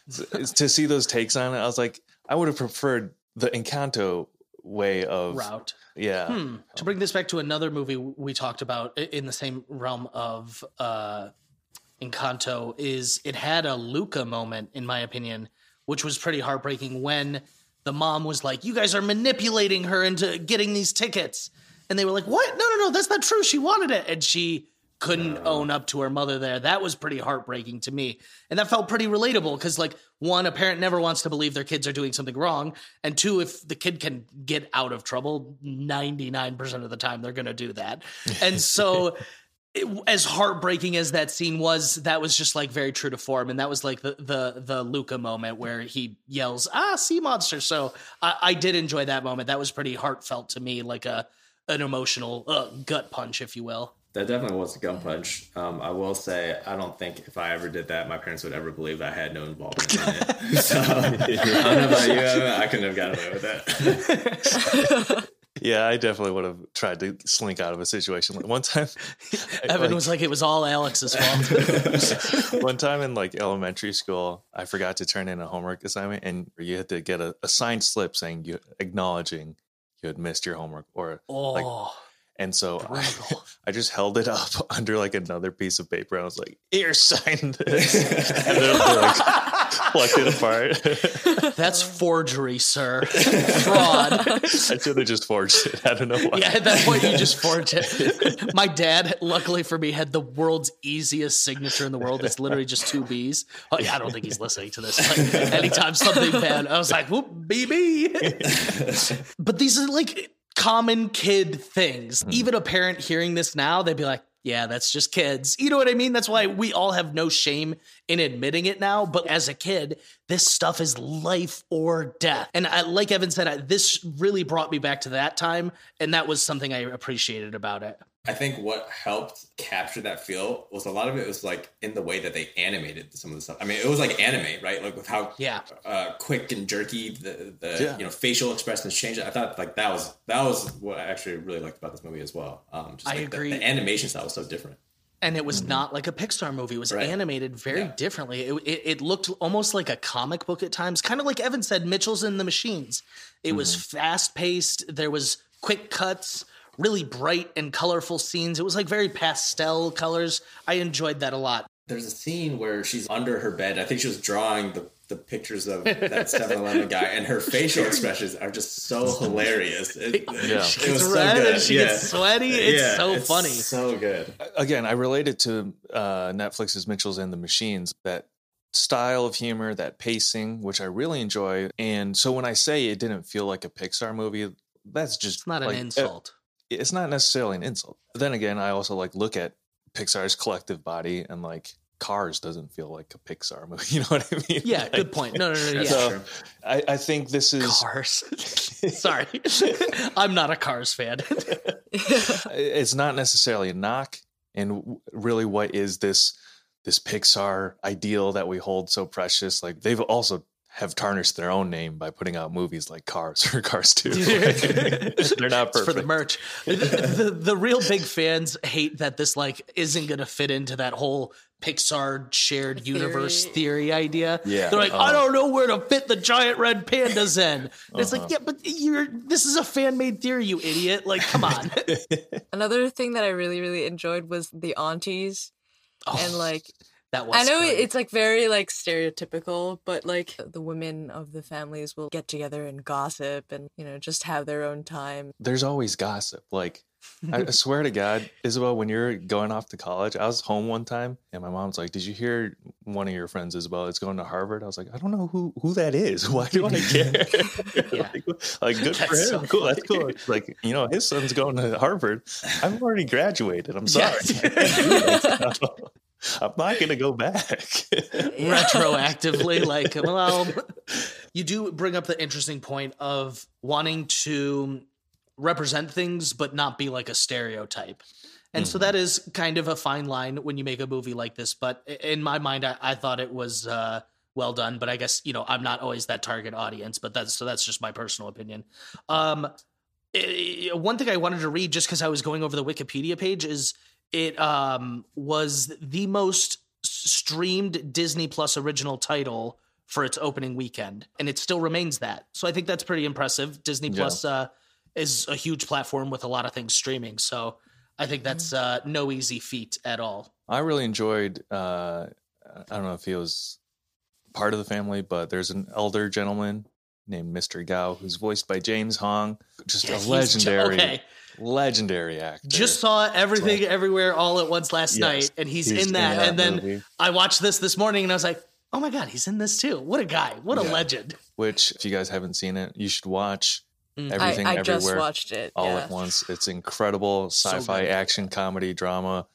to 0.55 0.67
see 0.69 0.86
those 0.88 1.05
takes 1.05 1.36
on 1.36 1.53
it. 1.53 1.60
I 1.60 1.65
was 1.65 1.77
like, 1.77 1.99
I 2.27 2.36
would 2.36 2.47
have 2.47 2.57
preferred 2.57 3.13
the 3.36 3.49
Encanto 3.49 4.27
way 4.63 5.06
of 5.06 5.36
Route. 5.36 5.74
yeah. 5.95 6.28
Hmm. 6.28 6.56
To 6.76 6.84
bring 6.84 7.00
this 7.00 7.12
back 7.12 7.28
to 7.30 7.39
another 7.39 7.71
movie 7.71 7.95
we 7.95 8.34
talked 8.34 8.62
about 8.62 8.97
in 8.97 9.26
the 9.26 9.32
same 9.32 9.63
realm 9.67 10.10
of 10.13 10.63
uh, 10.80 11.30
Encanto, 12.02 12.74
is 12.78 13.21
it 13.24 13.36
had 13.36 13.65
a 13.65 13.76
Luca 13.76 14.26
moment, 14.26 14.69
in 14.74 14.86
my 14.86 15.00
opinion, 15.00 15.50
which 15.86 16.04
was 16.04 16.17
pretty 16.17 16.39
heartbreaking 16.39 17.02
when 17.02 17.41
the 17.84 17.93
mom 17.93 18.24
was 18.24 18.43
like, 18.43 18.63
You 18.63 18.76
guys 18.76 18.95
are 18.95 19.02
manipulating 19.02 19.86
her 19.86 20.04
into 20.04 20.38
getting 20.38 20.74
these 20.74 20.93
tickets. 20.93 21.50
And 21.89 22.00
they 22.00 22.06
were 22.06 22.12
like, 22.12 22.26
What? 22.28 22.58
No, 22.58 22.65
no, 22.69 22.76
no, 22.86 22.91
that's 22.91 23.10
not 23.10 23.21
true. 23.21 23.43
She 23.43 23.60
wanted 23.60 23.91
it. 23.91 24.06
And 24.08 24.24
she 24.24 24.67
couldn't 25.02 25.40
own 25.46 25.72
up 25.72 25.88
to 25.88 26.02
her 26.02 26.10
mother 26.10 26.38
there. 26.38 26.60
That 26.60 26.82
was 26.82 26.94
pretty 26.94 27.18
heartbreaking 27.18 27.82
to 27.82 27.92
me. 27.92 28.20
And 28.50 28.60
that 28.60 28.70
felt 28.70 28.88
pretty 28.88 29.08
relatable 29.08 29.58
because, 29.58 29.80
like, 29.80 29.96
one, 30.20 30.46
a 30.46 30.52
parent 30.52 30.80
never 30.80 31.02
wants 31.02 31.24
to 31.24 31.30
believe 31.30 31.56
their 31.56 31.64
kids 31.64 31.88
are 31.88 31.92
doing 31.92 32.14
something 32.14 32.38
wrong. 32.38 32.76
And 33.04 33.18
two, 33.18 33.42
if 33.42 33.68
the 33.68 33.74
kid 33.74 34.00
can 34.00 34.26
get 34.46 34.70
out 34.74 34.94
of 34.94 35.04
trouble, 35.04 35.58
99% 35.66 36.84
of 36.84 36.90
the 36.92 36.98
time 36.98 37.24
they're 37.24 37.32
going 37.32 37.48
to 37.48 37.54
do 37.54 37.74
that. 37.74 38.04
And 38.42 38.62
so. 38.62 39.18
It, 39.74 39.88
as 40.06 40.26
heartbreaking 40.26 40.98
as 40.98 41.14
that 41.14 41.32
scene 41.32 41.58
was, 41.58 41.96
that 42.04 42.20
was 42.20 42.36
just 42.36 42.56
like 42.56 42.72
very 42.72 42.92
true 42.92 43.10
to 43.10 43.18
form, 43.18 43.50
and 43.50 43.62
that 43.62 43.70
was 43.70 43.86
like 43.86 44.02
the 44.02 44.18
the 44.20 44.62
the 44.66 44.84
Luca 44.84 45.18
moment 45.18 45.60
where 45.60 45.80
he 45.80 46.18
yells 46.28 46.68
"Ah, 46.74 46.98
sea 46.98 47.22
monster!" 47.22 47.62
So 47.62 47.94
I, 48.22 48.36
I 48.42 48.54
did 48.54 48.76
enjoy 48.76 49.06
that 49.06 49.24
moment. 49.24 49.48
That 49.48 49.60
was 49.60 49.72
pretty 49.72 49.96
heartfelt 49.96 50.50
to 50.50 50.60
me, 50.60 50.82
like 50.82 51.06
a 51.06 51.26
an 51.70 51.82
emotional 51.82 52.44
uh, 52.48 52.68
gut 52.86 53.12
punch, 53.12 53.42
if 53.42 53.56
you 53.56 53.64
will. 53.64 53.94
That 54.13 54.28
definitely 54.28 54.58
was 54.58 54.76
a 54.76 54.80
gun 54.80 55.00
punch. 55.00 55.50
Um, 55.56 55.82
I 55.82 55.89
will 55.91 56.13
say, 56.13 56.60
I 56.65 56.76
don't 56.76 57.00
think 57.00 57.19
if 57.28 57.38
I 57.38 57.54
ever 57.54 57.69
did 57.69 57.88
that, 57.88 58.10
my 58.10 58.17
parents 58.17 58.43
would 58.43 58.52
ever 58.52 58.69
believe 58.69 59.02
I 59.02 59.10
had 59.10 59.34
no 59.34 59.43
involvement 59.43 59.93
in 59.93 60.02
it. 60.02 60.58
so 60.62 60.80
I 60.82 60.86
don't 60.86 61.19
know 61.19 61.88
about 61.88 62.08
you, 62.08 62.15
Evan, 62.15 62.62
I 62.62 62.67
couldn't 62.67 62.86
have 62.86 62.95
gotten 62.95 63.17
away 63.19 63.32
with 63.32 63.41
that. 63.43 65.30
Yeah, 65.62 65.86
I 65.86 65.97
definitely 65.97 66.32
would 66.32 66.45
have 66.45 66.58
tried 66.74 67.00
to 67.02 67.17
slink 67.26 67.60
out 67.60 67.74
of 67.74 67.80
a 67.80 67.86
situation. 67.86 68.36
Like 68.36 68.47
one 68.47 68.63
time, 68.63 68.88
Evan 69.63 69.82
like- 69.82 69.93
was 69.93 70.08
like, 70.08 70.21
"It 70.21 70.30
was 70.30 70.41
all 70.41 70.65
Alex's 70.65 71.15
fault." 71.15 72.63
one 72.63 72.78
time 72.78 73.02
in 73.02 73.13
like 73.13 73.36
elementary 73.39 73.93
school, 73.93 74.43
I 74.54 74.65
forgot 74.65 74.97
to 74.97 75.06
turn 75.06 75.28
in 75.28 75.39
a 75.39 75.45
homework 75.45 75.84
assignment, 75.84 76.24
and 76.24 76.50
you 76.58 76.78
had 76.78 76.89
to 76.89 77.00
get 77.02 77.21
a, 77.21 77.36
a 77.43 77.47
signed 77.47 77.84
slip 77.84 78.15
saying 78.15 78.45
you 78.45 78.60
acknowledging 78.80 79.56
you 80.02 80.08
had 80.08 80.17
missed 80.17 80.47
your 80.47 80.56
homework, 80.56 80.88
or 80.95 81.21
oh, 81.30 81.93
and 82.38 82.54
so 82.56 82.86
I. 82.89 83.08
I 83.63 83.72
just 83.72 83.91
held 83.91 84.17
it 84.17 84.28
up 84.28 84.50
under 84.76 84.98
like 84.98 85.13
another 85.13 85.52
piece 85.52 85.78
of 85.78 85.89
paper, 85.89 86.15
and 86.15 86.24
I 86.24 86.26
was 86.26 86.39
like, 86.39 86.58
"Here, 86.72 86.94
sign 86.96 87.52
this," 87.65 87.94
and 88.48 88.58
then 88.58 88.80
like 88.80 89.15
plucked 89.91 90.17
it 90.17 90.36
apart. 90.36 91.56
that's 91.56 91.84
forgery, 91.84 92.58
sir. 92.58 93.06
Fraud. 93.06 94.28
I 94.28 94.48
should 94.48 94.98
have 94.98 95.06
just 95.06 95.26
forged 95.26 95.67
it. 95.67 95.86
I 95.86 95.94
don't 95.94 96.08
know 96.08 96.17
why. 96.17 96.39
Yeah, 96.39 96.54
at 96.54 96.63
that 96.63 96.84
point 96.86 97.04
you 97.04 97.15
just 97.17 97.39
forged 97.39 97.76
it. 97.76 98.56
My 98.56 98.65
dad, 98.65 99.15
luckily 99.22 99.62
for 99.62 99.78
me, 99.78 99.91
had 99.91 100.12
the 100.12 100.22
world's 100.22 100.72
easiest 100.82 101.44
signature 101.44 101.86
in 101.86 101.91
the 101.91 102.00
world. 102.00 102.26
It's 102.26 102.39
literally 102.39 102.65
just 102.65 102.88
two 102.88 103.04
B's. 103.04 103.46
Oh, 103.72 103.78
yeah, 103.80 103.96
I 103.96 104.00
don't 104.00 104.12
think 104.12 104.26
he's 104.26 104.39
listening 104.39 104.72
to 104.72 104.82
this. 104.82 104.98
But 105.32 105.36
anytime 105.54 105.94
something 105.94 106.32
bad, 106.32 106.65
I 106.65 106.80
was 106.80 106.91
like, 106.91 107.10
whoop, 107.10 107.28
BB. 107.48 109.36
but 109.38 109.60
these 109.60 109.78
are 109.80 109.88
like 109.88 110.32
common 110.56 111.10
kid 111.10 111.62
things. 111.62 112.22
Hmm. 112.22 112.30
Even 112.32 112.56
a 112.56 112.62
parent 112.62 113.00
hearing 113.00 113.34
this 113.34 113.56
now, 113.56 113.82
they'd 113.82 113.98
be 113.98 114.06
like, 114.06 114.24
yeah, 114.44 114.66
that's 114.66 114.92
just 114.92 115.12
kids. 115.12 115.56
You 115.60 115.70
know 115.70 115.78
what 115.78 115.88
I 115.88 115.94
mean? 115.94 116.14
That's 116.14 116.28
why 116.30 116.48
we 116.48 116.74
all 116.74 116.94
have 116.94 117.14
no 117.14 117.30
shame 117.30 117.76
in 118.08 118.20
admitting 118.20 118.66
it 118.66 118.80
now. 118.80 119.06
But 119.06 119.28
as 119.28 119.48
a 119.48 119.54
kid, 119.54 120.00
this 120.28 120.48
stuff 120.48 120.82
is 120.82 120.98
life 120.98 121.64
or 121.70 122.16
death. 122.20 122.50
And 122.54 122.66
I, 122.66 122.82
like 122.82 123.12
Evan 123.12 123.30
said, 123.30 123.48
I, 123.48 123.58
this 123.58 124.04
really 124.18 124.44
brought 124.44 124.72
me 124.72 124.80
back 124.80 125.02
to 125.02 125.10
that 125.10 125.38
time. 125.38 125.72
And 126.00 126.16
that 126.16 126.28
was 126.28 126.42
something 126.42 126.74
I 126.74 126.80
appreciated 126.80 127.54
about 127.54 127.84
it. 127.84 128.00
I 128.27 128.34
think 128.34 128.60
what 128.60 128.88
helped 128.89 129.47
capture 129.57 130.01
that 130.01 130.23
feel 130.25 130.67
was 130.71 130.86
a 130.86 130.91
lot 130.91 131.07
of 131.07 131.17
it 131.17 131.25
was 131.27 131.43
like 131.43 131.69
in 131.81 131.95
the 131.95 132.03
way 132.03 132.19
that 132.19 132.36
they 132.36 132.49
animated 132.55 133.17
some 133.17 133.31
of 133.31 133.36
the 133.36 133.41
stuff. 133.41 133.57
I 133.60 133.65
mean, 133.65 133.79
it 133.84 133.88
was 133.88 133.99
like 133.99 134.19
anime, 134.21 134.63
right? 134.63 134.84
Like 134.84 134.95
with 134.95 135.07
how 135.07 135.34
Yeah. 135.39 135.62
uh, 135.84 136.12
quick 136.19 136.51
and 136.51 136.67
jerky 136.69 137.10
the, 137.10 137.53
the 137.60 137.77
Yeah. 137.84 137.97
you 137.97 138.03
know 138.03 138.12
facial 138.12 138.53
expressions 138.53 138.95
changed. 138.95 139.19
I 139.19 139.31
thought 139.31 139.57
like 139.57 139.75
that 139.75 139.91
was 139.91 140.13
that 140.27 140.43
was 140.43 140.71
what 140.73 140.99
I 140.99 141.05
actually 141.05 141.38
really 141.38 141.60
liked 141.62 141.79
about 141.79 141.93
this 141.93 142.03
movie 142.03 142.19
as 142.21 142.34
well. 142.36 142.63
Um, 142.71 142.97
just 142.97 143.07
I 143.07 143.15
like 143.15 143.31
the- 143.31 143.38
agree. 143.38 143.49
The, 143.53 143.63
animation 143.63 144.07
style 144.10 144.25
was 144.25 144.34
so 144.34 144.43
different. 144.43 144.77
and 145.23 145.38
it 145.38 145.45
was 145.45 145.62
not 145.63 145.91
like 145.93 146.07
a 146.07 146.12
Pixar 146.12 146.51
movie. 146.53 146.75
It 146.75 146.79
was 146.79 146.91
Right. 146.91 147.07
animated 147.10 147.55
very 147.55 147.81
Yeah. 147.81 147.93
differently. 147.95 148.41
It, 148.41 148.53
it, 148.65 148.81
it 148.86 149.01
looked 149.01 149.29
almost 149.39 149.73
like 149.75 149.88
a 149.89 149.95
comic 149.95 150.45
book 150.47 150.63
at 150.63 150.71
times, 150.71 150.99
kind 151.01 151.19
of 151.19 151.25
like 151.27 151.39
Evan 151.39 151.62
said, 151.62 151.86
Mitchells 151.86 152.23
in 152.23 152.38
the 152.38 152.43
Machines. 152.43 153.03
It 153.43 153.51
was 153.53 153.75
fast 153.75 154.34
paced. 154.36 154.84
There 154.88 155.12
was 155.12 155.38
quick 155.62 155.89
cuts, 155.91 156.45
really 156.77 157.03
bright 157.03 157.49
and 157.55 157.71
colorful 157.73 158.19
scenes. 158.19 158.60
It 158.60 158.63
was 158.63 158.75
like 158.75 158.88
very 158.88 159.10
pastel 159.10 159.91
colors. 159.91 160.41
I 160.67 160.75
enjoyed 160.75 161.19
that 161.21 161.34
a 161.34 161.38
lot. 161.38 161.67
There's 161.88 162.05
a 162.05 162.12
scene 162.12 162.57
where 162.57 162.84
she's 162.84 163.10
under 163.10 163.39
her 163.39 163.51
bed. 163.51 163.77
I 163.77 163.84
think 163.84 163.99
she 163.99 164.07
was 164.07 164.21
drawing 164.21 164.71
the, 164.71 164.88
the 165.10 165.17
pictures 165.17 165.67
of 165.67 165.84
that 165.84 165.97
7-Eleven 166.27 166.88
guy, 166.88 167.03
and 167.03 167.25
her 167.25 167.41
facial 167.41 167.86
expressions 167.88 168.36
are 168.36 168.49
just 168.49 168.84
so 168.84 169.19
hilarious. 169.19 169.95
It, 169.97 170.23
Yeah. 170.27 170.63
She 170.63 170.81
it 170.81 170.86
gets 170.86 171.03
was 171.03 171.13
so 171.13 171.34
good. 171.34 171.53
and 171.53 171.62
she 171.62 171.75
yeah. 171.77 171.86
gets 171.88 172.10
sweaty. 172.10 172.51
It's 172.51 172.81
Yeah, 172.81 172.95
so 172.95 173.13
it's 173.13 173.27
funny. 173.27 173.49
So 173.49 173.97
good. 173.97 174.34
again, 174.55 174.86
I 174.86 174.91
related 174.91 175.39
to 175.39 175.73
uh, 175.91 176.29
Netflix's 176.31 176.88
Mitchells 176.88 177.17
and 177.17 177.34
the 177.34 177.38
Machines. 177.38 177.93
That 178.05 178.27
style 178.71 179.25
of 179.25 179.36
humor, 179.36 179.75
that 179.75 179.99
pacing, 179.99 180.62
which 180.62 180.79
I 180.79 180.86
really 180.86 181.19
enjoy. 181.19 181.69
And 181.77 182.15
so 182.15 182.31
when 182.31 182.45
I 182.45 182.53
say 182.53 182.88
it 182.88 182.99
didn't 182.99 183.23
feel 183.23 183.45
like 183.45 183.65
a 183.65 183.69
Pixar 183.69 184.15
movie, 184.15 184.49
that's 184.86 185.17
just 185.17 185.39
It's 185.39 185.47
not 185.47 185.62
an 185.62 185.67
like, 185.67 185.77
uh, 185.77 185.81
insult. 185.81 186.34
It's 186.71 186.93
not 186.93 187.10
necessarily 187.10 187.55
an 187.57 187.63
insult. 187.63 187.97
Then 188.15 188.34
again, 188.34 188.57
I 188.57 188.69
also 188.69 188.95
like 188.95 189.15
look 189.15 189.38
at 189.38 189.53
Pixar's 189.93 190.36
collective 190.36 190.84
body 190.84 191.25
and 191.29 191.41
like 191.41 191.73
Cars 191.99 192.39
doesn't 192.39 192.71
feel 192.73 192.89
like 192.91 193.13
a 193.13 193.19
Pixar 193.19 193.67
movie. 193.69 193.86
You 193.89 193.99
know 194.01 194.07
what 194.07 194.27
I 194.31 194.38
mean? 194.49 194.62
Yeah, 194.65 194.84
Like, 194.84 194.93
good 194.93 195.12
point. 195.12 195.38
No, 195.38 195.53
no, 195.53 195.73
no. 195.73 195.81
Yeah. 195.81 195.89
So-. 195.89 196.21
I, 196.65 196.84
I 196.88 196.97
think 196.97 197.29
this 197.29 197.53
is 197.53 197.65
Cars. 197.79 198.23
Sorry. 198.97 199.27
I'm 200.17 200.34
not 200.34 200.49
a 200.49 200.55
Cars 200.55 200.93
fan. 200.93 201.17
it's 201.91 202.95
not 202.95 203.15
necessarily 203.15 203.69
a 203.69 203.73
knock 203.73 204.17
and 204.55 204.97
really 205.12 205.45
what 205.45 205.75
is 205.75 205.99
this 205.99 206.38
this 206.84 206.99
pixar 206.99 207.75
ideal 207.84 208.31
that 208.34 208.47
we 208.47 208.57
hold 208.57 208.89
so 208.89 209.05
precious 209.05 209.62
like 209.62 209.81
they've 209.81 209.99
also 210.01 210.43
have 210.75 210.95
tarnished 210.95 211.36
their 211.36 211.51
own 211.51 211.69
name 211.69 211.97
by 211.97 212.10
putting 212.10 212.36
out 212.38 212.53
movies 212.53 212.89
like 212.89 213.05
cars 213.05 213.53
or 213.53 213.62
cars 213.71 213.93
2 213.93 214.10
they're 214.10 215.49
not 215.49 215.67
It's 215.67 215.79
perfect 215.79 215.86
for 215.86 215.93
the 215.93 216.03
merch. 216.03 216.39
the, 216.65 216.75
the, 216.75 217.31
the 217.31 217.57
real 217.57 217.81
big 217.88 218.01
fans 218.01 218.55
hate 218.63 218.99
that 218.99 219.17
this 219.17 219.36
like 219.36 219.69
isn't 219.75 220.07
going 220.07 220.19
to 220.19 220.25
fit 220.25 220.49
into 220.49 220.77
that 220.77 220.93
whole 220.93 221.34
Pixar 221.62 222.31
shared 222.34 222.88
universe 222.88 223.43
Theory. 223.43 223.53
theory 223.53 223.91
idea. 223.93 224.39
Yeah, 224.45 224.69
They're 224.69 224.79
like, 224.79 224.93
I 224.93 224.95
uh-huh. 224.97 225.12
don't 225.12 225.34
know 225.34 225.49
where 225.49 225.67
to 225.67 225.79
fit 225.81 226.07
the 226.07 226.15
giant 226.15 226.57
red 226.57 226.88
pandas 226.88 227.38
in. 227.38 227.65
It's 227.95 228.12
Uh-huh. 228.13 228.21
like, 228.23 228.31
yeah, 228.31 228.38
but 228.43 228.55
you're 228.63 229.05
this 229.12 229.45
is 229.45 229.57
a 229.57 229.63
fan 229.63 229.95
made 229.97 230.21
theory, 230.23 230.45
you 230.45 230.57
idiot. 230.60 231.05
Like, 231.05 231.21
come 231.21 231.43
on. 231.43 231.69
Another 232.53 232.89
thing 232.89 233.13
that 233.13 233.23
I 233.23 233.27
really, 233.29 233.62
really 233.62 233.86
enjoyed 233.86 234.27
was 234.27 234.49
the 234.51 234.75
aunties. 234.75 235.51
and 236.07 236.34
like 236.34 236.63
that 237.12 237.28
was 237.28 237.36
I 237.38 237.43
know 237.52 237.60
great. 237.60 237.80
it's 237.80 237.95
like 237.95 238.10
very 238.10 238.47
like 238.47 238.69
stereotypical, 238.69 239.80
but 239.86 240.06
like 240.06 240.36
the 240.45 240.62
women 240.62 241.10
of 241.10 241.32
the 241.34 241.41
families 241.43 241.95
will 241.97 242.10
get 242.10 242.28
together 242.28 242.65
and 242.67 242.84
gossip 242.84 243.52
and 243.52 243.67
you 243.78 243.86
know 243.86 243.97
just 243.97 244.24
have 244.24 244.45
their 244.45 244.63
own 244.63 244.84
time. 244.84 245.32
there's 245.39 245.63
always 245.63 245.95
gossip 245.95 246.43
like 246.52 246.84
I 247.34 247.45
swear 247.50 247.82
to 247.82 247.89
God, 247.89 248.30
Isabel, 248.43 248.76
when 248.76 248.88
you're 248.88 249.15
going 249.15 249.52
off 249.52 249.67
to 249.69 249.78
college, 249.78 250.15
I 250.15 250.28
was 250.28 250.41
home 250.41 250.67
one 250.67 250.86
time 250.86 251.17
and 251.34 251.41
my 251.41 251.50
mom's 251.50 251.78
like, 251.78 251.89
Did 251.91 252.06
you 252.06 252.13
hear 252.13 252.56
one 252.84 253.08
of 253.08 253.13
your 253.13 253.28
friends, 253.28 253.56
Isabel, 253.56 253.88
is 253.88 253.97
going 253.97 254.17
to 254.17 254.24
Harvard? 254.24 254.62
I 254.62 254.67
was 254.67 254.78
like, 254.78 254.88
I 254.93 254.97
don't 255.00 255.10
know 255.12 255.28
who 255.28 255.52
who 255.62 255.74
that 255.74 255.95
is. 255.95 256.30
Why 256.36 256.47
do 256.50 256.65
I 256.67 256.80
care? 256.80 257.12
Yeah. 257.91 258.10
like, 258.13 258.62
like, 258.62 258.78
good 258.84 258.95
for 258.95 259.15
him. 259.15 259.26
so 259.26 259.41
cool. 259.41 259.63
That's 259.65 259.84
cool. 259.84 260.12
Like, 260.28 260.56
you 260.63 260.74
know, 260.74 260.88
his 260.91 261.08
son's 261.08 261.34
going 261.34 261.56
to 261.58 261.78
Harvard. 261.80 262.21
I've 262.63 262.82
already 262.82 263.06
graduated. 263.06 263.76
I'm 263.76 263.88
sorry. 263.88 264.13
Yes. 264.28 265.60
I'm 266.41 266.51
not 266.57 266.79
going 266.79 266.89
to 266.89 266.95
go 266.95 267.13
back. 267.13 267.41
retroactively 267.51 269.65
like 269.65 269.95
well 269.95 270.47
you 271.34 271.43
do 271.43 271.71
bring 271.71 271.95
up 271.95 272.05
the 272.05 272.21
interesting 272.21 272.60
point 272.60 272.93
of 272.99 273.45
wanting 273.62 274.05
to 274.05 274.81
represent 275.38 275.91
things 275.91 276.34
but 276.34 276.53
not 276.53 276.77
be 276.77 276.89
like 276.89 277.10
a 277.10 277.15
stereotype. 277.15 278.03
And 278.53 278.67
so 278.67 278.79
that 278.79 278.95
is 278.95 279.29
kind 279.34 279.57
of 279.57 279.69
a 279.69 279.77
fine 279.77 280.05
line 280.05 280.38
when 280.38 280.57
you 280.57 280.65
make 280.65 280.81
a 280.81 280.88
movie 280.88 281.13
like 281.13 281.36
this 281.36 281.53
but 281.53 281.84
in 281.88 282.21
my 282.21 282.39
mind 282.39 282.65
i, 282.65 282.75
I 282.81 282.95
thought 282.95 283.19
it 283.19 283.34
was 283.34 283.65
uh, 283.65 284.01
well 284.36 284.53
done 284.53 284.77
but 284.77 284.89
i 284.89 284.97
guess 284.97 285.21
you 285.23 285.34
know 285.34 285.45
i'm 285.47 285.63
not 285.63 285.79
always 285.79 286.07
that 286.07 286.21
target 286.21 286.53
audience 286.53 286.99
but 286.99 287.13
that's 287.13 287.34
so 287.34 287.45
that's 287.45 287.65
just 287.65 287.81
my 287.81 287.91
personal 287.91 288.29
opinion. 288.29 288.63
Um 289.07 289.47
eh, 290.13 290.71
one 290.73 290.97
thing 290.97 291.10
i 291.10 291.17
wanted 291.17 291.39
to 291.39 291.49
read 291.49 291.71
just 291.71 291.88
because 291.88 292.01
i 292.01 292.10
was 292.10 292.21
going 292.21 292.43
over 292.43 292.55
the 292.55 292.65
wikipedia 292.65 293.17
page 293.17 293.45
is 293.45 293.73
it 294.12 294.39
um 294.39 295.06
was 295.15 295.74
the 295.82 296.08
most 296.08 296.60
streamed 296.84 297.93
Disney 297.93 298.28
Plus 298.28 298.58
original 298.58 298.97
title 298.97 299.60
for 299.86 300.06
its 300.06 300.17
opening 300.21 300.56
weekend, 300.56 301.08
and 301.19 301.28
it 301.28 301.38
still 301.38 301.60
remains 301.60 302.00
that. 302.00 302.26
So 302.34 302.47
I 302.47 302.52
think 302.52 302.65
that's 302.67 302.84
pretty 302.84 303.06
impressive. 303.06 303.63
Disney 303.63 303.89
Yeah. 303.89 303.95
Plus 303.95 304.24
uh, 304.26 304.47
is 304.95 305.28
a 305.28 305.36
huge 305.36 305.67
platform 305.67 306.10
with 306.10 306.24
a 306.24 306.28
lot 306.28 306.45
of 306.45 306.54
things 306.54 306.74
streaming, 306.74 307.17
so 307.17 307.58
I 308.00 308.08
think 308.08 308.24
that's 308.24 308.54
uh, 308.54 308.80
no 308.86 309.12
easy 309.12 309.39
feat 309.39 309.78
at 309.86 310.00
all. 310.00 310.34
I 310.47 310.60
really 310.60 310.86
enjoyed. 310.86 311.43
Uh, 311.52 312.08
I 312.45 312.76
don't 312.76 312.84
know 312.84 312.93
if 312.93 313.06
he 313.06 313.15
was 313.15 313.60
part 314.34 314.54
of 314.54 314.60
the 314.60 314.65
family, 314.65 315.02
but 315.02 315.30
there's 315.30 315.52
an 315.52 315.67
elder 315.76 316.10
gentleman 316.10 316.65
named 317.08 317.36
Mr. 317.36 317.65
Gao 317.65 317.95
who's 317.95 318.15
voiced 318.15 318.47
by 318.47 318.60
James 318.60 318.97
Hong, 318.97 319.38
just 319.67 319.88
He's 319.88 320.06
a 320.06 320.10
legendary, 320.10 320.76
okay, 320.76 321.02
legendary 321.41 322.19
actor. 322.19 322.47
just 322.47 322.80
saw 322.80 323.12
everything 323.13 323.63
everywhere 323.63 324.13
all 324.13 324.39
at 324.39 324.49
once 324.49 324.71
last 324.71 324.97
Yes. 324.97 325.01
night, 325.01 325.32
and 325.38 325.49
he's, 325.49 325.69
He's 325.69 325.88
in 325.88 325.93
that. 325.93 326.27
and 326.30 326.38
then 326.39 326.56
movie, 326.56 326.84
I 326.99 327.10
watched 327.10 327.41
this 327.41 327.58
this 327.60 327.77
morning, 327.77 328.04
and 328.04 328.12
I 328.12 328.15
was 328.15 328.23
like, 328.23 328.41
"Oh 328.71 328.80
my 328.80 328.89
god, 328.89 329.08
he's 329.10 329.27
in 329.27 329.38
this 329.38 329.58
too! 329.58 329.80
What 329.80 329.99
a 329.99 330.06
guy! 330.06 330.34
What 330.43 330.58
a 330.58 330.63
Yeah. 330.63 330.71
legend!" 330.71 331.15
which 331.36 331.71
if 331.73 331.84
you 331.86 331.91
guys 331.91 332.10
haven't 332.10 332.36
seen 332.36 332.56
it, 332.58 332.73
you 332.75 332.88
should 332.88 333.06
watch. 333.06 333.63
Mm. 333.97 334.12
Everything 334.12 334.47
I, 334.47 334.51
I 334.51 334.56
everywhere, 334.58 334.80
just 334.80 334.95
watched 334.95 335.32
it. 335.34 335.51
all 335.56 335.65
yeah. 335.65 335.80
at 335.84 335.89
once. 335.89 336.23
It's 336.30 336.47
incredible 336.47 337.25
sci-fi 337.30 337.82
good. 337.82 337.89
action 337.91 338.30
comedy 338.30 338.73
drama. 338.73 339.27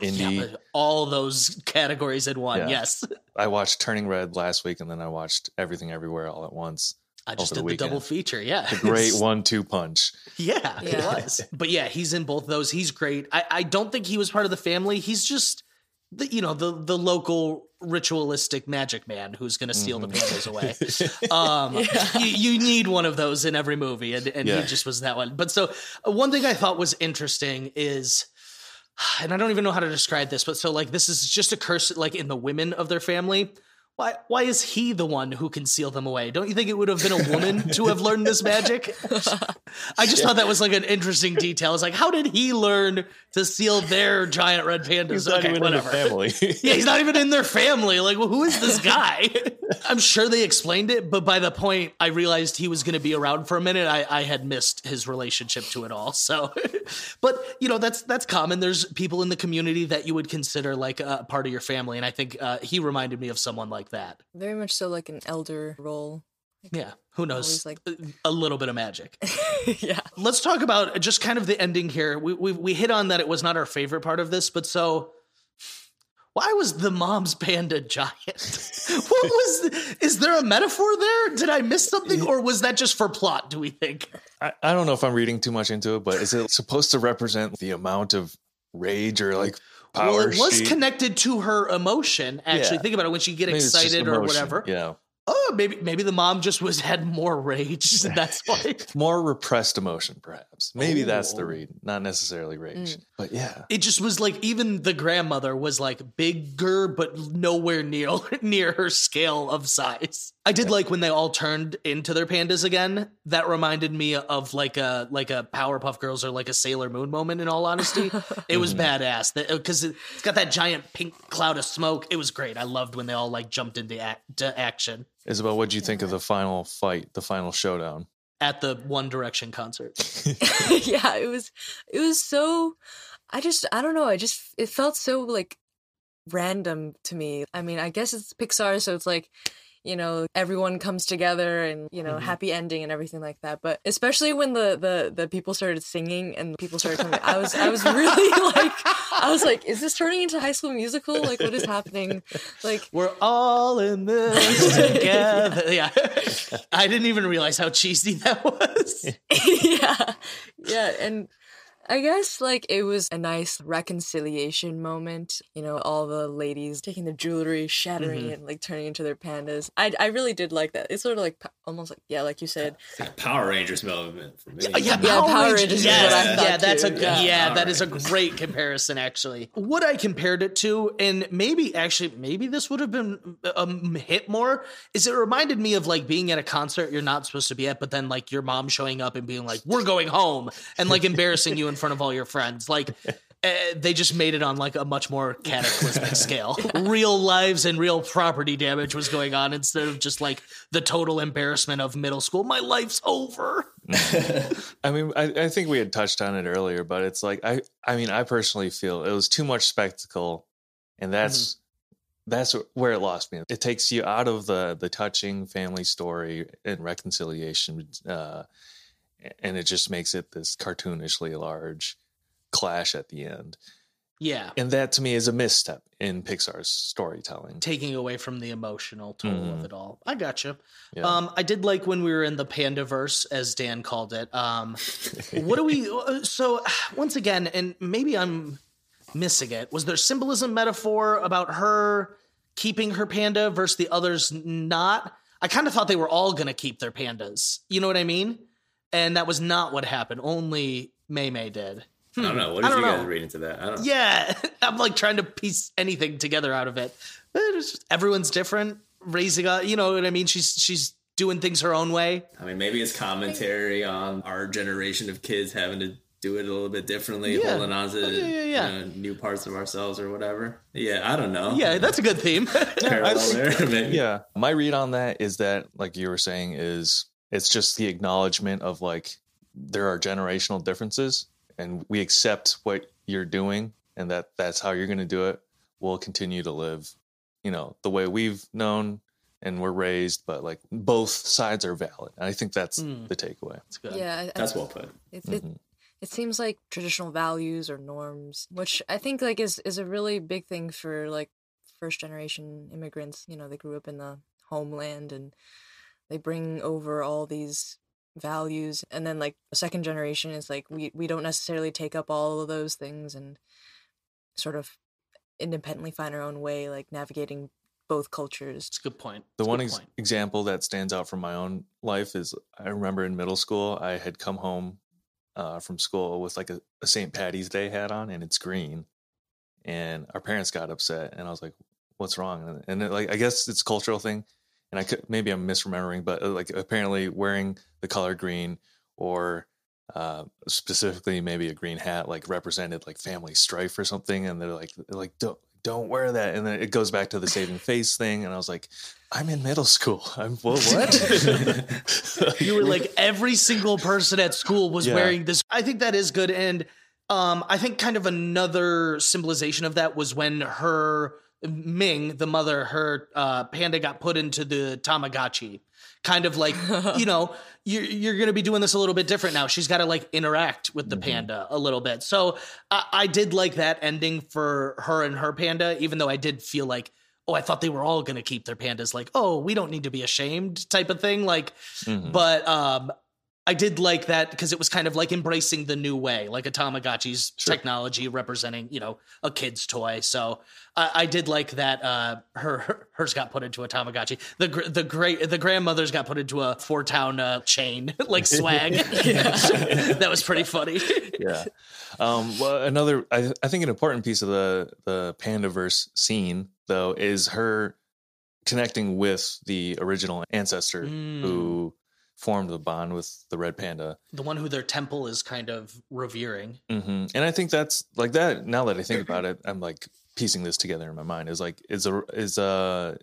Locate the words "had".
54.22-54.44, 96.80-97.06, 205.78-205.92, 323.92-324.18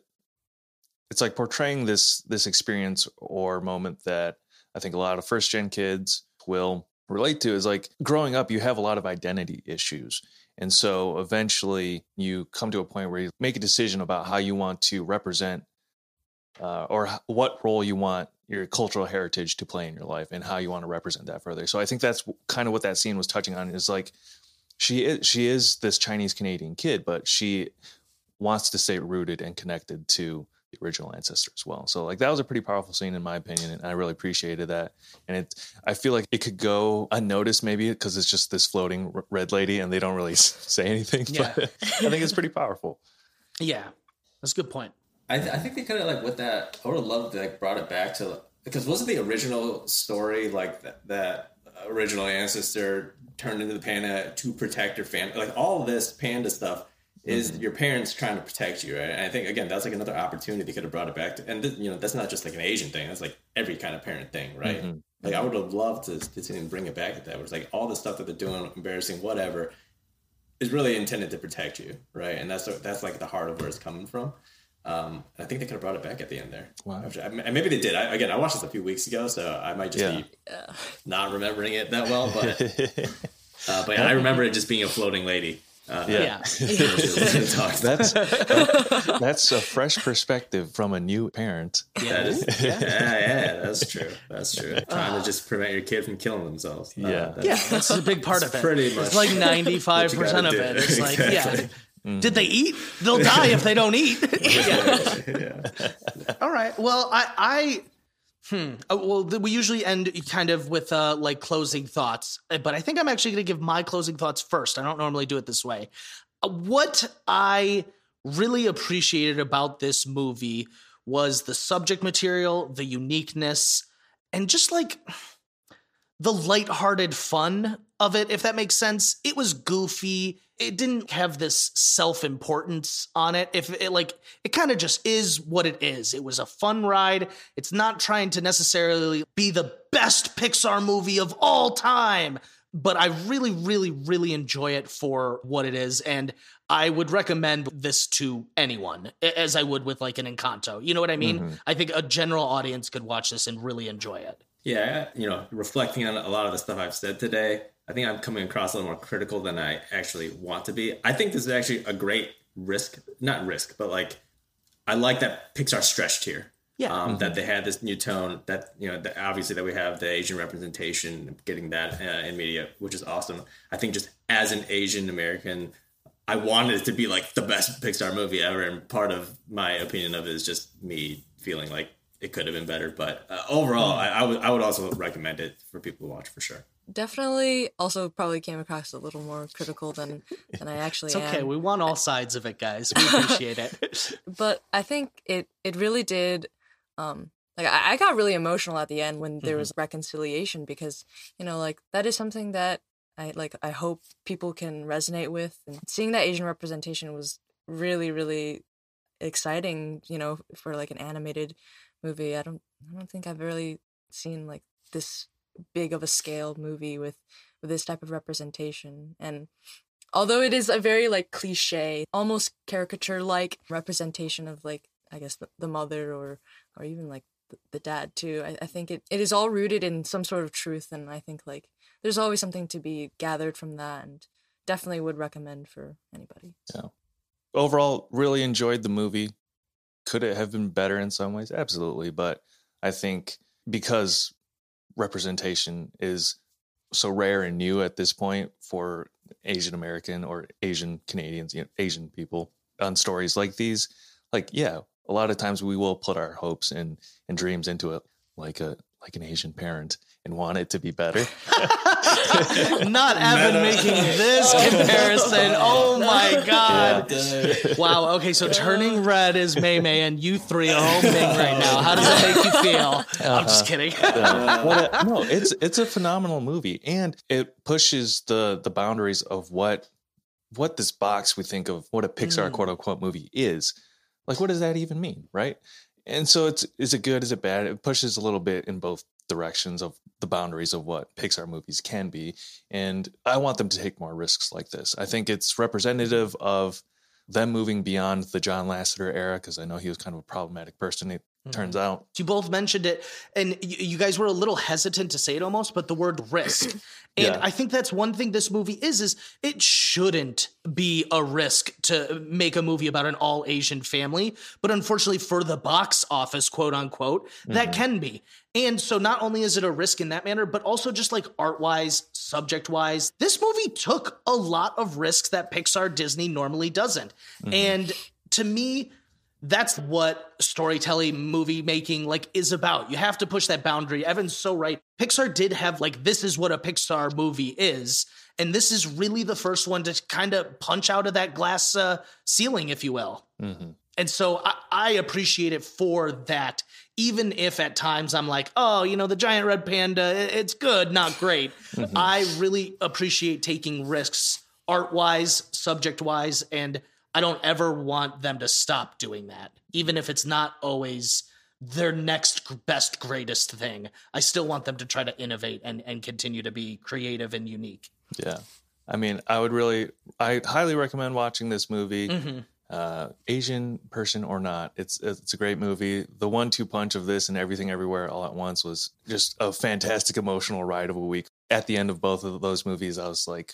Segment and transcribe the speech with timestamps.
[1.09, 4.35] it's like portraying this this experience or moment that
[4.75, 7.53] I think a lot of first gen kids will relate to.
[7.53, 10.21] Is like growing up, you have a lot of identity issues.
[10.57, 14.37] And so eventually you come to a point where you make a decision about how
[14.37, 15.63] you want to represent
[16.61, 20.43] uh, or what role you want your cultural heritage to play in your life and
[20.43, 21.65] how you want to represent that further.
[21.67, 24.11] So I think that's kind of what that scene was touching on is like
[24.77, 27.69] she is she is this Chinese Canadian kid, but she
[28.39, 31.87] wants to stay rooted and connected to the original ancestor as well.
[31.87, 34.67] So like that was a pretty powerful scene in my opinion, and I really appreciated
[34.67, 34.93] that.
[35.27, 39.13] And it I feel like it could go unnoticed maybe because it's just this floating
[39.29, 41.25] red lady and they don't really say anything.
[41.29, 41.53] Yeah.
[41.55, 42.99] But I think it's pretty powerful.
[43.57, 43.83] Yeah,
[44.41, 44.91] that's a good point.
[45.29, 46.79] I, th- I think they kind of like with that.
[46.83, 50.49] I would have loved to like brought it back to because wasn't the original story
[50.49, 51.53] like that, that
[51.87, 55.37] original ancestor turned into the panda to protect your family?
[55.37, 56.85] Like all of this panda stuff
[57.23, 59.09] is your parents trying to protect you, right?
[59.09, 61.49] And I think again that's like another opportunity they could have brought it back to.
[61.49, 63.07] And th- you know that's not just like an Asian thing.
[63.07, 64.83] That's like every kind of parent thing, right?
[64.83, 65.01] Mhm.
[65.23, 67.35] Like I would have loved to, to see them bring it back at that.
[67.35, 69.71] Where it's like all the stuff that they're doing, embarrassing, whatever,
[70.59, 72.37] is really intended to protect you, right?
[72.37, 74.33] And that's that's like the heart of where it's coming from.
[74.85, 76.67] Um, I think they could have brought it back at the end there.
[76.85, 77.01] Wow.
[77.01, 77.95] Which- And maybe they did.
[77.95, 80.21] I, again, I watched this a few weeks ago, so I might just Yeah.
[80.21, 80.25] be
[81.07, 82.29] not remembering it that well.
[82.31, 82.61] But
[83.67, 85.61] uh, but I remember it just being a floating lady.
[85.89, 86.19] Uh, Yeah.
[86.21, 86.37] Yeah.
[87.81, 88.13] That's
[89.19, 91.83] that's a fresh perspective from a new parent.
[91.95, 94.09] That is, yeah, yeah, that's true.
[94.29, 94.77] That's true.
[94.89, 96.93] Trying to just prevent your kid from killing themselves.
[96.97, 97.09] Uh, Yeah.
[97.35, 98.61] that's- Yeah, that's a big part of it.
[98.61, 100.67] pretty much It's like ninety five percent of what you it.
[100.73, 101.01] gotta It's do.
[101.03, 101.69] like, Exactly.
[102.05, 102.19] Yeah.
[102.19, 102.75] Did they eat?
[103.01, 104.19] They'll die if they don't eat.
[104.41, 105.15] yeah.
[105.27, 105.91] yeah.
[106.41, 106.77] All right.
[106.77, 107.83] Well, I, I,
[108.49, 108.73] hmm.
[108.89, 112.73] Uh, well, th- we usually end kind of with uh, like closing thoughts, Uh, but
[112.75, 114.77] I think I'm actually going to give my closing thoughts first.
[114.77, 115.89] I don't normally do it this way.
[116.43, 117.85] Uh, what I
[118.23, 120.67] really appreciated about this movie
[121.05, 123.85] was the subject material, the uniqueness,
[124.33, 124.97] and just like
[126.19, 129.17] the lighthearted fun of it, if that makes sense.
[129.23, 130.41] It was goofy.
[130.57, 133.49] It didn't have this self-importance on it.
[133.53, 134.13] If it like
[134.43, 136.13] it kind of just is what it is.
[136.13, 137.29] It was a fun ride.
[137.57, 142.39] It's not trying to necessarily be the best Pixar movie of all time,
[142.73, 146.33] but I really really really enjoy it for what it is and
[146.69, 150.83] I would recommend this to anyone as I would with like an Encanto.
[150.83, 151.39] You know what I mean?
[151.39, 151.55] Mm-hmm.
[151.67, 154.43] I think a general audience could watch this and really enjoy it.
[154.65, 158.07] Yeah, you know, reflecting on a lot of the stuff I've said today, I think
[158.07, 160.95] I'm coming across a little more critical than I actually want to be.
[161.03, 164.17] I think this is actually a great risk, not risk, but like
[164.87, 166.51] I like that Pixar stretched here.
[166.77, 166.93] Yeah.
[166.93, 168.41] Um, That they had this new tone.
[168.47, 172.35] That you know, that obviously that we have the Asian representation, getting that uh, in
[172.35, 173.43] media, which is awesome.
[173.71, 175.73] I think just as an Asian American,
[176.27, 179.73] I wanted it to be like the best Pixar movie ever, and part of my
[179.73, 181.89] opinion of it is just me feeling like
[182.25, 182.89] it could have been better.
[182.89, 186.27] But uh, overall, I, I would I would also recommend it for people to watch
[186.27, 186.65] for sure.
[186.91, 190.23] Definitely also probably came across a little more critical than
[190.57, 191.39] than I actually It's okay.
[191.39, 191.47] am.
[191.47, 192.91] We want all sides of it, guys.
[192.95, 194.19] We appreciate it.
[194.37, 196.47] but I think it it really did
[196.97, 201.05] um like I, I got really emotional at the end when there was reconciliation because
[201.39, 202.81] you know like that is something that
[203.17, 208.11] I like I hope people can resonate with and seeing that Asian representation was really
[208.11, 208.63] really
[209.21, 211.55] exciting you know for like an animated
[212.05, 213.79] movie I don't I don't think I've really
[214.11, 215.27] seen like this
[215.73, 217.17] big of a scale movie with
[217.61, 219.15] with this type of representation.
[219.19, 219.47] And
[220.13, 225.35] although it is a very like cliche almost caricature like representation of like i guess
[225.35, 226.39] the, the mother or
[226.77, 229.83] or even like the, the dad too I, I think it, it is all rooted
[229.83, 230.87] in some sort of truth.
[230.91, 231.67] And i think like
[232.01, 234.25] there's always something to be gathered from that and
[234.67, 236.55] definitely would recommend for anybody.
[236.65, 236.91] So
[237.53, 239.29] overall really enjoyed the movie
[240.05, 241.51] could it have been better in some ways?
[241.51, 242.41] Absolutely but
[242.83, 243.37] i think
[243.69, 244.33] because
[244.95, 246.39] representation is
[246.93, 249.09] so rare and new at this point for
[249.43, 253.89] asian american or asian canadians you know, asian people on stories like these
[254.31, 254.79] like yeah
[255.09, 256.97] a lot of times we will put our hopes and
[257.27, 258.03] and dreams into it
[258.37, 261.19] like a like an Asian parent and want it to be better.
[262.89, 265.53] Not Evan making this comparison.
[265.67, 267.11] Oh my god.
[267.77, 268.15] Wow.
[268.15, 271.81] Okay, so turning red is Mei Mei, and you three are hoping right now.
[271.81, 273.03] How does that make you feel?
[273.27, 273.91] I'm just kidding.
[273.91, 274.63] Yeah.
[274.65, 279.51] What a- no, it's it's a phenomenal movie, and it pushes the the boundaries of
[279.51, 279.89] what
[280.55, 282.51] what this box we think of what a Pixar Mm.
[282.51, 283.73] quote unquote movie is.
[284.27, 285.57] Like, what does that even mean, right?
[286.05, 287.23] And so it's is it good?
[287.23, 287.67] Is it bad?
[287.67, 291.81] It pushes a little bit in both directions of the boundaries of what Pixar movies
[291.81, 292.35] can be,
[292.71, 294.95] and I want them to take more risks like this.
[294.97, 296.81] I think it's representative of
[297.27, 300.23] them moving beyond the John Lasseter era because I know he was kind of a
[300.23, 301.19] problematic person.
[301.51, 301.85] Turns mm-hmm.
[301.85, 302.05] out.
[302.17, 303.03] You both mentioned it,
[303.35, 306.75] and you guys were a little hesitant to say it almost, but the word risk.
[307.17, 307.39] And Yeah.
[307.41, 312.21] I think that's one thing this movie is, is it shouldn't be a risk to
[312.27, 314.35] make a movie about an all Asian family.
[314.61, 317.73] But unfortunately for the box office, quote unquote, that mm-hmm.
[317.73, 318.21] can be.
[318.53, 321.25] And so not only is it a risk in that manner, but also just like
[321.39, 326.69] art wise, subject wise, this movie took a lot of risks that Pixar Disney normally
[326.69, 327.13] doesn't.
[327.43, 327.53] Mm-hmm.
[327.53, 327.93] And
[328.31, 328.91] to me,
[329.47, 332.89] that's what storytelling movie making like is about.
[332.91, 334.05] You have to push that boundary.
[334.05, 334.81] Evan's so right.
[334.99, 338.05] Pixar did have like this is what a pixar movie is
[338.37, 341.75] and this is really the first one to kind of punch out of that glass
[341.75, 343.25] uh, ceiling if you will.
[343.41, 343.75] Mhm.
[343.97, 346.63] and so I, I appreciate it for that
[346.97, 350.91] even if at times i'm like oh you know the giant red panda it's good
[350.93, 351.51] not great.
[351.95, 356.81] I really appreciate taking risks art wise subject wise and
[357.15, 361.23] i don't ever want them to stop doing that even if it's not always
[361.59, 366.03] their next best greatest thing i still want them to try to innovate and, and
[366.03, 367.89] continue to be creative and unique
[368.23, 368.37] Yeah.
[368.87, 369.89] I mean, I would really,
[370.19, 372.07] I highly recommend watching this movie.
[372.07, 372.39] Mm-hmm.
[372.69, 376.05] Uh, Asian person or not, it's it's a great movie.
[376.19, 380.17] The one-two punch of this and everything everywhere all at once was just a fantastic
[380.17, 381.27] emotional ride of a week.
[381.49, 383.53] At the end of both of those movies, I was like,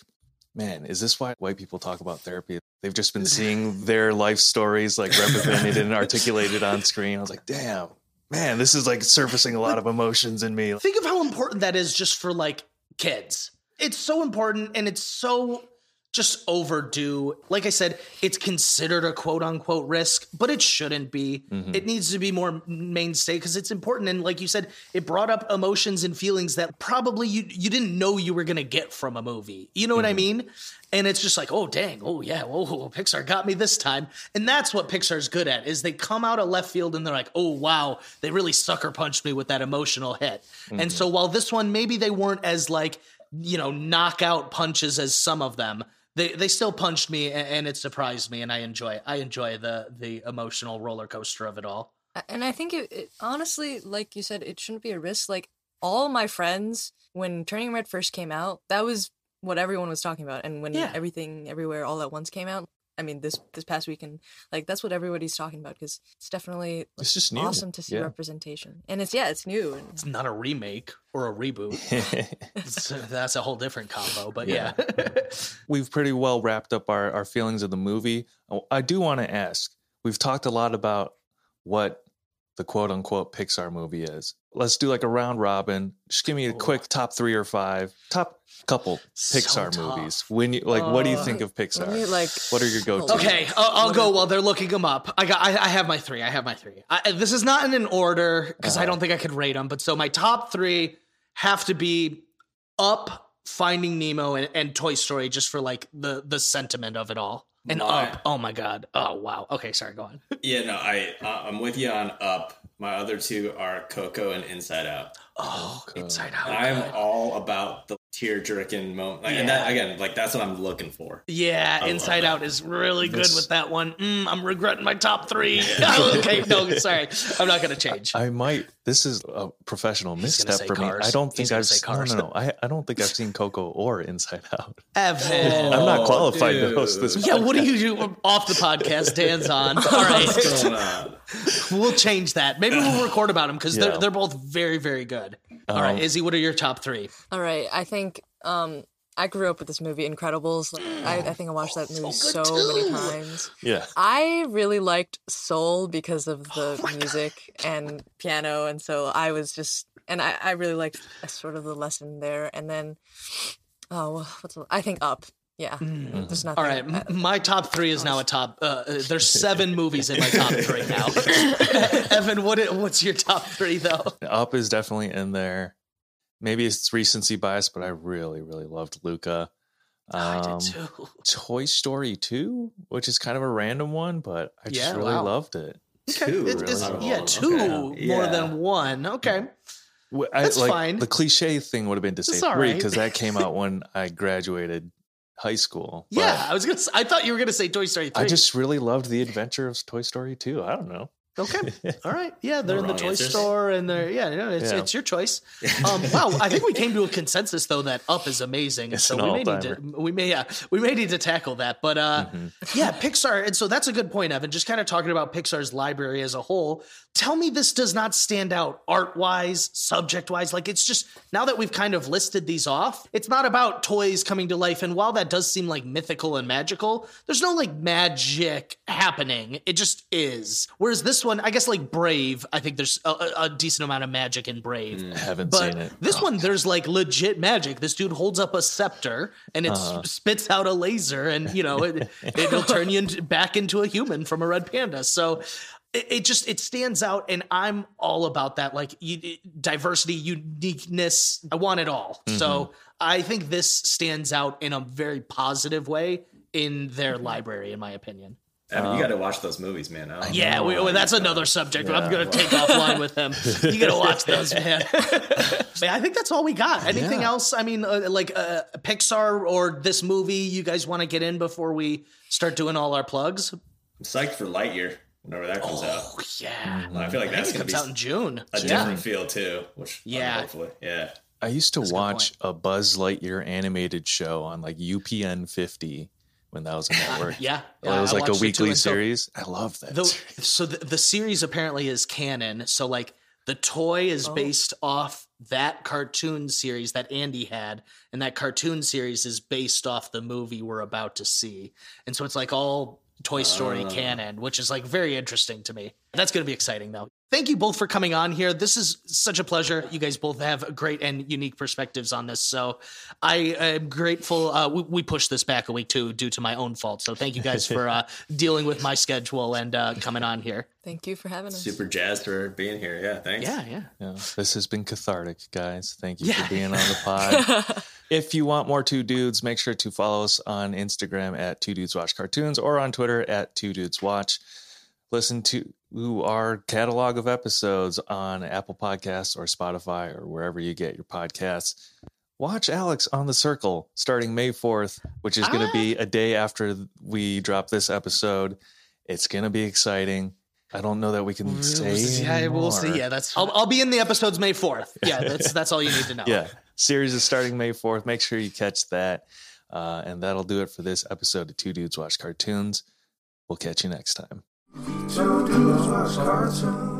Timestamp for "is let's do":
84.04-84.88